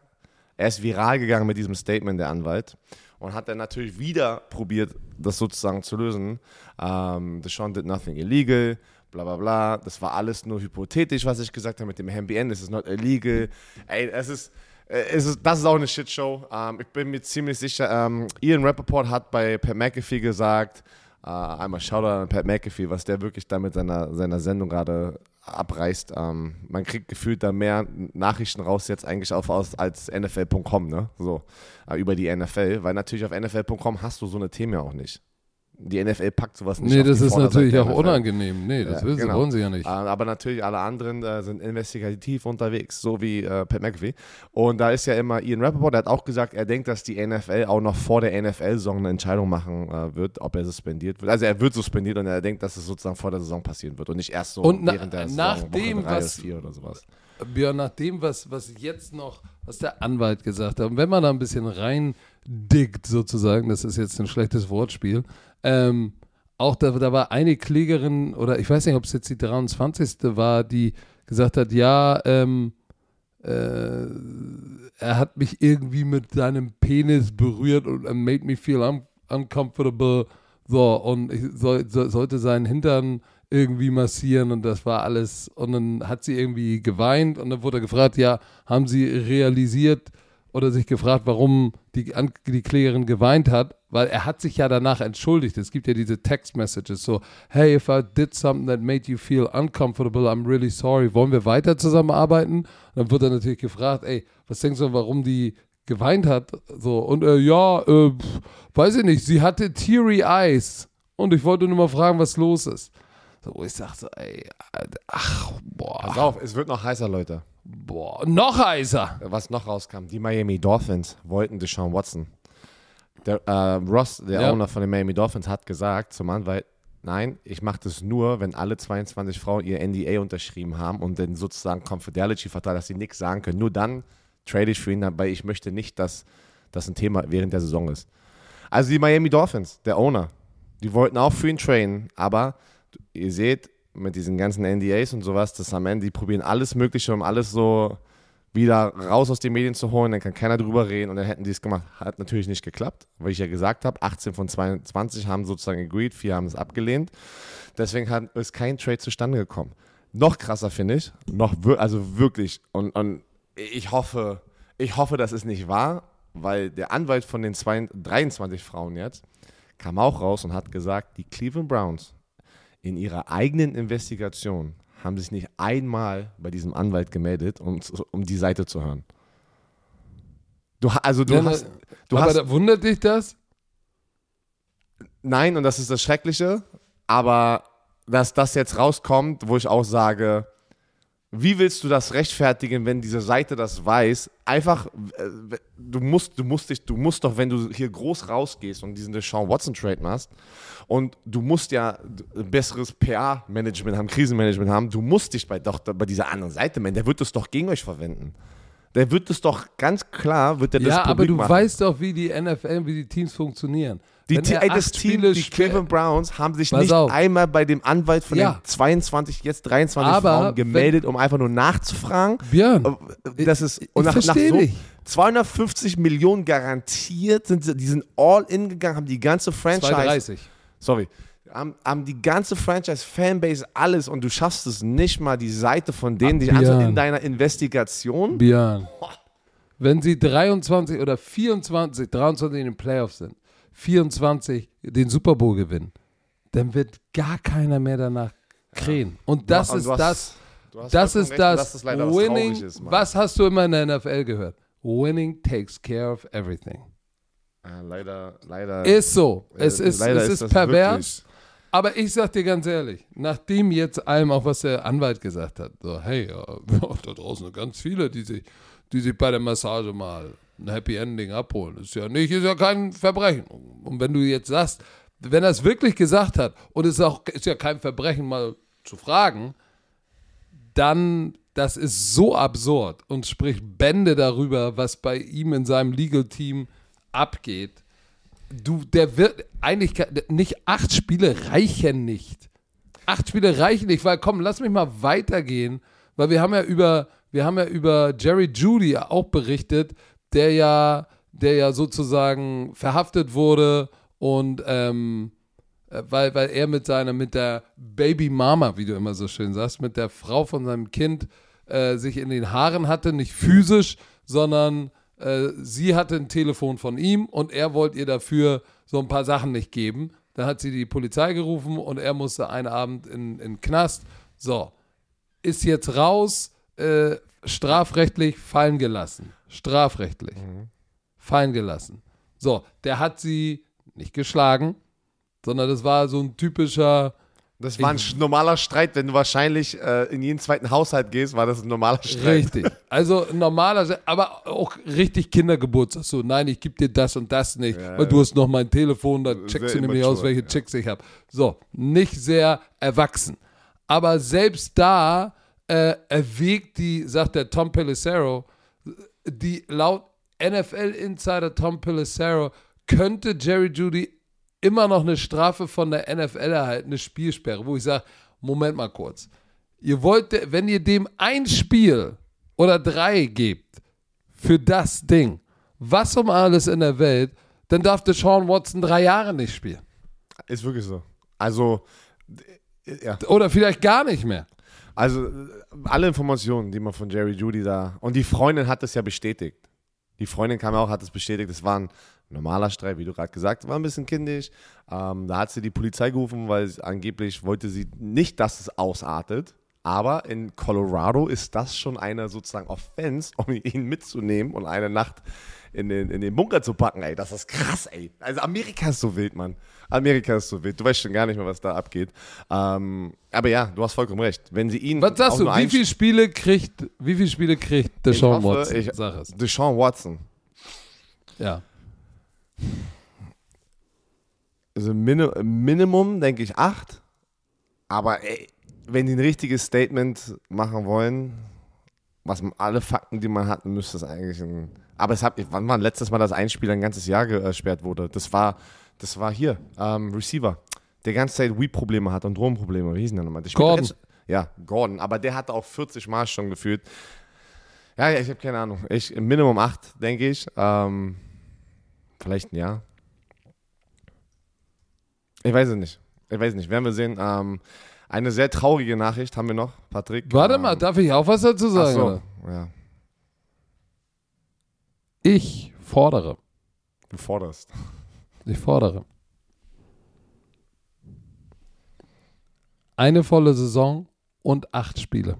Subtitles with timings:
[0.57, 2.76] er ist viral gegangen mit diesem Statement, der Anwalt.
[3.18, 6.39] Und hat dann natürlich wieder probiert, das sozusagen zu lösen.
[6.80, 8.78] Ähm, Deshaun did nothing illegal,
[9.11, 9.76] bla bla bla.
[9.78, 12.49] Das war alles nur hypothetisch, was ich gesagt habe mit dem MBN.
[12.49, 13.49] Das ist not illegal.
[13.89, 14.51] Ey, es ist, es
[14.89, 16.47] ist, das ist auch eine Shitshow.
[16.51, 20.82] Ähm, ich bin mir ziemlich sicher, ähm, Ian Rappaport hat bei Pat McAfee gesagt,
[21.24, 25.20] äh, einmal Shoutout an Pat McAfee, was der wirklich da mit seiner, seiner Sendung gerade
[25.43, 26.12] abreißt.
[26.16, 31.11] Ähm, man kriegt gefühlt da mehr Nachrichten raus jetzt eigentlich auf aus als NFL.com, ne?
[31.18, 31.43] So,
[31.89, 34.93] äh, über die NFL, weil natürlich auf NFL.com hast du so eine Themen ja auch
[34.93, 35.22] nicht.
[35.81, 38.66] Die NFL packt sowas nicht Nee, das ist Vorderseite natürlich der auch unangenehm.
[38.66, 39.39] Nee, das Ja, genau.
[39.39, 39.87] wollen sie ja nicht.
[39.87, 44.14] Äh, Aber natürlich alle anderen äh, sind investigativ unterwegs, so wie äh, Pat McAfee.
[44.51, 47.24] Und da ist ja immer Ian Rappaport, der hat auch gesagt, er denkt, dass die
[47.24, 51.31] NFL auch noch vor der NFL-Saison eine Entscheidung machen äh, wird, ob er suspendiert wird.
[51.31, 54.09] Also er wird suspendiert und er denkt, dass es sozusagen vor der Saison passieren wird
[54.09, 57.03] und nicht erst so Und na- während der Saison, nachdem, Woche drei was- oder sowas.
[57.55, 61.22] Björn, nach dem, was, was jetzt noch, was der Anwalt gesagt hat, und wenn man
[61.22, 61.68] da ein bisschen
[62.49, 65.22] reindickt, sozusagen, das ist jetzt ein schlechtes Wortspiel,
[65.62, 66.12] ähm,
[66.57, 70.36] auch da, da war eine Klägerin, oder ich weiß nicht, ob es jetzt die 23.
[70.36, 70.94] war, die
[71.26, 72.72] gesagt hat, ja, ähm,
[73.42, 74.07] äh,
[74.99, 80.26] er hat mich irgendwie mit seinem Penis berührt und made me feel un uncomfortable.
[80.66, 83.20] So, und ich soll, so, sollte seinen Hintern
[83.51, 85.49] irgendwie massieren und das war alles.
[85.55, 90.11] Und dann hat sie irgendwie geweint und dann wurde gefragt, ja, haben sie realisiert
[90.53, 91.72] oder sich gefragt, warum
[92.05, 92.14] die,
[92.46, 95.59] die Klägerin geweint hat, weil er hat sich ja danach entschuldigt.
[95.59, 99.49] Es gibt ja diese Text-Messages so, hey, if I did something that made you feel
[99.53, 101.12] uncomfortable, I'm really sorry.
[101.14, 102.59] Wollen wir weiter zusammenarbeiten?
[102.59, 105.55] Und dann wird er natürlich gefragt, ey, was denkst du, warum die
[105.86, 106.53] geweint hat?
[106.78, 108.12] So, und äh, ja, äh,
[108.74, 110.88] weiß ich nicht, sie hatte teary eyes.
[111.16, 112.92] Und ich wollte nur mal fragen, was los ist.
[113.44, 114.49] So, ich sag so, ey,
[115.07, 117.42] ach, boah, Pass auf, es wird noch heißer, Leute.
[117.69, 119.21] Boah, noch heißer.
[119.25, 122.27] Was noch rauskam, die Miami Dolphins wollten Deshaun Watson.
[123.27, 124.53] Der, äh, Ross, der Ja.
[124.53, 126.64] Owner von den Miami Dolphins, hat gesagt zum Anwalt,
[127.03, 131.37] nein, ich mache das nur, wenn alle 22 Frauen ihr NDA unterschrieben haben und den
[131.37, 133.59] sozusagen Confidentiality-Vertrag, dass sie nichts sagen können.
[133.59, 134.05] Nur dann
[134.47, 136.25] trade ich für ihn, weil ich möchte nicht, dass
[136.73, 138.09] das ein Thema während der Saison ist.
[138.71, 140.29] Also die Miami Dolphins, der Owner,
[140.83, 142.55] die wollten auch für ihn trainen, aber
[143.12, 147.12] ihr seht mit diesen ganzen NDAs und sowas, dass am Ende, die probieren alles Mögliche,
[147.12, 147.99] um alles so
[148.55, 151.44] wieder raus aus den Medien zu holen, dann kann keiner drüber reden und dann hätten
[151.44, 151.84] die es gemacht.
[152.01, 156.14] Hat natürlich nicht geklappt, weil ich ja gesagt habe, 18 von 22 haben sozusagen agreed,
[156.14, 157.11] vier haben es abgelehnt.
[157.76, 159.72] Deswegen hat, ist kein Trade zustande gekommen.
[160.12, 163.22] Noch krasser finde ich, noch also wirklich und, und
[163.55, 164.40] ich hoffe,
[164.78, 169.24] ich hoffe, das ist nicht wahr, weil der Anwalt von den zwei, 23 Frauen jetzt
[169.76, 172.12] kam auch raus und hat gesagt, die Cleveland Browns
[172.89, 174.74] in ihrer eigenen Investigation
[175.05, 177.80] haben sich nicht einmal bei diesem Anwalt gemeldet, um,
[178.11, 179.05] um die Seite zu hören.
[180.80, 181.66] Du, also du Ja, hast,
[182.09, 183.36] du aber hast, da, wundert dich das?
[185.22, 186.62] nein, und das ist das Schreckliche,
[187.07, 187.64] aber
[188.07, 190.47] dass das jetzt rauskommt, wo ich auch sage,
[191.31, 194.31] wie willst du das rechtfertigen, wenn diese Seite das weiß?
[194.47, 198.83] Einfach, äh, du musst, du musst dich, du musst doch, wenn du hier groß rausgehst
[198.83, 200.31] und diesen Deshaun Watson Trade machst
[200.87, 201.99] und du musst ja
[202.35, 206.81] ein besseres PR-Management haben, Krisenmanagement haben, du musst dich bei, doch, bei dieser anderen Seite
[206.81, 206.95] melden.
[206.95, 208.35] Der wird das doch gegen euch verwenden.
[208.99, 211.49] Der wird es doch ganz klar, wird er das Ja, aber du machen.
[211.49, 214.01] weißt doch, wie die NFL, wie die Teams funktionieren.
[214.28, 217.11] Die, Wenn er das Team, die Cleveland Browns, haben sich Pass nicht auf.
[217.11, 218.55] einmal bei dem Anwalt von Ja.
[218.55, 222.38] den 22, jetzt 23 Aber Frauen gemeldet, um einfach nur nachzufragen.
[222.51, 222.96] Björn,
[223.36, 224.74] Das ist, ich und nach, nach versteh so dich.
[225.05, 230.40] 250 Millionen garantiert, sind sie, die sind all in gegangen, haben die ganze Franchise, 230.
[230.78, 231.09] sorry,
[231.53, 235.92] haben, haben die ganze Franchise, Fanbase, alles und du schaffst es nicht mal, die Seite
[235.92, 238.38] von denen, die also in deiner Investigation.
[238.38, 238.88] Björn,
[239.78, 243.36] wenn sie 23 oder 24, 23 in den Playoffs sind,
[243.72, 245.92] 24 den Super Bowl gewinnen,
[246.53, 248.32] dann wird gar keiner mehr danach
[248.74, 249.18] krähen.
[249.24, 252.80] Und das Und ist hast- das, das ist recht, das, das was Winning, traurig ist,
[252.84, 254.57] was hast du immer in der NFL gehört?
[254.82, 256.80] Winning takes care of everything.
[257.62, 258.84] Ah, leider, leider.
[258.84, 259.46] Ist so.
[259.57, 261.24] Es Äh, ist, leider es ist ist, pervers.
[261.71, 265.73] Aber ich sag dir ganz ehrlich, nachdem jetzt allem auch was der Anwalt gesagt hat,
[265.83, 266.45] so, hey, ja,
[267.03, 268.43] da draußen ganz viele, die sich,
[268.93, 271.77] die sich bei der Massage mal ein Happy Ending abholen.
[271.79, 273.45] Ist ja nicht, ist ja kein Verbrechen.
[273.85, 274.83] Und wenn du jetzt sagst,
[275.21, 278.57] wenn er es wirklich gesagt hat und es ist auch ist ja kein Verbrechen mal
[278.85, 279.55] zu fragen,
[280.75, 286.25] dann das ist so absurd und spricht Bände darüber, was bei ihm in seinem Legal
[286.25, 286.69] Team
[287.11, 287.83] abgeht.
[288.51, 289.92] Du, der wird eigentlich
[290.28, 292.49] nicht acht Spiele reichen nicht.
[293.07, 295.80] Acht Spiele reichen nicht, weil komm, lass mich mal weitergehen,
[296.16, 299.94] weil wir haben ja über wir haben ja über Jerry Judy auch berichtet,
[300.32, 305.32] der ja der ja sozusagen verhaftet wurde und ähm,
[305.90, 309.55] äh, weil, weil er mit seiner, mit der Baby Mama, wie du immer so schön
[309.55, 311.28] sagst, mit der Frau von seinem Kind
[311.66, 316.99] äh, sich in den Haaren hatte, nicht physisch, sondern äh, sie hatte ein Telefon von
[316.99, 320.12] ihm und er wollte ihr dafür so ein paar Sachen nicht geben.
[320.35, 324.05] Dann hat sie die Polizei gerufen und er musste einen Abend in den Knast.
[324.37, 324.73] So,
[325.43, 329.33] ist jetzt raus, äh, strafrechtlich fallen gelassen.
[329.49, 330.37] Strafrechtlich.
[330.37, 330.69] Mhm.
[331.16, 332.03] Fallen gelassen.
[332.39, 333.64] So, der hat sie
[333.95, 334.77] nicht geschlagen,
[335.45, 337.14] sondern das war so ein typischer.
[337.61, 341.35] Das war ein ich, normaler Streit, wenn du wahrscheinlich äh, in jeden zweiten Haushalt gehst,
[341.35, 342.55] war das ein normaler Streit.
[342.55, 342.71] Richtig.
[342.89, 346.05] Also normaler, aber auch richtig Kindergeburtstag.
[346.05, 348.71] So, nein, ich gebe dir das und das nicht, ja, weil du hast noch mein
[348.71, 350.47] Telefon, da checkst du nämlich aus, welche ja.
[350.47, 351.03] Chicks ich habe.
[351.29, 353.37] So, nicht sehr erwachsen.
[353.89, 355.35] Aber selbst da
[355.67, 358.45] äh, erwägt die, sagt der Tom Pelissero,
[359.27, 360.05] die laut
[360.41, 362.53] NFL-Insider Tom Pelissero
[362.87, 364.18] könnte Jerry Judy
[364.61, 368.05] immer noch eine Strafe von der NFL erhalten, eine Spielsperre, wo ich sage,
[368.41, 369.29] Moment mal kurz.
[369.81, 372.17] Ihr wollt, wenn ihr dem ein Spiel
[372.57, 373.81] oder drei gebt
[374.35, 375.41] für das Ding,
[375.79, 377.33] was um alles in der Welt,
[377.69, 379.81] dann darf der Sean Watson drei Jahre nicht spielen.
[380.47, 381.03] Ist wirklich so.
[381.37, 381.85] Also,
[382.85, 383.19] ja.
[383.29, 384.47] Oder vielleicht gar nicht mehr.
[384.95, 385.29] Also,
[385.85, 387.97] alle Informationen, die man von Jerry Judy da.
[388.01, 389.59] Und die Freundin hat das ja bestätigt.
[390.19, 391.51] Die Freundin kam auch, hat es bestätigt.
[391.51, 391.89] Es waren
[392.31, 394.51] normaler Streit, wie du gerade gesagt hast, war ein bisschen kindisch.
[394.91, 399.55] Ähm, da hat sie die Polizei gerufen, weil angeblich wollte sie nicht, dass es ausartet.
[399.83, 405.22] Aber in Colorado ist das schon eine sozusagen Offense, um ihn mitzunehmen und eine Nacht
[405.72, 407.03] in den, in den Bunker zu packen.
[407.03, 408.11] Ey, das ist krass, ey.
[408.20, 409.57] Also Amerika ist so wild, Mann.
[409.91, 410.79] Amerika ist so wild.
[410.79, 412.11] Du weißt schon gar nicht mehr, was da abgeht.
[412.51, 414.43] Ähm, aber ja, du hast vollkommen recht.
[414.51, 415.01] Wenn sie ihn.
[415.01, 415.47] Was sagst du?
[415.47, 418.76] Wie viele Spiele kriegt, wie viele Spiele kriegt Deshaun Watson?
[418.76, 418.91] Ich.
[419.37, 420.18] Deshaun Watson.
[421.39, 421.62] Ja.
[424.77, 427.03] Also Min Minimum denke ich acht.
[427.89, 428.47] Aber ey,
[428.87, 431.33] wenn die ein richtiges Statement machen wollen,
[432.25, 434.71] was alle Fakten, die man hat, müsste es eigentlich ein.
[434.97, 438.09] Aber es hat, wann war letztes Mal, dass ein Spieler ein ganzes Jahr gesperrt wurde?
[438.09, 438.57] Das war,
[438.99, 440.59] das war hier, ähm, Receiver,
[441.05, 442.95] der ganze Zeit Weed-Probleme hat und Drogenprobleme.
[442.95, 443.43] Wie hieß denn der nochmal?
[443.55, 443.85] Gordon.
[443.85, 443.97] Jetzt,
[444.27, 445.01] ja, Gordon.
[445.01, 446.83] Aber der hatte auch 40 Mal schon gefühlt.
[447.97, 448.85] Ja, ja ich habe keine Ahnung.
[448.91, 450.47] Ich, Minimum 8, denke ich.
[450.57, 451.17] Ähm,
[452.21, 452.83] Vielleicht ein Jahr.
[455.43, 456.01] Ich weiß es nicht.
[456.31, 456.69] Ich weiß nicht.
[456.69, 457.16] Werden wir sehen.
[457.19, 457.61] Ähm,
[458.09, 460.25] eine sehr traurige Nachricht haben wir noch, Patrick.
[460.33, 461.95] Warte ähm, mal, darf ich auch was dazu sagen?
[461.95, 462.69] So, ja.
[465.23, 466.39] Ich fordere.
[467.09, 467.71] Du forderst.
[468.45, 469.05] Ich fordere.
[472.97, 474.09] Eine volle Saison
[474.43, 475.37] und acht Spiele.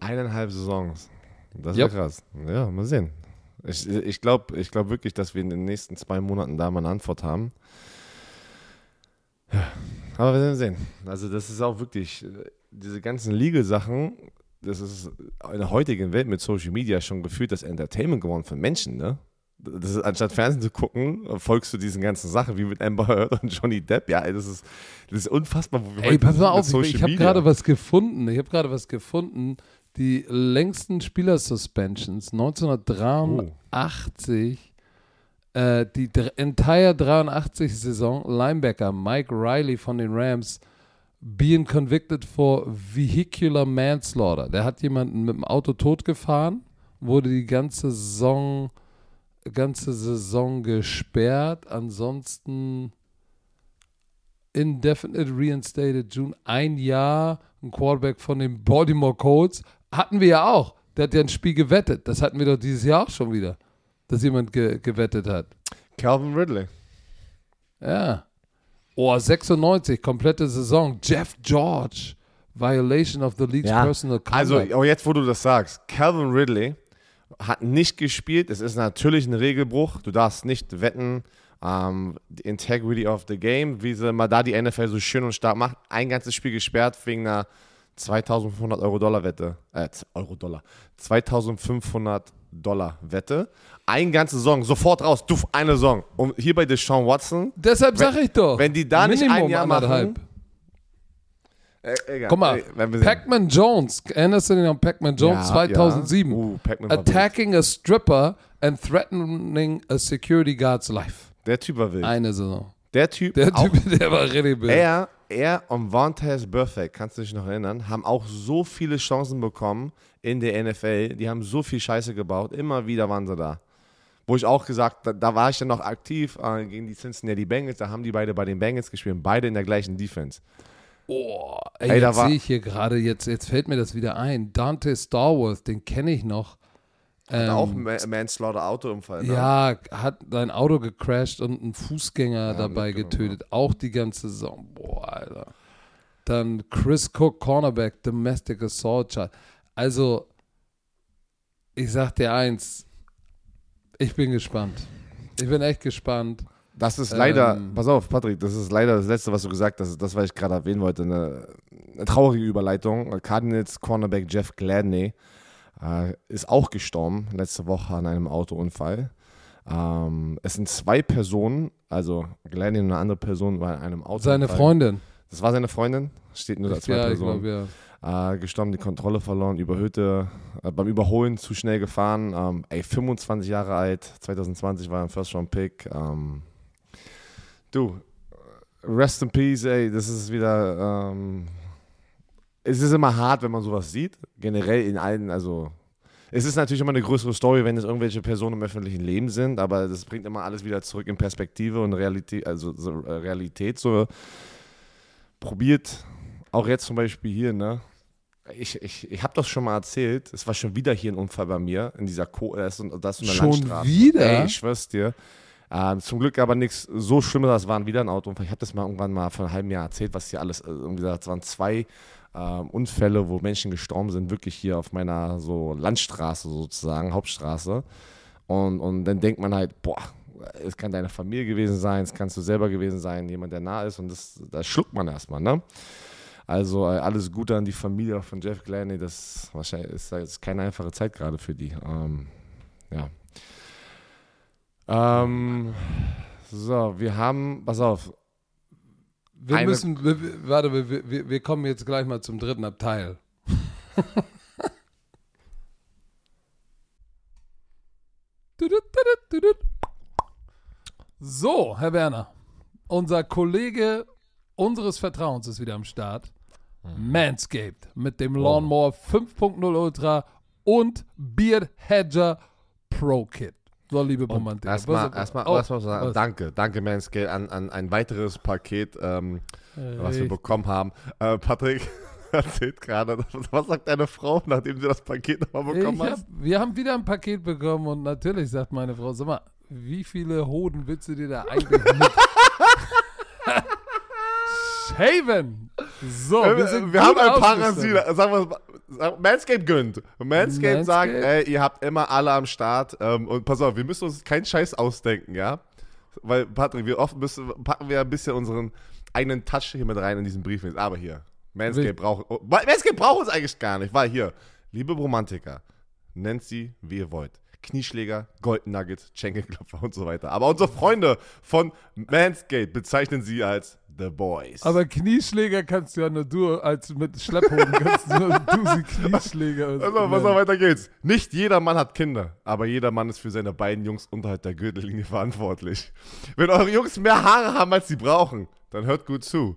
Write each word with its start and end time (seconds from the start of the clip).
Eineinhalb 0.00 0.50
Saisons. 0.50 1.08
Das 1.54 1.76
ist 1.76 1.78
yep. 1.78 1.92
krass. 1.92 2.22
Ja, 2.46 2.70
mal 2.70 2.84
sehen. 2.84 3.10
Ich, 3.66 3.88
ich 3.88 4.20
glaube 4.20 4.58
ich 4.58 4.70
glaub 4.70 4.90
wirklich, 4.90 5.14
dass 5.14 5.34
wir 5.34 5.40
in 5.40 5.50
den 5.50 5.64
nächsten 5.64 5.96
zwei 5.96 6.20
Monaten 6.20 6.58
da 6.58 6.70
mal 6.70 6.80
eine 6.80 6.88
Antwort 6.88 7.22
haben. 7.22 7.52
Ja, 9.52 9.66
aber 10.16 10.34
wir 10.34 10.40
werden 10.40 10.56
sehen. 10.56 10.76
Also 11.06 11.28
das 11.28 11.48
ist 11.50 11.60
auch 11.60 11.78
wirklich, 11.78 12.24
diese 12.70 13.00
ganzen 13.00 13.32
Legal-Sachen, 13.32 14.16
das 14.60 14.80
ist 14.80 15.10
in 15.52 15.58
der 15.58 15.70
heutigen 15.70 16.12
Welt 16.12 16.26
mit 16.26 16.40
Social 16.40 16.70
Media 16.70 17.00
schon 17.00 17.22
gefühlt 17.22 17.52
das 17.52 17.62
Entertainment 17.62 18.20
geworden 18.22 18.44
für 18.44 18.56
Menschen, 18.56 18.96
ne? 18.96 19.18
Das 19.58 19.92
ist, 19.92 20.02
anstatt 20.02 20.32
Fernsehen 20.32 20.60
zu 20.60 20.70
gucken, 20.70 21.26
folgst 21.38 21.72
du 21.72 21.78
diesen 21.78 22.02
ganzen 22.02 22.28
Sachen 22.28 22.58
wie 22.58 22.64
mit 22.64 22.82
Amber 22.82 23.08
Heard 23.08 23.42
und 23.42 23.50
Johnny 23.50 23.80
Depp. 23.80 24.10
Ja, 24.10 24.30
das 24.30 24.46
ist, 24.46 24.64
das 25.08 25.20
ist 25.20 25.28
unfassbar. 25.28 25.82
Wo 25.82 25.96
wir 25.96 26.04
Ey, 26.04 26.18
pass 26.18 26.36
mal 26.36 26.50
auf, 26.50 26.70
ich, 26.82 26.96
ich 26.96 27.02
habe 27.02 27.16
gerade 27.16 27.46
was 27.46 27.64
gefunden. 27.64 28.28
Ich 28.28 28.36
habe 28.36 28.50
gerade 28.50 28.70
was 28.70 28.88
gefunden 28.88 29.56
die 29.96 30.24
längsten 30.28 31.00
Spieler-Suspensions 31.00 32.32
1983, 32.32 34.72
oh. 35.54 35.58
äh, 35.58 35.86
die 35.94 36.10
entire 36.36 36.90
83-Saison, 36.90 38.24
Linebacker 38.28 38.92
Mike 38.92 39.34
Riley 39.34 39.76
von 39.76 39.98
den 39.98 40.12
Rams 40.12 40.60
being 41.20 41.64
convicted 41.64 42.24
for 42.24 42.64
vehicular 42.66 43.64
manslaughter. 43.64 44.48
Der 44.48 44.64
hat 44.64 44.82
jemanden 44.82 45.22
mit 45.22 45.36
dem 45.36 45.44
Auto 45.44 45.72
totgefahren, 45.72 46.64
wurde 47.00 47.30
die 47.30 47.46
ganze 47.46 47.92
Saison, 47.92 48.70
ganze 49.52 49.92
Saison 49.92 50.62
gesperrt. 50.62 51.66
Ansonsten 51.68 52.92
indefinite 54.52 55.32
reinstated 55.34 56.14
June 56.14 56.36
ein 56.44 56.76
Jahr 56.76 57.40
ein 57.62 57.70
Quarterback 57.70 58.20
von 58.20 58.38
den 58.38 58.62
Baltimore 58.62 59.14
Colts 59.14 59.62
hatten 59.96 60.20
wir 60.20 60.28
ja 60.28 60.44
auch. 60.50 60.74
Der 60.96 61.04
hat 61.04 61.14
ja 61.14 61.20
ein 61.20 61.28
Spiel 61.28 61.54
gewettet. 61.54 62.06
Das 62.06 62.22
hatten 62.22 62.38
wir 62.38 62.46
doch 62.46 62.56
dieses 62.56 62.84
Jahr 62.84 63.04
auch 63.04 63.10
schon 63.10 63.32
wieder, 63.32 63.56
dass 64.08 64.22
jemand 64.22 64.52
ge 64.52 64.78
gewettet 64.78 65.26
hat. 65.26 65.46
Calvin 65.98 66.34
Ridley. 66.34 66.66
Ja. 67.80 68.24
Oh, 68.96 69.18
96, 69.18 70.00
komplette 70.00 70.48
Saison. 70.48 70.98
Jeff 71.02 71.36
George. 71.42 72.14
Violation 72.54 73.22
of 73.22 73.34
the 73.36 73.46
League's 73.46 73.70
ja. 73.70 73.82
Personal 73.84 74.20
Conduct. 74.20 74.36
Also, 74.36 74.76
oh, 74.76 74.84
jetzt, 74.84 75.04
wo 75.04 75.12
du 75.12 75.24
das 75.26 75.42
sagst, 75.42 75.80
Calvin 75.88 76.30
Ridley 76.30 76.76
hat 77.40 77.62
nicht 77.62 77.96
gespielt. 77.96 78.48
Es 78.50 78.60
ist 78.60 78.76
natürlich 78.76 79.26
ein 79.26 79.34
Regelbruch. 79.34 80.00
Du 80.02 80.12
darfst 80.12 80.44
nicht 80.44 80.80
wetten 80.80 81.24
Ähm, 81.64 82.18
the 82.28 82.42
Integrity 82.42 83.06
of 83.06 83.24
the 83.26 83.38
Game, 83.38 83.82
wie 83.82 83.94
sie 83.94 84.12
mal 84.12 84.28
da 84.28 84.42
die 84.42 84.60
NFL 84.60 84.88
so 84.88 85.00
schön 85.00 85.24
und 85.24 85.32
stark 85.32 85.56
macht. 85.56 85.78
Ein 85.88 86.10
ganzes 86.10 86.34
Spiel 86.34 86.52
gesperrt 86.52 86.98
wegen 87.06 87.26
einer 87.26 87.46
2500 87.96 88.80
Euro 88.80 88.98
Dollar 88.98 89.22
Wette. 89.22 89.56
Äh, 89.72 89.88
Euro 90.14 90.34
Dollar. 90.34 90.62
2500 90.96 92.32
Dollar 92.50 92.98
Wette. 93.02 93.48
Ein 93.86 94.12
ganze 94.12 94.36
Saison, 94.36 94.62
sofort 94.62 95.02
raus. 95.02 95.24
Duff, 95.26 95.46
eine 95.52 95.72
Saison. 95.72 96.04
Und 96.16 96.34
hier 96.38 96.54
bei 96.54 96.64
Deshaun 96.64 97.06
Watson. 97.06 97.52
Deshalb 97.56 97.98
sage 97.98 98.20
ich 98.20 98.30
doch. 98.30 98.58
Wenn 98.58 98.72
die 98.72 98.88
da 98.88 99.06
nicht 99.06 99.20
Minimum 99.20 99.42
ein 99.44 99.50
Jahr 99.50 99.66
machen. 99.66 100.14
Äh, 101.82 101.94
egal. 102.06 102.28
Guck 102.30 102.38
mal, 102.38 102.62
sehen. 102.74 103.00
Pac-Man 103.02 103.48
Jones, 103.48 104.02
erinnerst 104.14 104.48
du 104.48 104.54
dich 104.54 104.66
an 104.66 104.80
Pac-Man 104.80 105.16
Jones 105.16 105.48
Ja, 105.48 105.54
2007? 105.54 106.32
Ja. 106.32 106.36
Uh, 106.38 106.58
wild. 106.78 106.92
Attacking 106.92 107.54
a 107.54 107.62
stripper 107.62 108.36
and 108.62 108.80
threatening 108.80 109.82
a 109.88 109.98
security 109.98 110.56
guard's 110.56 110.88
life. 110.88 111.32
Der 111.44 111.60
Typ 111.60 111.76
war 111.76 111.92
wild. 111.92 112.04
Eine 112.04 112.32
Saison. 112.32 112.72
Der 112.94 113.10
Typ, 113.10 113.34
Der 113.34 113.54
auch 113.54 113.68
Typ, 113.68 113.98
der 113.98 114.10
war 114.10 114.22
richtig 114.22 114.62
wild. 114.62 114.72
Er, 114.72 115.08
er 115.28 115.62
und 115.68 115.92
Vontaze 115.92 116.46
Birthday, 116.46 116.88
kannst 116.88 117.18
du 117.18 117.22
dich 117.22 117.34
noch 117.34 117.46
erinnern, 117.46 117.88
haben 117.88 118.04
auch 118.04 118.26
so 118.26 118.64
viele 118.64 118.96
Chancen 118.96 119.40
bekommen 119.40 119.92
in 120.22 120.40
der 120.40 120.62
NFL. 120.62 121.16
Die 121.16 121.28
haben 121.28 121.42
so 121.42 121.62
viel 121.62 121.80
Scheiße 121.80 122.14
gebaut. 122.14 122.52
Immer 122.52 122.86
wieder 122.86 123.08
waren 123.08 123.26
sie 123.26 123.36
da. 123.36 123.60
Wo 124.26 124.36
ich 124.36 124.44
auch 124.44 124.64
gesagt, 124.64 125.06
da, 125.06 125.12
da 125.12 125.34
war 125.34 125.50
ich 125.50 125.58
dann 125.58 125.68
noch 125.68 125.80
aktiv 125.80 126.38
äh, 126.42 126.64
gegen 126.64 126.86
die 126.86 126.94
Cincinnati 126.94 127.44
Bengals. 127.44 127.78
Da 127.78 127.90
haben 127.90 128.02
die 128.02 128.12
beide 128.12 128.32
bei 128.32 128.44
den 128.44 128.58
Bengals 128.58 128.90
gespielt. 128.90 129.22
Beide 129.22 129.48
in 129.48 129.54
der 129.54 129.64
gleichen 129.64 129.96
Defense. 129.96 130.40
Oh, 131.06 131.58
ey, 131.78 131.90
Ey, 131.90 132.00
da 132.00 132.14
sehe 132.14 132.36
ich 132.36 132.44
hier 132.44 132.60
gerade, 132.60 132.96
jetzt, 132.96 133.26
jetzt 133.26 133.50
fällt 133.50 133.68
mir 133.68 133.76
das 133.76 133.94
wieder 133.94 134.16
ein. 134.16 134.52
Dante 134.54 134.96
Starworth, 134.96 135.66
den 135.66 135.84
kenne 135.84 136.12
ich 136.12 136.24
noch. 136.24 136.56
Ähm, 137.30 137.50
auch 137.50 137.72
Ma 137.72 137.96
Manslaughter 138.06 138.66
Autounfall. 138.68 139.22
Ne? 139.22 139.32
ja, 139.32 139.78
hat 139.90 140.18
sein 140.30 140.50
Auto 140.50 140.78
gecrashed 140.78 141.40
und 141.40 141.62
einen 141.62 141.72
Fußgänger 141.72 142.54
dabei 142.54 142.88
mitgenommen, 142.88 143.10
getötet. 143.10 143.46
Auch 143.50 143.72
die 143.72 143.90
ganze 143.90 144.28
Saison. 144.28 144.66
Boah, 144.74 145.12
Alter. 145.12 145.46
Dann 146.26 146.62
Chris 146.68 147.10
Cook, 147.16 147.40
Cornerback, 147.40 148.02
Domestic 148.02 148.62
Assault 148.62 149.12
Charge. 149.12 149.30
Also, 149.74 150.26
ich 151.74 151.90
sag 151.90 152.14
dir 152.14 152.32
eins, 152.32 152.86
ich 153.98 154.14
bin 154.14 154.30
gespannt. 154.30 154.86
Ich 155.40 155.48
bin 155.48 155.62
echt 155.62 155.80
gespannt. 155.80 156.44
Das 156.76 156.98
ist 156.98 157.12
leider, 157.12 157.54
Ähm. 157.56 157.72
pass 157.74 157.86
auf, 157.86 158.08
Patrick, 158.08 158.38
das 158.40 158.54
ist 158.54 158.70
leider 158.70 158.96
das 158.96 159.06
Letzte, 159.06 159.32
was 159.32 159.42
du 159.42 159.48
gesagt 159.48 159.80
hast. 159.80 159.96
Das, 159.96 160.14
was 160.14 160.24
ich 160.26 160.34
gerade 160.34 160.54
erwähnen 160.54 160.80
wollte. 160.80 161.02
Eine, 161.02 161.48
eine 161.94 162.04
traurige 162.04 162.44
Überleitung. 162.44 163.18
Cardinals 163.22 163.80
Cornerback 163.80 164.26
Jeff 164.28 164.54
Gladney 164.56 165.14
äh, 165.82 166.14
ist 166.28 166.48
auch 166.48 166.70
gestorben 166.70 167.28
letzte 167.32 167.66
Woche 167.66 167.94
an 167.94 168.06
einem 168.06 168.28
Autounfall. 168.28 169.10
Ähm, 169.68 170.38
es 170.42 170.54
sind 170.54 170.68
zwei 170.68 171.00
Personen, 171.02 171.70
also 171.88 172.26
Gladney 172.50 172.80
und 172.80 172.86
eine 172.86 172.96
andere 172.98 173.16
Person 173.16 173.58
bei 173.58 173.78
einem 173.78 174.02
Autounfall. 174.02 174.32
Seine 174.32 174.48
Freundin. 174.48 175.00
Das 175.30 175.40
war 175.42 175.52
seine 175.52 175.68
Freundin, 175.68 176.10
steht 176.34 176.58
nur 176.58 176.70
da 176.70 176.80
zwei 176.80 176.96
Ja, 176.96 177.06
Personen. 177.06 177.40
glaube, 177.42 177.68
ja. 178.02 178.32
Äh, 178.34 178.38
gestorben, 178.38 178.70
die 178.72 178.78
Kontrolle 178.78 179.18
verloren, 179.20 179.58
überhöhte, 179.58 180.28
äh, 180.62 180.70
beim 180.70 180.86
Überholen 180.86 181.38
zu 181.38 181.54
schnell 181.54 181.80
gefahren. 181.80 182.34
Ähm, 182.36 182.64
ey, 182.68 182.82
25 182.82 183.48
Jahre 183.50 183.74
alt, 183.74 184.04
2020 184.20 184.90
war 184.90 185.02
ein 185.02 185.08
First-Round-Pick. 185.08 185.88
Ähm, 185.92 186.42
du, 187.70 187.98
rest 188.82 189.22
in 189.22 189.30
peace, 189.30 189.64
ey, 189.64 189.90
das 189.90 190.08
ist 190.08 190.30
wieder, 190.30 191.10
ähm, 191.10 191.46
es 192.64 192.80
ist 192.80 192.92
immer 192.92 193.14
hart, 193.14 193.42
wenn 193.42 193.50
man 193.50 193.62
sowas 193.62 193.92
sieht, 193.92 194.18
generell 194.38 194.86
in 194.86 194.98
allen, 194.98 195.30
also, 195.30 195.70
es 196.30 196.44
ist 196.44 196.56
natürlich 196.56 196.80
immer 196.80 196.90
eine 196.90 197.02
größere 197.02 197.32
Story, 197.32 197.64
wenn 197.64 197.76
es 197.76 197.84
irgendwelche 197.84 198.22
Personen 198.22 198.56
im 198.56 198.62
öffentlichen 198.62 199.02
Leben 199.02 199.28
sind, 199.28 199.60
aber 199.60 199.86
das 199.86 200.04
bringt 200.04 200.26
immer 200.26 200.42
alles 200.42 200.64
wieder 200.64 200.82
zurück 200.82 201.06
in 201.06 201.16
Perspektive 201.16 201.80
und 201.80 201.92
Realität, 201.92 202.46
also 202.46 202.72
so, 202.72 203.02
äh, 203.04 203.12
Realität, 203.12 203.78
so 203.78 204.06
probiert, 205.38 206.04
auch 206.50 206.66
jetzt 206.66 206.86
zum 206.86 206.96
Beispiel 206.96 207.32
hier, 207.32 207.52
ne, 207.52 207.80
ich, 208.52 208.80
ich, 208.82 209.10
ich 209.10 209.22
habe 209.22 209.32
das 209.34 209.48
schon 209.48 209.64
mal 209.64 209.74
erzählt. 209.74 210.30
Es 210.32 210.46
war 210.46 210.54
schon 210.54 210.76
wieder 210.76 210.92
hier 210.92 211.12
ein 211.12 211.16
Unfall 211.16 211.46
bei 211.46 211.58
mir 211.58 211.92
in 211.98 212.06
dieser 212.06 212.26
Ko 212.26 212.54
das 212.56 212.78
ist, 212.78 212.92
das 213.00 213.22
ist 213.22 213.32
Schon 213.32 213.50
Landstraße. 213.50 213.88
wieder? 213.88 214.20
Ey, 214.20 214.46
ich 214.46 214.56
schwör's 214.56 214.86
dir. 214.88 215.14
Ähm, 215.70 216.00
zum 216.00 216.18
Glück 216.18 216.38
aber 216.38 216.54
nichts 216.54 216.82
so 216.82 217.20
Schlimmes, 217.22 217.48
das 217.48 217.66
waren 217.66 217.86
wieder 217.86 218.00
ein 218.00 218.08
Autounfall. 218.08 218.44
Ich 218.44 218.50
habe 218.50 218.58
das 218.58 218.74
mal 218.74 218.82
irgendwann 218.82 219.12
mal 219.12 219.30
vor 219.30 219.46
einem 219.46 219.54
halben 219.54 219.70
Jahr 219.70 219.84
erzählt, 219.84 220.12
was 220.12 220.28
hier 220.30 220.40
alles, 220.40 220.60
äh, 220.60 220.68
irgendwie 220.68 221.02
das 221.02 221.26
waren 221.26 221.40
zwei 221.40 221.86
ähm, 222.34 222.70
Unfälle, 222.70 223.28
wo 223.28 223.38
Menschen 223.38 223.70
gestorben 223.70 224.10
sind, 224.10 224.30
wirklich 224.30 224.54
hier 224.54 224.78
auf 224.78 224.92
meiner 224.92 225.38
so 225.40 225.74
Landstraße 225.74 226.48
sozusagen, 226.48 227.14
Hauptstraße. 227.14 227.84
Und, 228.46 228.80
und 228.80 229.04
dann 229.04 229.20
denkt 229.20 229.40
man 229.40 229.54
halt, 229.54 229.80
boah, 229.82 229.98
es 230.54 230.76
kann 230.76 230.92
deine 230.92 231.08
Familie 231.08 231.46
gewesen 231.46 231.76
sein, 231.76 232.02
es 232.02 232.12
kannst 232.12 232.36
du 232.36 232.40
selber 232.40 232.68
gewesen 232.68 232.98
sein, 232.98 233.28
jemand, 233.28 233.52
der 233.52 233.60
nah 233.60 233.84
ist 233.84 233.98
und 233.98 234.08
das, 234.08 234.42
das 234.50 234.66
schluckt 234.66 234.92
man 234.92 235.08
erstmal, 235.08 235.40
ne? 235.40 235.62
Also 236.46 236.84
äh, 236.86 236.98
alles 236.98 237.32
Gute 237.32 237.56
an 237.56 237.64
die 237.64 237.72
Familie 237.72 238.20
von 238.22 238.40
Jeff 238.40 238.62
Gladney. 238.62 238.98
Das 238.98 239.48
wahrscheinlich 239.52 239.92
ist, 239.92 240.12
ist 240.12 240.42
keine 240.42 240.62
einfache 240.62 240.90
Zeit 240.90 241.14
gerade 241.14 241.38
für 241.38 241.54
die. 241.54 241.74
Ähm, 241.86 242.26
ja. 242.90 243.08
Ähm, 244.86 245.74
so, 246.50 246.94
wir 246.98 247.16
haben, 247.16 247.62
pass 247.64 247.80
auf, 247.80 248.12
Wir 249.46 249.56
Eine- 249.56 249.66
müssen, 249.66 250.02
wir, 250.02 250.48
warte, 250.48 250.72
wir, 250.72 251.10
wir, 251.10 251.28
wir 251.28 251.40
kommen 251.40 251.66
jetzt 251.66 251.84
gleich 251.84 252.06
mal 252.06 252.22
zum 252.22 252.38
dritten 252.38 252.64
Abteil. 252.64 253.18
So, 261.20 261.78
Herr 261.78 261.92
Werner, 261.92 262.32
unser 262.86 263.24
Kollege 263.24 264.06
unseres 264.56 264.98
Vertrauens 264.98 265.46
ist 265.46 265.60
wieder 265.60 265.74
am 265.74 265.84
Start. 265.84 266.32
Manscaped 266.96 267.88
mit 267.94 268.20
dem 268.20 268.36
Lawnmower 268.36 268.90
5.0 268.94 269.62
Ultra 269.76 270.24
und 270.64 271.04
Beard 271.16 271.70
Hedger 271.76 272.38
Pro 272.88 273.26
Kit. 273.26 273.54
So, 273.94 274.02
liebe 274.02 274.24
Romantiker. 274.24 274.72
erstmal, 274.72 275.14
erstmal, 275.14 275.46
oh, 275.46 275.54
erstmal 275.54 275.80
sagen, 275.80 276.06
was? 276.08 276.14
danke, 276.14 276.50
danke 276.50 276.80
Manscaped 276.80 277.28
an, 277.28 277.48
an 277.48 277.70
ein 277.70 277.92
weiteres 277.92 278.38
Paket, 278.38 278.98
ähm, 279.00 279.40
was 279.76 280.18
wir 280.18 280.26
bekommen 280.26 280.66
haben. 280.66 280.90
Äh, 281.20 281.38
Patrick 281.38 281.88
erzählt 282.32 282.80
gerade, 282.80 283.18
was 283.52 283.68
sagt 283.68 283.86
deine 283.86 284.08
Frau, 284.08 284.42
nachdem 284.46 284.80
sie 284.80 284.88
das 284.88 285.00
Paket 285.00 285.42
nochmal 285.42 285.74
bekommen 285.74 286.00
Ich 286.02 286.10
hab, 286.10 286.18
wir 286.28 286.58
haben 286.58 286.76
wieder 286.76 286.94
ein 286.94 287.04
Paket 287.04 287.44
bekommen 287.44 287.86
und 287.86 288.02
natürlich 288.02 288.50
sagt 288.50 288.72
meine 288.72 288.96
Frau, 288.96 289.12
sag 289.12 289.28
mal, 289.28 289.40
wie 289.68 290.02
viele 290.02 290.44
Hoden 290.44 290.88
willst 290.88 291.06
du 291.06 291.14
dir 291.14 291.28
da 291.28 291.42
eigentlich 291.42 291.84
mit 291.94 292.10
shaven? 294.96 295.70
So, 296.02 296.42
wir, 296.44 296.56
Wir, 296.56 296.66
sind 296.68 296.92
wir 296.92 297.02
haben 297.02 297.18
ein. 297.18 297.40
Parasit. 297.40 298.16
Sagen 298.16 298.32
wir, 298.32 298.58
sagen- 298.88 299.22
Manscaped 299.22 299.66
gönnt. 299.66 300.02
Manscaped 300.18 300.84
sagt, 300.86 301.12
Manscaped? 301.12 301.46
ey, 301.46 301.52
ihr 301.52 301.60
habt 301.62 301.84
immer 301.84 302.10
alle 302.10 302.32
am 302.32 302.46
Start. 302.46 302.96
Ähm, 303.00 303.26
und 303.28 303.44
pass 303.44 303.60
auf, 303.60 303.76
wir 303.76 303.84
müssen 303.84 304.04
uns 304.04 304.22
keinen 304.24 304.44
Scheiß 304.44 304.74
ausdenken, 304.74 305.34
ja? 305.34 305.60
Weil, 306.22 306.46
Patrick, 306.46 306.86
wir 306.86 306.98
oft 306.98 307.16
müssen, 307.16 307.48
packen 307.64 307.88
wir 307.88 308.00
ein 308.00 308.08
bisschen 308.10 308.34
unseren 308.34 308.70
eigenen 309.12 309.44
Touch 309.44 309.72
hier 309.72 309.84
mit 309.84 309.96
rein 309.96 310.18
in 310.18 310.24
diesen 310.24 310.42
Brief. 310.42 310.64
Aber 310.76 310.96
hier, 310.96 311.22
Manscaped 311.54 311.96
braucht, 311.96 312.26
oh, 312.28 312.40
Manscaped 312.46 312.96
braucht 312.96 313.20
uns 313.20 313.28
eigentlich 313.28 313.58
gar 313.58 313.78
nicht. 313.78 313.92
Weil 313.92 314.08
hier, 314.10 314.32
liebe 314.72 314.92
Romantiker, 314.92 315.60
nennt 316.14 316.42
sie, 316.42 316.72
wie 316.80 316.98
ihr 316.98 317.12
wollt. 317.12 317.40
Knieschläger, 317.62 318.28
Golden 318.42 318.72
Nuggets, 318.72 319.10
Schenkelklopfer 319.14 319.82
und 319.82 319.94
so 319.94 320.04
weiter. 320.06 320.30
Aber 320.30 320.48
unsere 320.48 320.68
Freunde 320.68 321.18
von 321.42 321.72
Manscaped 321.94 322.72
bezeichnen 322.72 323.22
sie 323.22 323.42
als 323.42 323.78
The 323.96 324.10
Boys. 324.10 324.62
Aber 324.62 324.84
Knieschläger 324.84 325.62
kannst 325.62 325.96
du 325.96 326.02
ja 326.02 326.10
nur 326.10 326.24
du, 326.24 326.56
als 326.56 326.94
mit 326.94 327.20
Schlepphoden 327.20 327.72
kannst 327.72 328.10
du 328.10 328.18
nur 328.18 328.38
du 328.38 328.66
sie 328.66 328.82
Knieschläger. 328.82 329.68
Also, 329.68 330.10
was 330.10 330.24
auch 330.24 330.34
weiter 330.34 330.56
geht's. 330.56 330.90
Nicht 331.02 331.32
jeder 331.32 331.60
Mann 331.60 331.76
hat 331.76 331.94
Kinder, 331.94 332.36
aber 332.44 332.66
jeder 332.66 332.90
Mann 332.90 333.08
ist 333.08 333.18
für 333.18 333.30
seine 333.30 333.52
beiden 333.52 333.84
Jungs 333.84 334.06
unterhalb 334.10 334.42
der 334.42 334.54
Gürtellinie 334.54 335.04
verantwortlich. 335.04 335.92
Wenn 336.36 336.50
eure 336.50 336.70
Jungs 336.70 336.98
mehr 336.98 337.22
Haare 337.22 337.54
haben, 337.54 337.72
als 337.72 337.88
sie 337.88 337.96
brauchen, 337.96 338.48
dann 338.70 338.84
hört 338.84 339.06
gut 339.06 339.24
zu. 339.24 339.56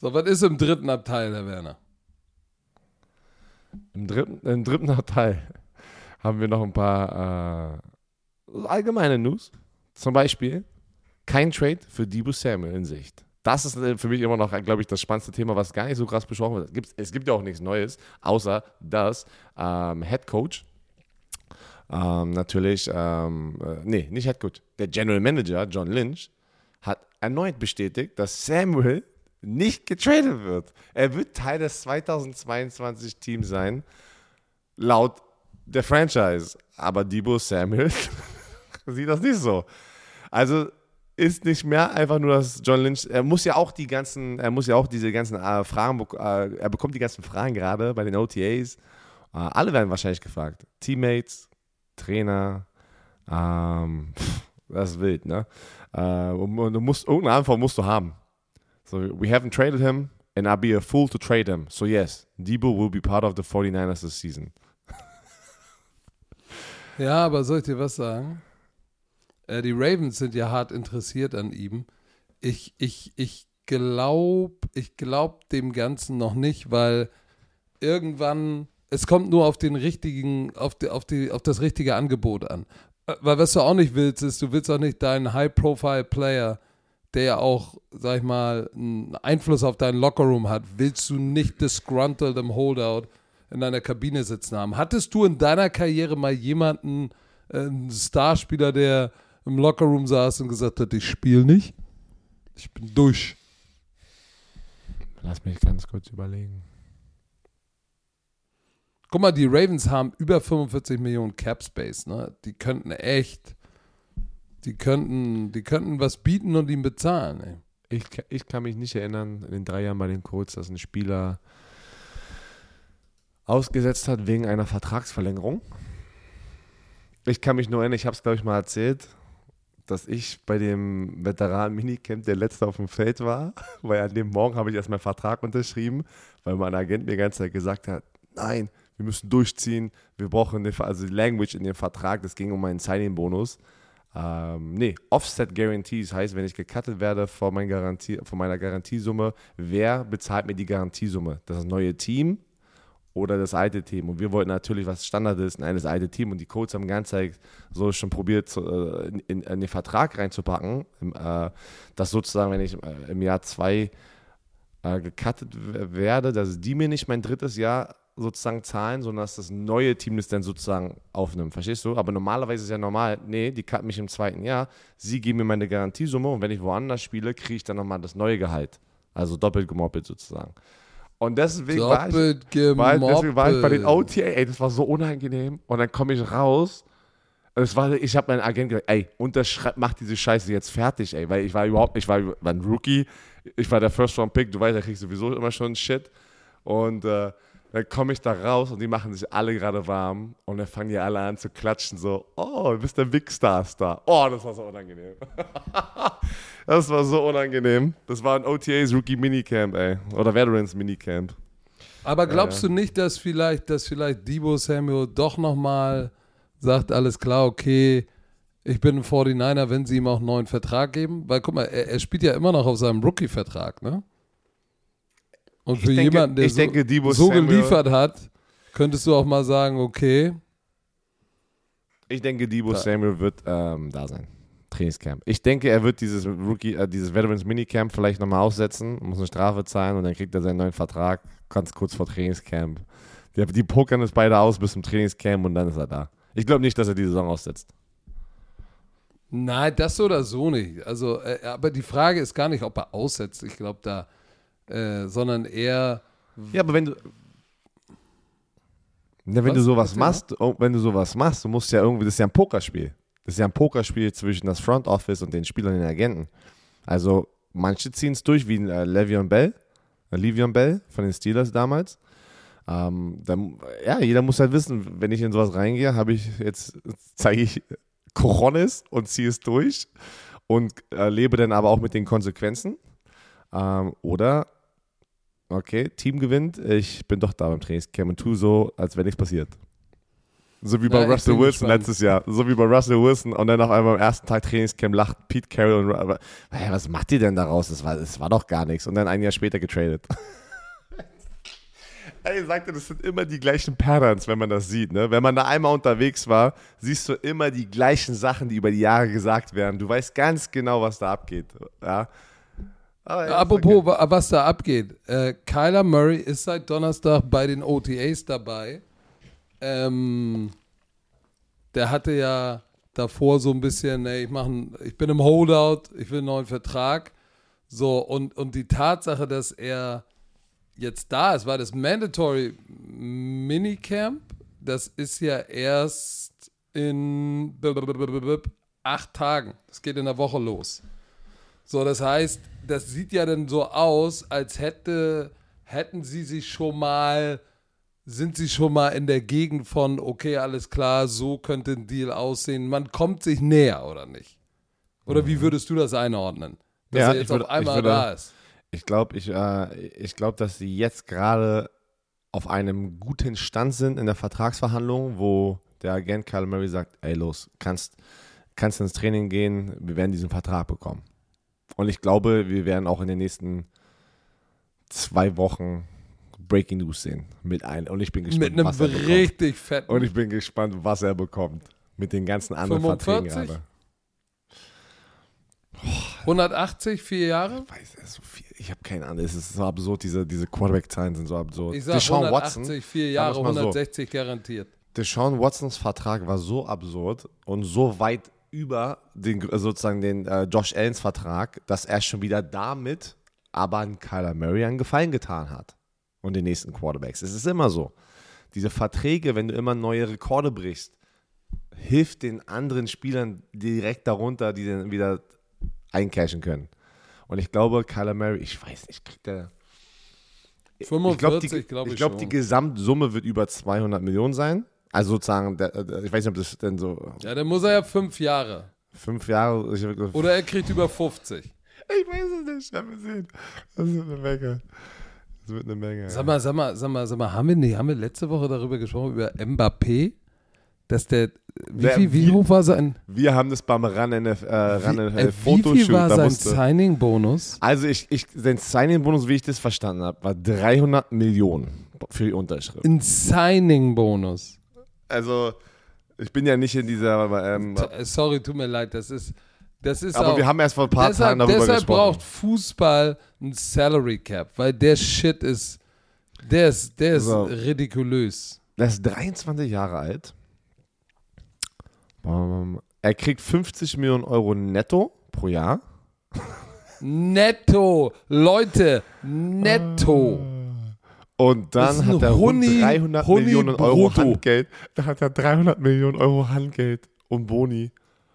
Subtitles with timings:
[0.00, 1.76] So, was ist im dritten Abteil, Herr Werner?
[3.94, 5.42] Im dritten, im dritten Abteil
[6.20, 7.80] haben wir noch ein paar
[8.46, 9.50] äh, allgemeine News.
[9.94, 10.62] Zum Beispiel
[11.26, 13.24] kein Trade für Debo Samuel in Sicht.
[13.42, 15.96] Das ist äh, für mich immer noch, glaube ich, das spannendste Thema, was gar nicht
[15.96, 16.68] so krass besprochen wird.
[16.68, 19.26] Es gibt, es gibt ja auch nichts Neues, außer dass
[19.56, 20.64] ähm, Head Coach
[21.90, 26.30] ähm, natürlich, ähm, äh, nee, nicht Head Coach, der General Manager John Lynch
[26.82, 29.02] hat erneut bestätigt, dass Samuel
[29.40, 30.72] nicht getradet wird.
[30.94, 33.84] Er wird Teil des 2022 Teams sein,
[34.76, 35.22] laut
[35.66, 36.58] der Franchise.
[36.76, 37.90] Aber Debo Samuel
[38.86, 39.64] sieht das nicht so.
[40.30, 40.68] Also
[41.16, 44.52] ist nicht mehr einfach nur, dass John Lynch, er muss ja auch die ganzen, er
[44.52, 48.04] muss ja auch diese ganzen äh, Fragen, äh, er bekommt die ganzen Fragen gerade bei
[48.04, 48.76] den OTAs.
[48.76, 48.78] Äh,
[49.32, 50.64] alle werden wahrscheinlich gefragt.
[50.78, 51.48] Teammates,
[51.96, 52.66] Trainer,
[53.28, 54.14] ähm,
[54.68, 55.46] das ist wild, ne?
[55.92, 58.14] Äh, und, und, du musst, irgendeine Antwort musst du haben.
[58.88, 61.66] So we haven't traded him, and I'd be a fool to trade him.
[61.68, 64.52] So yes, Debo will be part of the 49ers this season.
[66.98, 68.40] ja, aber soll ich dir was sagen?
[69.46, 71.84] Äh, die Ravens sind ja hart interessiert an ihm.
[72.40, 77.10] Ich, ich, ich glaube, ich glaube dem Ganzen noch nicht, weil
[77.80, 82.50] irgendwann, es kommt nur auf den richtigen, auf, die, auf, die, auf das richtige Angebot
[82.50, 82.64] an.
[83.06, 86.58] Äh, weil was du auch nicht willst, ist, du willst auch nicht deinen High-Profile-Player
[87.18, 91.60] der ja auch, sag ich mal, einen Einfluss auf deinen Lockerroom hat, willst du nicht
[91.60, 93.08] disgruntled im Holdout
[93.50, 94.76] in deiner Kabine sitzen haben.
[94.76, 97.10] Hattest du in deiner Karriere mal jemanden,
[97.48, 99.10] äh, einen Starspieler, der
[99.44, 101.74] im Lockerroom saß und gesagt hat, ich spiele nicht?
[102.54, 103.36] Ich bin durch.
[105.22, 106.62] Lass mich ganz kurz überlegen.
[109.10, 112.36] Guck mal, die Ravens haben über 45 Millionen Cap Space, ne?
[112.44, 113.56] Die könnten echt
[114.64, 117.40] die könnten, die könnten was bieten und ihm bezahlen.
[117.40, 117.56] Ey.
[117.90, 120.78] Ich, ich kann mich nicht erinnern, in den drei Jahren bei den Colts, dass ein
[120.78, 121.40] Spieler
[123.46, 125.62] ausgesetzt hat wegen einer Vertragsverlängerung.
[127.26, 129.08] Ich kann mich nur erinnern, ich habe es, glaube ich, mal erzählt,
[129.86, 134.56] dass ich bei dem Veteran-Minicamp der Letzte auf dem Feld war, weil an dem Morgen
[134.56, 136.04] habe ich erst meinen Vertrag unterschrieben,
[136.44, 138.04] weil mein Agent mir die ganze Zeit gesagt hat,
[138.34, 142.52] nein, wir müssen durchziehen, wir brauchen eine, also die Language in dem Vertrag, das ging
[142.52, 143.58] um meinen Signing-Bonus.
[144.14, 149.34] Ähm, nee, Offset Guarantees heißt, wenn ich gecuttet werde von, mein Garantie, von meiner Garantiesumme,
[149.56, 151.40] wer bezahlt mir die Garantiesumme?
[151.44, 152.38] Das neue Team
[153.12, 154.08] oder das alte Team?
[154.08, 156.32] Und wir wollten natürlich, was Standard ist, ein das alte Team.
[156.32, 157.14] Und die Codes haben ganz
[157.70, 161.50] so schon probiert, äh, in, in, in, den Vertrag reinzupacken, äh,
[161.94, 163.90] dass sozusagen, wenn ich äh, im Jahr zwei
[164.82, 165.54] äh, gecuttet
[165.94, 170.16] werde, dass die mir nicht mein drittes Jahr sozusagen zahlen, sondern dass das neue Team
[170.16, 171.52] das dann sozusagen aufnimmt.
[171.52, 171.96] Verstehst du?
[171.96, 175.44] Aber normalerweise ist ja normal, nee, die cutten mich im zweiten Jahr, sie geben mir
[175.44, 178.80] meine Garantiesumme und wenn ich woanders spiele, kriege ich dann nochmal das neue Gehalt.
[179.14, 180.52] Also doppelt gemoppelt sozusagen.
[181.18, 183.84] Und deswegen war ich, war, deswegen war ich bei den.
[183.84, 185.58] OTA, ey, das war so unangenehm.
[185.66, 186.84] Und dann komme ich raus.
[187.56, 191.28] Es war, ich habe meinen Agent gesagt, ey, unterschreib, mach diese Scheiße jetzt fertig, ey.
[191.28, 193.04] Weil ich war überhaupt, ich war, war ein Rookie,
[193.56, 196.08] ich war der First-Round-Pick, du weißt, da kriegst du sowieso immer schon Shit.
[196.62, 197.32] Und äh,
[197.72, 200.34] dann komme ich da raus und die machen sich alle gerade warm.
[200.46, 204.02] Und dann fangen die alle an zu klatschen, so, oh, du bist der Big Star-Star.
[204.06, 205.16] Oh, das war so unangenehm.
[206.66, 207.94] das war so unangenehm.
[208.06, 209.98] Das war ein OTAs Rookie Minicamp, ey.
[210.14, 211.34] Oder Veterans Minicamp.
[212.04, 216.10] Aber glaubst du nicht, dass vielleicht, dass vielleicht Debo Samuel doch nochmal
[216.58, 218.06] sagt, alles klar, okay,
[218.64, 221.24] ich bin ein 49er, wenn sie ihm auch einen neuen Vertrag geben?
[221.26, 224.02] Weil guck mal, er, er spielt ja immer noch auf seinem Rookie-Vertrag, ne?
[225.68, 228.30] Und für denke- jemanden, der so, denke, so geliefert hat,
[228.72, 230.32] könntest du auch mal sagen, okay,
[232.08, 234.26] Ich denke, Debo Da- Samuel wird ähm, da sein.
[234.70, 235.22] Trainingscamp.
[235.26, 239.26] Ich denke, er wird dieses Rookie, äh, dieses Veterans Minicamp vielleicht nochmal aussetzen, muss eine
[239.26, 242.80] Strafe zahlen und dann kriegt er seinen neuen Vertrag ganz kurz vor Trainingscamp.
[243.36, 246.10] Die, die pokern es beide aus bis zum Trainingscamp und dann ist er da.
[246.34, 247.68] Ich glaube nicht, dass er die Saison aussetzt.
[249.30, 250.86] nein, das so oder so nicht.
[250.86, 253.42] Also, äh, aber die Frage ist gar nicht, ob er aussetzt.
[253.42, 254.06] Ich glaube da,
[254.70, 256.02] äh, sondern eher,
[256.52, 256.92] Ja, aber wenn du.
[259.26, 259.54] Ja, wenn Was?
[259.54, 262.26] du sowas machst, oh, wenn du sowas machst, du musst ja irgendwie, das ist ja
[262.26, 262.94] ein Pokerspiel.
[263.24, 266.28] Das ist ja ein Pokerspiel zwischen das Front Office und den Spielern und den Agenten.
[266.86, 269.52] Also manche ziehen es durch, wie äh, Le'Veon Bell,
[270.10, 271.98] äh, Le'Veon Bell von den Steelers damals.
[272.66, 276.78] Ähm, dann, ja, jeder muss halt wissen, wenn ich in sowas reingehe, habe ich jetzt
[277.14, 277.62] zeige ich
[278.14, 279.88] Coronis und ziehe es durch
[280.46, 282.78] und äh, lebe dann aber auch mit den Konsequenzen.
[283.52, 284.46] Ähm, oder
[285.48, 289.16] okay, Team gewinnt, ich bin doch da beim Trainingscamp und tu so, als wäre nichts
[289.16, 289.48] passiert.
[290.60, 291.70] So wie bei Na, Russell Wilson gespannt.
[291.70, 292.24] letztes Jahr.
[292.26, 295.48] So wie bei Russell Wilson und dann auf einmal am ersten Tag Trainingscamp lacht Pete
[295.48, 296.18] Carroll und aber,
[296.50, 297.68] hey, was macht ihr denn daraus?
[297.68, 298.86] Das war, das war doch gar nichts.
[298.88, 300.04] Und dann ein Jahr später getradet.
[302.24, 304.92] Ey, sagte, das sind immer die gleichen Patterns, wenn man das sieht.
[304.92, 305.10] Ne?
[305.10, 308.80] Wenn man da einmal unterwegs war, siehst du immer die gleichen Sachen, die über die
[308.80, 309.78] Jahre gesagt werden.
[309.78, 311.46] Du weißt ganz genau, was da abgeht.
[311.80, 312.08] Ja?
[313.08, 314.96] Aber ja, Apropos, wa- was da abgeht.
[315.08, 318.82] Äh, Kyler Murray ist seit Donnerstag bei den OTAs dabei.
[319.62, 320.50] Ähm,
[321.74, 325.84] der hatte ja davor so ein bisschen, ey, ich, mach ein, ich bin im Holdout,
[325.96, 327.12] ich will einen neuen Vertrag.
[327.68, 330.04] So, und, und die Tatsache, dass er
[330.76, 334.20] jetzt da ist, war das Mandatory Minicamp.
[334.60, 337.54] Das ist ja erst in
[338.82, 339.54] acht Tagen.
[339.66, 340.82] Das geht in der Woche los.
[341.64, 342.40] So, das heißt,
[342.70, 345.32] das sieht ja dann so aus, als hätte,
[345.64, 347.40] hätten sie sich schon mal,
[348.04, 352.10] sind sie schon mal in der Gegend von, okay, alles klar, so könnte ein Deal
[352.12, 352.68] aussehen.
[352.68, 354.38] Man kommt sich näher, oder nicht?
[355.04, 356.58] Oder wie würdest du das einordnen?
[356.90, 358.32] Dass Ja, er ich jetzt würde- auf einmal würde- da ist.
[358.70, 361.70] Ich glaube, ich, äh, ich glaub, dass sie jetzt gerade
[362.32, 367.14] auf einem guten Stand sind in der Vertragsverhandlung, wo der Agent Kyle Murray sagt, ey
[367.14, 367.96] los, kannst,
[368.56, 371.02] kannst ins Training gehen, wir werden diesen Vertrag bekommen.
[371.78, 373.64] Und ich glaube, wir werden auch in den nächsten
[374.88, 375.84] zwei Wochen
[376.48, 377.86] Breaking News sehen mit ein.
[377.86, 379.08] Und ich bin gespannt, Mit einem was er bekommt.
[379.08, 379.92] richtig fetten.
[379.92, 381.62] Und ich bin gespannt, was er bekommt
[381.96, 383.32] mit den ganzen anderen 45?
[383.32, 383.62] Verträgen gerade.
[386.22, 387.64] 180, vier Jahre?
[387.68, 388.46] weiß er so viel.
[388.56, 389.24] Ich habe keine Ahnung.
[389.24, 391.76] Es ist so absurd, diese, diese Quarterback-Zahlen sind so absurd.
[391.76, 393.68] Ich sag Deshaun 180, vier Jahre, sagen wir's mal so.
[393.68, 394.68] 160 garantiert.
[394.96, 400.74] Deshaun Watsons Vertrag war so absurd und so weit über den, sozusagen den äh, Josh
[400.74, 403.16] Allens Vertrag, dass er schon wieder damit
[403.52, 405.76] aber an Kyler Murray einen Gefallen getan hat.
[406.20, 407.22] Und den nächsten Quarterbacks.
[407.22, 407.92] Es ist immer so.
[408.54, 410.96] Diese Verträge, wenn du immer neue Rekorde brichst,
[411.76, 415.22] hilft den anderen Spielern direkt darunter, die dann wieder
[415.92, 416.68] eincashen können.
[417.28, 419.52] Und ich glaube, Kyler Murray, ich weiß nicht, kriegt der.
[420.80, 422.28] 45, ich glaube, die, ich, ich glaub, die.
[422.28, 424.64] Gesamtsumme wird über 200 Millionen sein.
[424.92, 427.72] Also sozusagen, der, der, ich weiß nicht, ob das denn so Ja, dann muss er
[427.72, 428.70] ja fünf Jahre.
[428.92, 429.74] fünf Jahre.
[429.74, 431.44] Ich, ich Oder er kriegt über 50.
[431.88, 433.28] weiß es nicht, werden wir sehen.
[433.76, 434.60] Das wird eine Menge.
[435.42, 436.10] Das wird eine Menge.
[436.10, 438.48] Sag mal, sag mal, sag mal, sag mal, haben wir, nicht, haben wir letzte Woche
[438.48, 440.12] darüber gesprochen, über Mbappé?
[440.88, 441.30] Dass der,
[441.70, 445.02] wie, viel, wie hoch war sein, Wir haben das beim Run NFL, äh, Run wie,
[445.10, 447.58] NFL äh, wie viel war sein Signing-Bonus?
[447.60, 452.32] also ich, ich, sein Signing-Bonus, wie ich das verstanden habe, war 300 Millionen für die
[452.32, 452.86] Unterschrift.
[452.86, 454.57] Ein Signing-Bonus.
[455.08, 455.54] Also
[456.18, 457.54] ich bin ja nicht in dieser.
[457.56, 459.32] Ähm, T- Sorry, tut mir leid, das ist,
[459.80, 461.96] das ist aber auch, wir haben erst vor ein paar deshalb, Tagen darüber deshalb gesprochen.
[461.96, 465.78] braucht Fußball ein Salary Cap, weil der Shit ist,
[466.50, 467.44] der ist, der ist So.
[467.44, 468.60] ridikulös.
[468.76, 470.34] Der ist 23 Jahre alt.
[473.02, 475.80] Er kriegt 50 Millionen Euro netto pro Jahr.
[477.00, 478.12] Netto.
[478.28, 480.38] Leute, netto.
[481.38, 484.20] Und dann hat er Huni- 300 Huni Millionen Euro brutto.
[484.22, 484.68] Handgeld.
[484.94, 487.90] Da hat er 300 Millionen Euro Handgeld und Boni.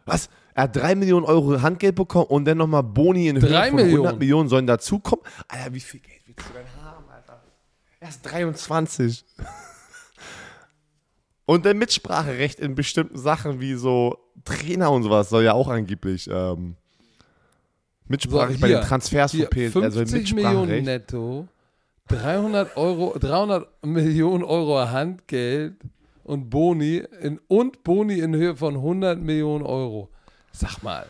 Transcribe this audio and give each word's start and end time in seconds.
Was? 0.05 0.29
Er 0.55 0.63
hat 0.63 0.75
3 0.77 0.95
Millionen 0.95 1.25
Euro 1.25 1.61
Handgeld 1.61 1.95
bekommen 1.95 2.27
und 2.27 2.45
dann 2.45 2.57
nochmal 2.59 2.83
Boni 2.83 3.27
in 3.27 3.35
Höhe 3.41 3.49
von 3.49 3.57
100 3.57 3.75
Millionen. 3.85 4.17
Millionen 4.19 4.49
sollen 4.49 4.67
dazukommen. 4.67 5.23
Alter, 5.47 5.73
wie 5.73 5.79
viel 5.81 5.99
Geld 5.99 6.21
willst 6.25 6.47
du 6.49 6.53
denn 6.53 6.83
haben, 6.83 7.03
Alter? 7.13 7.41
Er 7.99 8.09
ist 8.09 8.21
23. 8.21 9.25
Und 11.45 11.65
dann 11.65 11.77
Mitspracherecht 11.77 12.59
in 12.61 12.73
bestimmten 12.73 13.17
Sachen 13.17 13.59
wie 13.59 13.73
so 13.73 14.17
Trainer 14.45 14.91
und 14.91 15.03
sowas 15.03 15.27
soll 15.29 15.43
ja 15.43 15.51
auch 15.53 15.67
angeblich 15.67 16.29
ähm, 16.31 16.77
Mitspracherecht 18.07 18.61
bei 18.61 18.67
hier, 18.67 18.79
den 18.79 18.87
Transfers 18.87 19.31
Hier, 19.33 19.49
von 19.51 19.51
PSG, 19.71 19.75
also 19.83 19.99
50 19.99 20.33
Millionen 20.35 20.55
Mitspracherecht. 20.69 20.85
netto, 20.85 21.47
300 22.07 22.75
Euro, 22.77 23.17
300 23.17 23.85
Millionen 23.85 24.43
Euro 24.43 24.89
Handgeld 24.89 25.75
und 26.23 26.49
Boni 26.49 26.97
in, 27.21 27.39
und 27.47 27.83
Boni 27.83 28.19
in 28.19 28.35
Höhe 28.35 28.55
von 28.55 28.75
100 28.75 29.19
Millionen 29.19 29.65
Euro. 29.65 30.09
Sag 30.51 30.83
mal, 30.83 31.05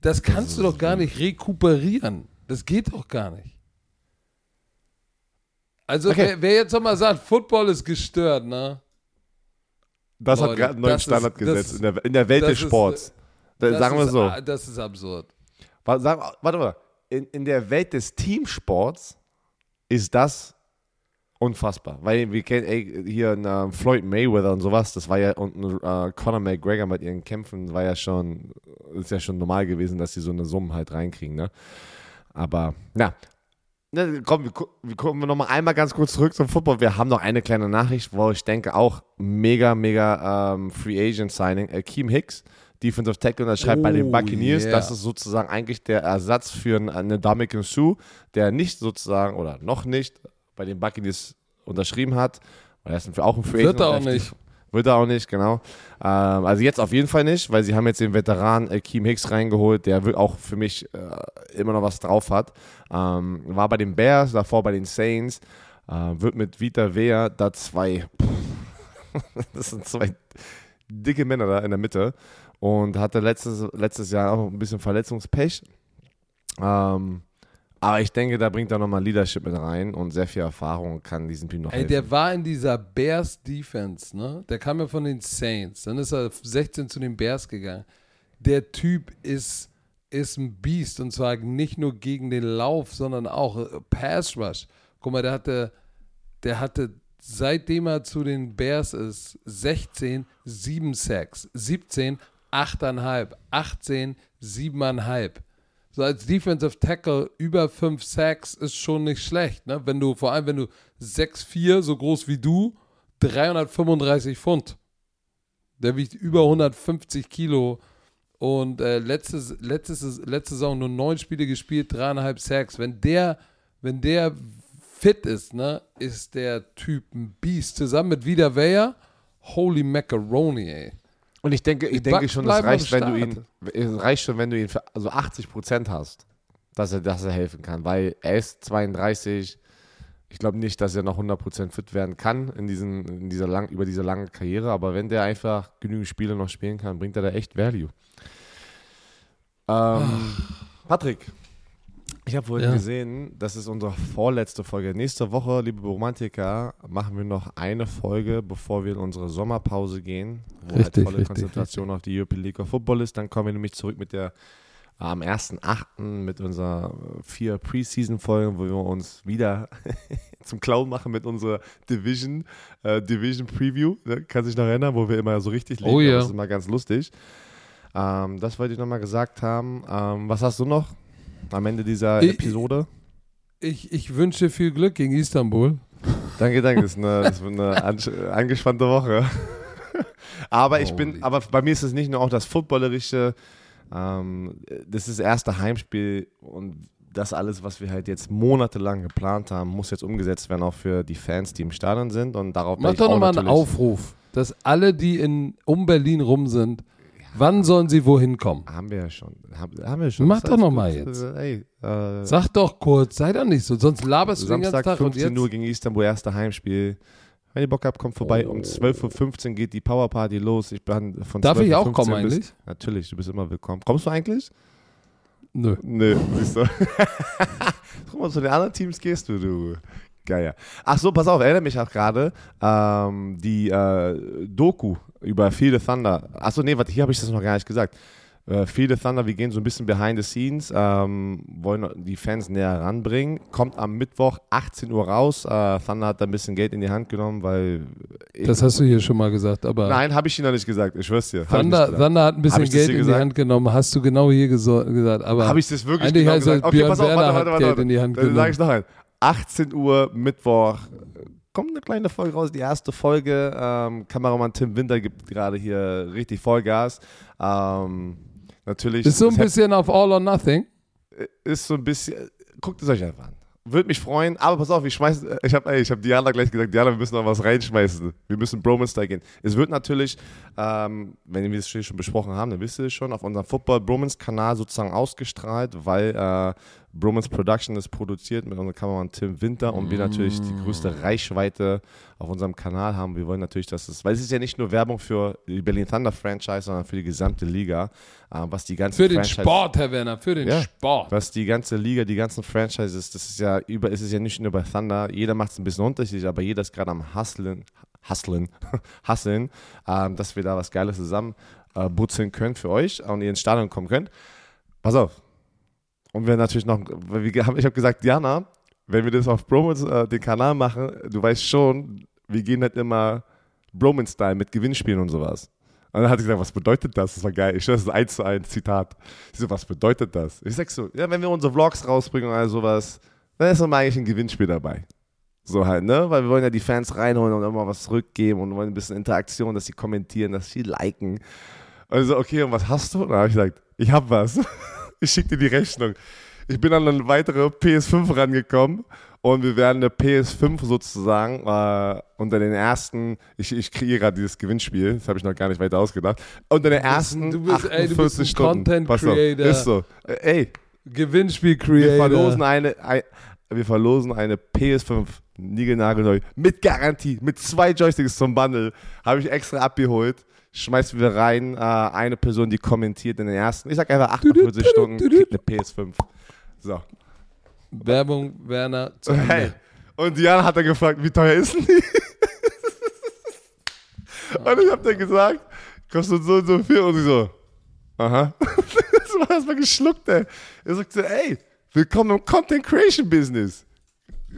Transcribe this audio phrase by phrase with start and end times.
[0.00, 2.28] das kannst du doch gar nicht rekuperieren.
[2.46, 3.56] Das geht doch gar nicht.
[5.86, 6.18] Also Okay.
[6.28, 8.80] wer, wer jetzt nochmal sagt, Football ist gestört, ne?
[10.18, 12.12] Das hat Leute, gerade einen neuen das ist- Standard das gesetzt ist- in der, in
[12.12, 13.12] der Welt das des ist, Sports.
[13.58, 14.30] Da- Das sagen wir ist, so.
[14.44, 15.34] Das ist absurd.
[15.84, 16.76] Wa- Sag, warte mal.
[17.08, 19.16] In, in der Welt des Teamsports
[19.88, 20.54] ist das
[21.38, 21.98] unfassbar.
[22.02, 25.54] Weil wir kennen ey, hier einen, äh, Floyd Mayweather und sowas, das war ja, und
[25.82, 28.52] äh, Conor McGregor mit ihren Kämpfen war ja schon,
[28.94, 31.50] ist ja schon normal gewesen, dass sie so eine Summe halt reinkriegen, ne?
[32.34, 33.14] Aber, na,
[33.90, 36.78] Ne, komm, wir, gu- wir gucken wir nochmal einmal ganz kurz zurück zum Football.
[36.78, 41.32] Wir haben noch eine kleine Nachricht, wo ich denke auch mega, mega ähm, Free Agent
[41.32, 41.70] Signing.
[41.72, 42.44] Akeem Hicks,
[42.82, 44.64] Defensive Tackle, unterschreibt bei den Oh, Buccaneers.
[44.64, 44.72] yeah.
[44.72, 47.96] Das ist sozusagen eigentlich der Ersatz für einen, Dominican Sue,
[48.34, 50.20] der nicht sozusagen oder noch nicht
[50.54, 51.34] bei den Buccaneers
[51.64, 52.40] unterschrieben hat.
[52.84, 54.32] Er ist auch ein Free Wird er auch nicht.
[54.70, 55.60] Wird er auch nicht, genau.
[56.02, 59.30] Ähm, also jetzt auf jeden Fall nicht, weil sie haben jetzt den Veteran Akeem Hicks
[59.30, 62.52] reingeholt, der auch für mich äh, immer noch was drauf hat.
[62.90, 65.40] Ähm, war bei den Bears, davor bei den Saints,
[65.88, 68.06] äh, wird mit Vita Vea da zwei,
[69.54, 70.14] das sind zwei
[70.90, 72.12] dicke Männer da in der Mitte
[72.60, 75.62] und hatte letztes, letztes Jahr auch ein bisschen Verletzungspech.
[76.60, 77.22] Ähm,
[77.80, 81.04] aber ich denke, da bringt er nochmal Leadership mit rein und sehr viel Erfahrung und
[81.04, 81.88] kann diesem Team noch Ey, helfen.
[81.88, 84.44] der war in dieser Bears Defense, ne?
[84.48, 85.84] Der kam ja von den Saints.
[85.84, 87.84] Dann ist er 16 zu den Bears gegangen.
[88.40, 89.70] Der Typ ist,
[90.10, 94.66] ist ein Biest und zwar nicht nur gegen den Lauf, sondern auch äh, Pass Rush.
[95.00, 95.72] Guck mal, der hatte,
[96.42, 102.18] der hatte, seitdem er zu den Bears ist, 16, 7 Sacks, 17,
[102.52, 105.32] 8,5, 18, 7,5.
[105.90, 109.82] So als Defensive Tackle über 5 Sacks ist schon nicht schlecht, ne?
[109.84, 110.68] Wenn du, vor allem wenn du
[111.00, 112.76] 6'4, so groß wie du,
[113.20, 114.76] 335 Pfund.
[115.78, 117.80] Der wiegt über 150 Kilo
[118.38, 122.78] und äh, letztes, letztes, letzte Saison nur neun Spiele gespielt, dreieinhalb Sacks.
[122.78, 123.38] Wenn der,
[123.80, 124.36] wenn der
[124.80, 127.76] fit ist, ne, ist der Typ ein Biest.
[127.76, 128.96] Zusammen mit Vida Weyer,
[129.42, 130.92] holy macaroni, ey.
[131.40, 134.50] Und ich denke, ich denke schon, am reicht, wenn du ihn, es reicht schon, wenn
[134.50, 136.26] du ihn für also 80 Prozent hast,
[136.74, 139.58] dass er, dass er helfen kann, weil er ist 32.
[140.30, 143.46] Ich glaube nicht, dass er noch 100 Prozent fit werden kann in diesen, in dieser
[143.46, 147.16] lang, über diese lange Karriere, aber wenn der einfach genügend Spiele noch spielen kann, bringt
[147.16, 147.88] er da echt Value.
[149.68, 150.36] Ähm,
[150.86, 151.26] Patrick,
[152.28, 152.74] ich habe vorhin Ja.
[152.74, 154.94] gesehen, das ist unsere vorletzte Folge.
[154.94, 160.40] Nächste Woche, liebe Romantiker, machen wir noch eine Folge, bevor wir in unsere Sommerpause gehen,
[160.68, 163.16] wo Richtig, halt volle richtig, Konzentration auf die European League of Football ist.
[163.16, 164.32] Dann kommen wir nämlich zurück mit der
[165.00, 166.00] am 1.8.
[166.02, 166.92] mit unserer
[167.22, 169.68] vier Preseason-Folgen, wo wir uns wieder
[170.42, 172.44] zum Clown machen mit unserer Division,
[172.82, 173.96] äh, Division Preview.
[174.04, 174.22] Ne?
[174.22, 175.92] Kann sich noch erinnern, wo wir immer so richtig liegen.
[175.94, 176.16] Oh ja.
[176.16, 177.12] Das ist immer ganz lustig.
[177.94, 179.84] Ähm, das wollte ich nochmal gesagt haben.
[179.88, 180.88] Ähm, was hast du noch
[181.50, 182.86] am Ende dieser Ich- Episode?
[183.60, 185.78] Ich, ich wünsche viel Glück gegen Istanbul.
[186.38, 186.82] Danke, danke.
[186.82, 189.24] Das ist eine, das wird eine angespannte Woche.
[190.50, 193.34] aber ich bin, aber bei mir ist es nicht nur auch das Footballerische.
[193.92, 199.50] Ähm, das ist das erste Heimspiel und das alles, was wir halt jetzt monatelang geplant
[199.50, 202.36] haben, muss jetzt umgesetzt werden, auch für die Fans, die im Stadion sind.
[202.36, 206.46] Und darauf Mach ich doch nochmal einen Aufruf, dass alle, die in, um Berlin rum
[206.46, 206.84] sind,
[207.36, 208.64] wann sollen sie wohin kommen?
[208.68, 209.34] Haben wir ja schon.
[209.56, 210.26] Haben, haben wir schon.
[210.26, 211.06] Mach doch noch alles mal gut.
[211.08, 211.22] jetzt.
[211.36, 214.84] Ey, äh, Sag doch kurz, sei doch nicht so, sonst laberst du den ganzen Samstag
[214.84, 215.38] Tag und 15 jetzt.
[215.40, 216.96] Uhr gegen Istanbul, erster Heimspiel.
[217.54, 218.46] Wenn ihr Bock habt, kommt vorbei.
[218.46, 220.70] Um 12.15 Uhr geht die Powerparty los.
[220.72, 222.54] Ich bin von Darf ich auch 12:15 kommen bis- eigentlich?
[222.66, 223.80] Natürlich, du bist immer willkommen.
[223.84, 224.50] Kommst du eigentlich?
[225.54, 225.76] Nö.
[225.82, 226.64] Nö, siehst du.
[228.10, 229.74] Guck mal, zu den anderen Teams gehst du, du.
[230.28, 230.54] Geil.
[230.84, 232.32] Ach so, pass auf, erinnere mich auch gerade.
[232.60, 236.28] Ähm, die äh, Doku über Feel the Thunder.
[236.34, 237.96] Ach so, nee, warte, hier habe ich das noch gar nicht gesagt.
[238.48, 242.48] Äh, viele Thunder, wir gehen so ein bisschen behind the scenes, ähm, wollen die Fans
[242.48, 243.40] näher ranbringen.
[243.52, 245.44] Kommt am Mittwoch 18 Uhr raus.
[245.44, 247.86] Äh, Thunder hat da ein bisschen Geld in die Hand genommen, weil.
[248.44, 249.88] Das hast du hier schon mal gesagt, aber.
[249.88, 251.46] Nein, habe ich Ihnen noch nicht gesagt, ich schwör's dir.
[251.46, 253.16] Thunder, Thunder hat ein bisschen Geld in gesagt?
[253.16, 255.24] die Hand genommen, hast du genau hier gesagt.
[255.24, 256.64] Aber habe ich das wirklich genau gesagt?
[256.64, 258.68] Okay, Björn pass auf, warte, warte, warte, Geld in die Hand Dann sage ich noch
[258.68, 258.84] ein.
[259.20, 260.78] 18 Uhr Mittwoch
[261.58, 263.52] kommt eine kleine Folge raus, die erste Folge.
[263.58, 267.00] Ähm, Kameramann Tim Winter gibt gerade hier richtig Vollgas.
[267.40, 268.16] Ähm,
[268.64, 269.04] natürlich.
[269.04, 270.66] Ist so ein bisschen auf All or Nothing.
[271.42, 272.30] Ist so ein bisschen.
[272.60, 273.34] Guckt es euch einfach an.
[273.64, 276.72] Würde mich freuen, aber pass auf, ich schmeiß, ich habe ich hab Diana gleich gesagt,
[276.72, 278.14] Diana, wir müssen noch was reinschmeißen.
[278.26, 279.20] Wir müssen Bromance gehen.
[279.42, 280.16] Es wird natürlich,
[280.56, 283.80] ähm, wenn wir es schon besprochen haben, dann wisst ihr es schon, auf unserem Football
[283.80, 286.54] Bromance Kanal sozusagen ausgestrahlt, weil äh,
[286.98, 291.00] Bromance Production ist produziert mit unserem Kameramann Tim Winter und wir natürlich die größte mm.
[291.00, 291.80] Reichweite
[292.18, 293.16] auf unserem Kanal haben.
[293.16, 295.86] Wir wollen natürlich, dass es, weil es ist ja nicht nur Werbung für die Berlin
[295.86, 297.90] Thunder Franchise, sondern für die gesamte Liga,
[298.30, 301.12] äh, was die ganze Für den Franchise, Sport, Herr Werner, für den ja, Sport.
[301.12, 304.40] Was die ganze Liga, die ganzen Franchises, das ist ja über, ist es ja nicht
[304.40, 307.64] nur bei Thunder, jeder macht es ein bisschen unterschiedlich, aber jeder ist gerade am Hustlen,
[308.08, 308.48] Hustlen,
[309.08, 309.50] Hustlen,
[309.86, 311.34] äh, dass wir da was Geiles zusammen
[311.74, 314.10] äh, butzeln können für euch und ihr ins Stadion kommen könnt.
[314.82, 315.20] Pass auf,
[316.12, 318.46] und wir natürlich noch, ich habe gesagt, Jana,
[318.86, 322.76] wenn wir das auf Bromance, äh, den Kanal machen, du weißt schon, wir gehen halt
[322.76, 323.22] immer
[323.72, 325.50] Bromance-Style mit Gewinnspielen und sowas.
[325.92, 327.14] Und dann hat sie gesagt, was bedeutet das?
[327.14, 327.56] Das war geil.
[327.56, 328.94] Ich das ist eins zu eins Zitat.
[329.32, 330.40] Ich so, was bedeutet das?
[330.44, 333.00] Ich sag so, ja, wenn wir unsere Vlogs rausbringen oder sowas,
[333.38, 334.84] dann ist immer eigentlich ein Gewinnspiel dabei.
[335.44, 336.08] So halt, ne?
[336.10, 338.96] Weil wir wollen ja die Fans reinholen und immer was zurückgeben und wollen ein bisschen
[338.96, 341.20] Interaktion, dass sie kommentieren, dass sie liken.
[341.88, 343.02] Und so, okay, und was hast du?
[343.02, 344.38] Und dann habe ich gesagt, ich hab was.
[345.00, 345.94] ich schicke dir die Rechnung.
[346.48, 348.84] Ich bin an eine weitere PS5 rangekommen
[349.20, 354.38] und wir werden eine PS5 sozusagen äh, unter den ersten, ich, ich kreiere gerade dieses
[354.38, 357.78] Gewinnspiel, das habe ich noch gar nicht weiter ausgedacht, unter den ersten du bist, 48
[357.78, 358.64] ey, du bist ein Stunden.
[358.64, 359.46] Content Creator.
[359.46, 359.84] Ist so.
[360.06, 360.50] Ey.
[360.86, 361.90] Gewinnspiel Creator.
[361.90, 363.02] Wir verlosen eine, ein,
[363.50, 365.06] wir verlosen eine PS5
[365.36, 368.72] niegelnagelneu mit Garantie, mit zwei Joysticks zum Bundle,
[369.04, 373.70] habe ich extra abgeholt schmeißen wir rein, äh, eine Person, die kommentiert in den ersten,
[373.70, 375.94] ich sag einfach 48 Stunden, kriegt eine PS5.
[376.60, 376.82] So.
[377.70, 379.26] Werbung, Werner, zu Ende.
[379.26, 379.52] Hey.
[379.96, 381.72] Und Diana hat dann gefragt, wie teuer ist denn die?
[384.38, 385.40] und ich hab dann gesagt,
[385.90, 386.80] kostet so und so viel.
[386.80, 387.30] Und sie so,
[387.96, 388.32] aha.
[388.38, 390.24] das war erstmal geschluckt, ey.
[390.64, 391.38] Er sagte, ey,
[391.72, 393.64] willkommen im Content Creation Business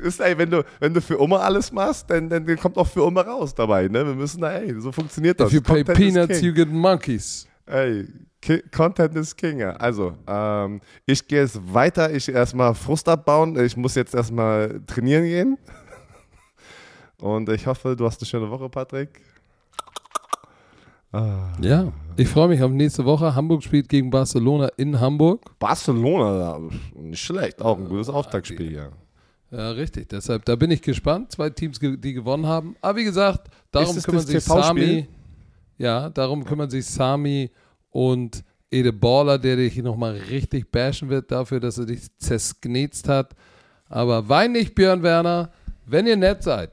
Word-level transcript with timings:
ist, 0.02 0.20
ey, 0.20 0.36
wenn 0.38 0.50
du, 0.50 0.64
wenn 0.78 0.94
du 0.94 1.00
für 1.00 1.20
Oma 1.20 1.38
alles 1.38 1.72
machst, 1.72 2.08
dann, 2.10 2.28
dann 2.28 2.46
kommt 2.56 2.76
auch 2.76 2.86
für 2.86 3.04
Oma 3.04 3.22
raus 3.22 3.54
dabei. 3.54 3.88
Ne? 3.88 4.06
Wir 4.06 4.14
müssen 4.14 4.40
da, 4.40 4.52
ey, 4.52 4.80
so 4.80 4.92
funktioniert 4.92 5.40
das. 5.40 5.48
If 5.48 5.54
you 5.54 5.60
Content 5.62 5.86
pay 5.86 5.94
peanuts, 5.94 6.40
you 6.40 6.52
get 6.52 6.70
monkeys. 6.70 7.46
Ey, 7.66 8.06
Content 8.72 9.14
is 9.16 9.36
King. 9.36 9.62
Also, 9.62 10.14
ähm, 10.26 10.80
ich 11.06 11.26
gehe 11.26 11.42
jetzt 11.42 11.60
weiter. 11.72 12.10
Ich 12.12 12.28
erstmal 12.28 12.74
Frust 12.74 13.08
abbauen. 13.08 13.58
Ich 13.58 13.76
muss 13.76 13.94
jetzt 13.94 14.14
erstmal 14.14 14.80
trainieren 14.86 15.24
gehen. 15.24 15.58
Und 17.18 17.48
ich 17.50 17.66
hoffe, 17.66 17.94
du 17.94 18.06
hast 18.06 18.20
eine 18.20 18.26
schöne 18.26 18.50
Woche, 18.50 18.68
Patrick. 18.68 19.20
Ah. 21.12 21.52
Ja, 21.60 21.92
ich 22.16 22.28
freue 22.28 22.48
mich 22.48 22.62
auf 22.62 22.70
nächste 22.70 23.04
Woche. 23.04 23.34
Hamburg 23.34 23.64
spielt 23.64 23.88
gegen 23.88 24.10
Barcelona 24.10 24.68
in 24.76 24.98
Hamburg. 25.00 25.58
Barcelona, 25.58 26.60
nicht 26.94 27.20
schlecht. 27.20 27.60
Auch 27.60 27.76
ein 27.76 27.88
gutes 27.88 28.08
Auftaktspiel, 28.08 28.72
ja. 28.72 28.90
Ja, 29.50 29.70
richtig. 29.72 30.08
Deshalb, 30.08 30.44
da 30.44 30.54
bin 30.56 30.70
ich 30.70 30.82
gespannt. 30.82 31.32
Zwei 31.32 31.50
Teams, 31.50 31.80
die 31.80 32.12
gewonnen 32.12 32.46
haben. 32.46 32.76
Aber 32.80 32.98
wie 32.98 33.04
gesagt, 33.04 33.48
darum 33.72 33.96
kümmern 34.00 34.26
sich 34.26 34.44
Sami. 34.44 35.08
Ja, 35.78 36.10
darum 36.10 36.44
kümmern 36.44 36.70
sich 36.70 36.86
Sami 36.86 37.50
und 37.90 38.44
Ede 38.70 38.92
Baller, 38.92 39.38
der 39.38 39.56
dich 39.56 39.76
nochmal 39.78 40.12
richtig 40.30 40.70
bashen 40.70 41.08
wird 41.08 41.32
dafür, 41.32 41.58
dass 41.58 41.78
er 41.78 41.86
dich 41.86 42.16
zersknetzt 42.18 43.08
hat. 43.08 43.34
Aber 43.88 44.28
wein 44.28 44.52
nicht, 44.52 44.76
Björn 44.76 45.02
Werner. 45.02 45.50
Wenn 45.86 46.06
ihr 46.06 46.16
nett 46.16 46.44
seid, 46.44 46.70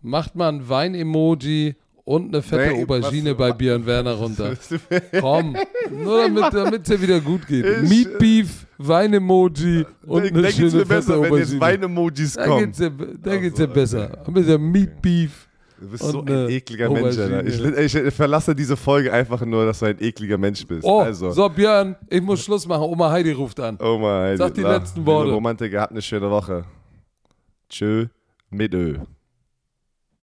macht 0.00 0.34
mal 0.34 0.48
ein 0.48 0.66
Wein-Emoji 0.66 1.76
und 2.04 2.34
eine 2.34 2.42
fette 2.42 2.74
nee, 2.74 2.82
Aubergine 2.82 3.30
was, 3.30 3.38
bei 3.38 3.52
Björn 3.52 3.86
Werner 3.86 4.12
runter. 4.12 4.54
Komm, 5.20 5.56
nur 5.90 6.50
damit 6.50 6.82
es 6.82 6.88
dir 6.88 7.00
wieder 7.00 7.20
gut 7.20 7.46
geht. 7.46 7.64
Ich, 7.64 7.88
Meat 7.88 8.18
Beef, 8.18 8.66
Wein-Emoji 8.78 9.86
und 10.06 10.22
eine 10.22 10.42
da 10.42 10.50
schöne 10.50 10.70
fette 10.70 10.86
besser, 10.86 11.16
Aubergine. 11.16 11.32
Wenn 11.32 11.38
jetzt 11.38 11.60
Wein-Emojis 11.60 12.36
kommen. 12.36 12.64
Geht's 12.66 12.78
dir, 12.78 12.90
da 13.22 13.36
geht 13.36 13.52
es 13.52 13.58
dir 13.58 13.66
besser. 13.66 14.22
Ein 14.26 14.34
bisschen 14.34 14.70
Meat 14.70 15.00
Beef. 15.00 15.48
Du 15.80 15.88
bist 15.88 16.04
so 16.04 16.20
ein 16.20 16.48
ekliger 16.50 16.88
Mensch, 16.88 17.18
Alter. 17.18 17.44
Ich, 17.78 17.94
ich, 17.94 18.14
verlasse 18.14 18.54
diese 18.54 18.76
Folge 18.76 19.12
einfach 19.12 19.44
nur, 19.44 19.66
dass 19.66 19.80
du 19.80 19.86
ein 19.86 20.00
ekliger 20.00 20.38
Mensch 20.38 20.66
bist. 20.66 20.84
Oh, 20.84 21.00
also. 21.00 21.30
so 21.30 21.48
Björn, 21.48 21.96
ich 22.08 22.22
muss 22.22 22.44
Schluss 22.44 22.66
machen. 22.66 22.84
Oma 22.84 23.10
Heidi 23.10 23.32
ruft 23.32 23.58
an. 23.60 23.78
Oma 23.80 24.22
Heidi. 24.22 24.38
Sag 24.38 24.54
die 24.54 24.62
letzten 24.62 25.04
Worte. 25.04 25.32
Romantiker, 25.32 25.80
habt 25.80 25.92
eine 25.92 26.02
schöne 26.02 26.30
Woche. 26.30 26.64
Tschö 27.68 28.06
mit 28.50 28.72
Ö. 28.72 28.98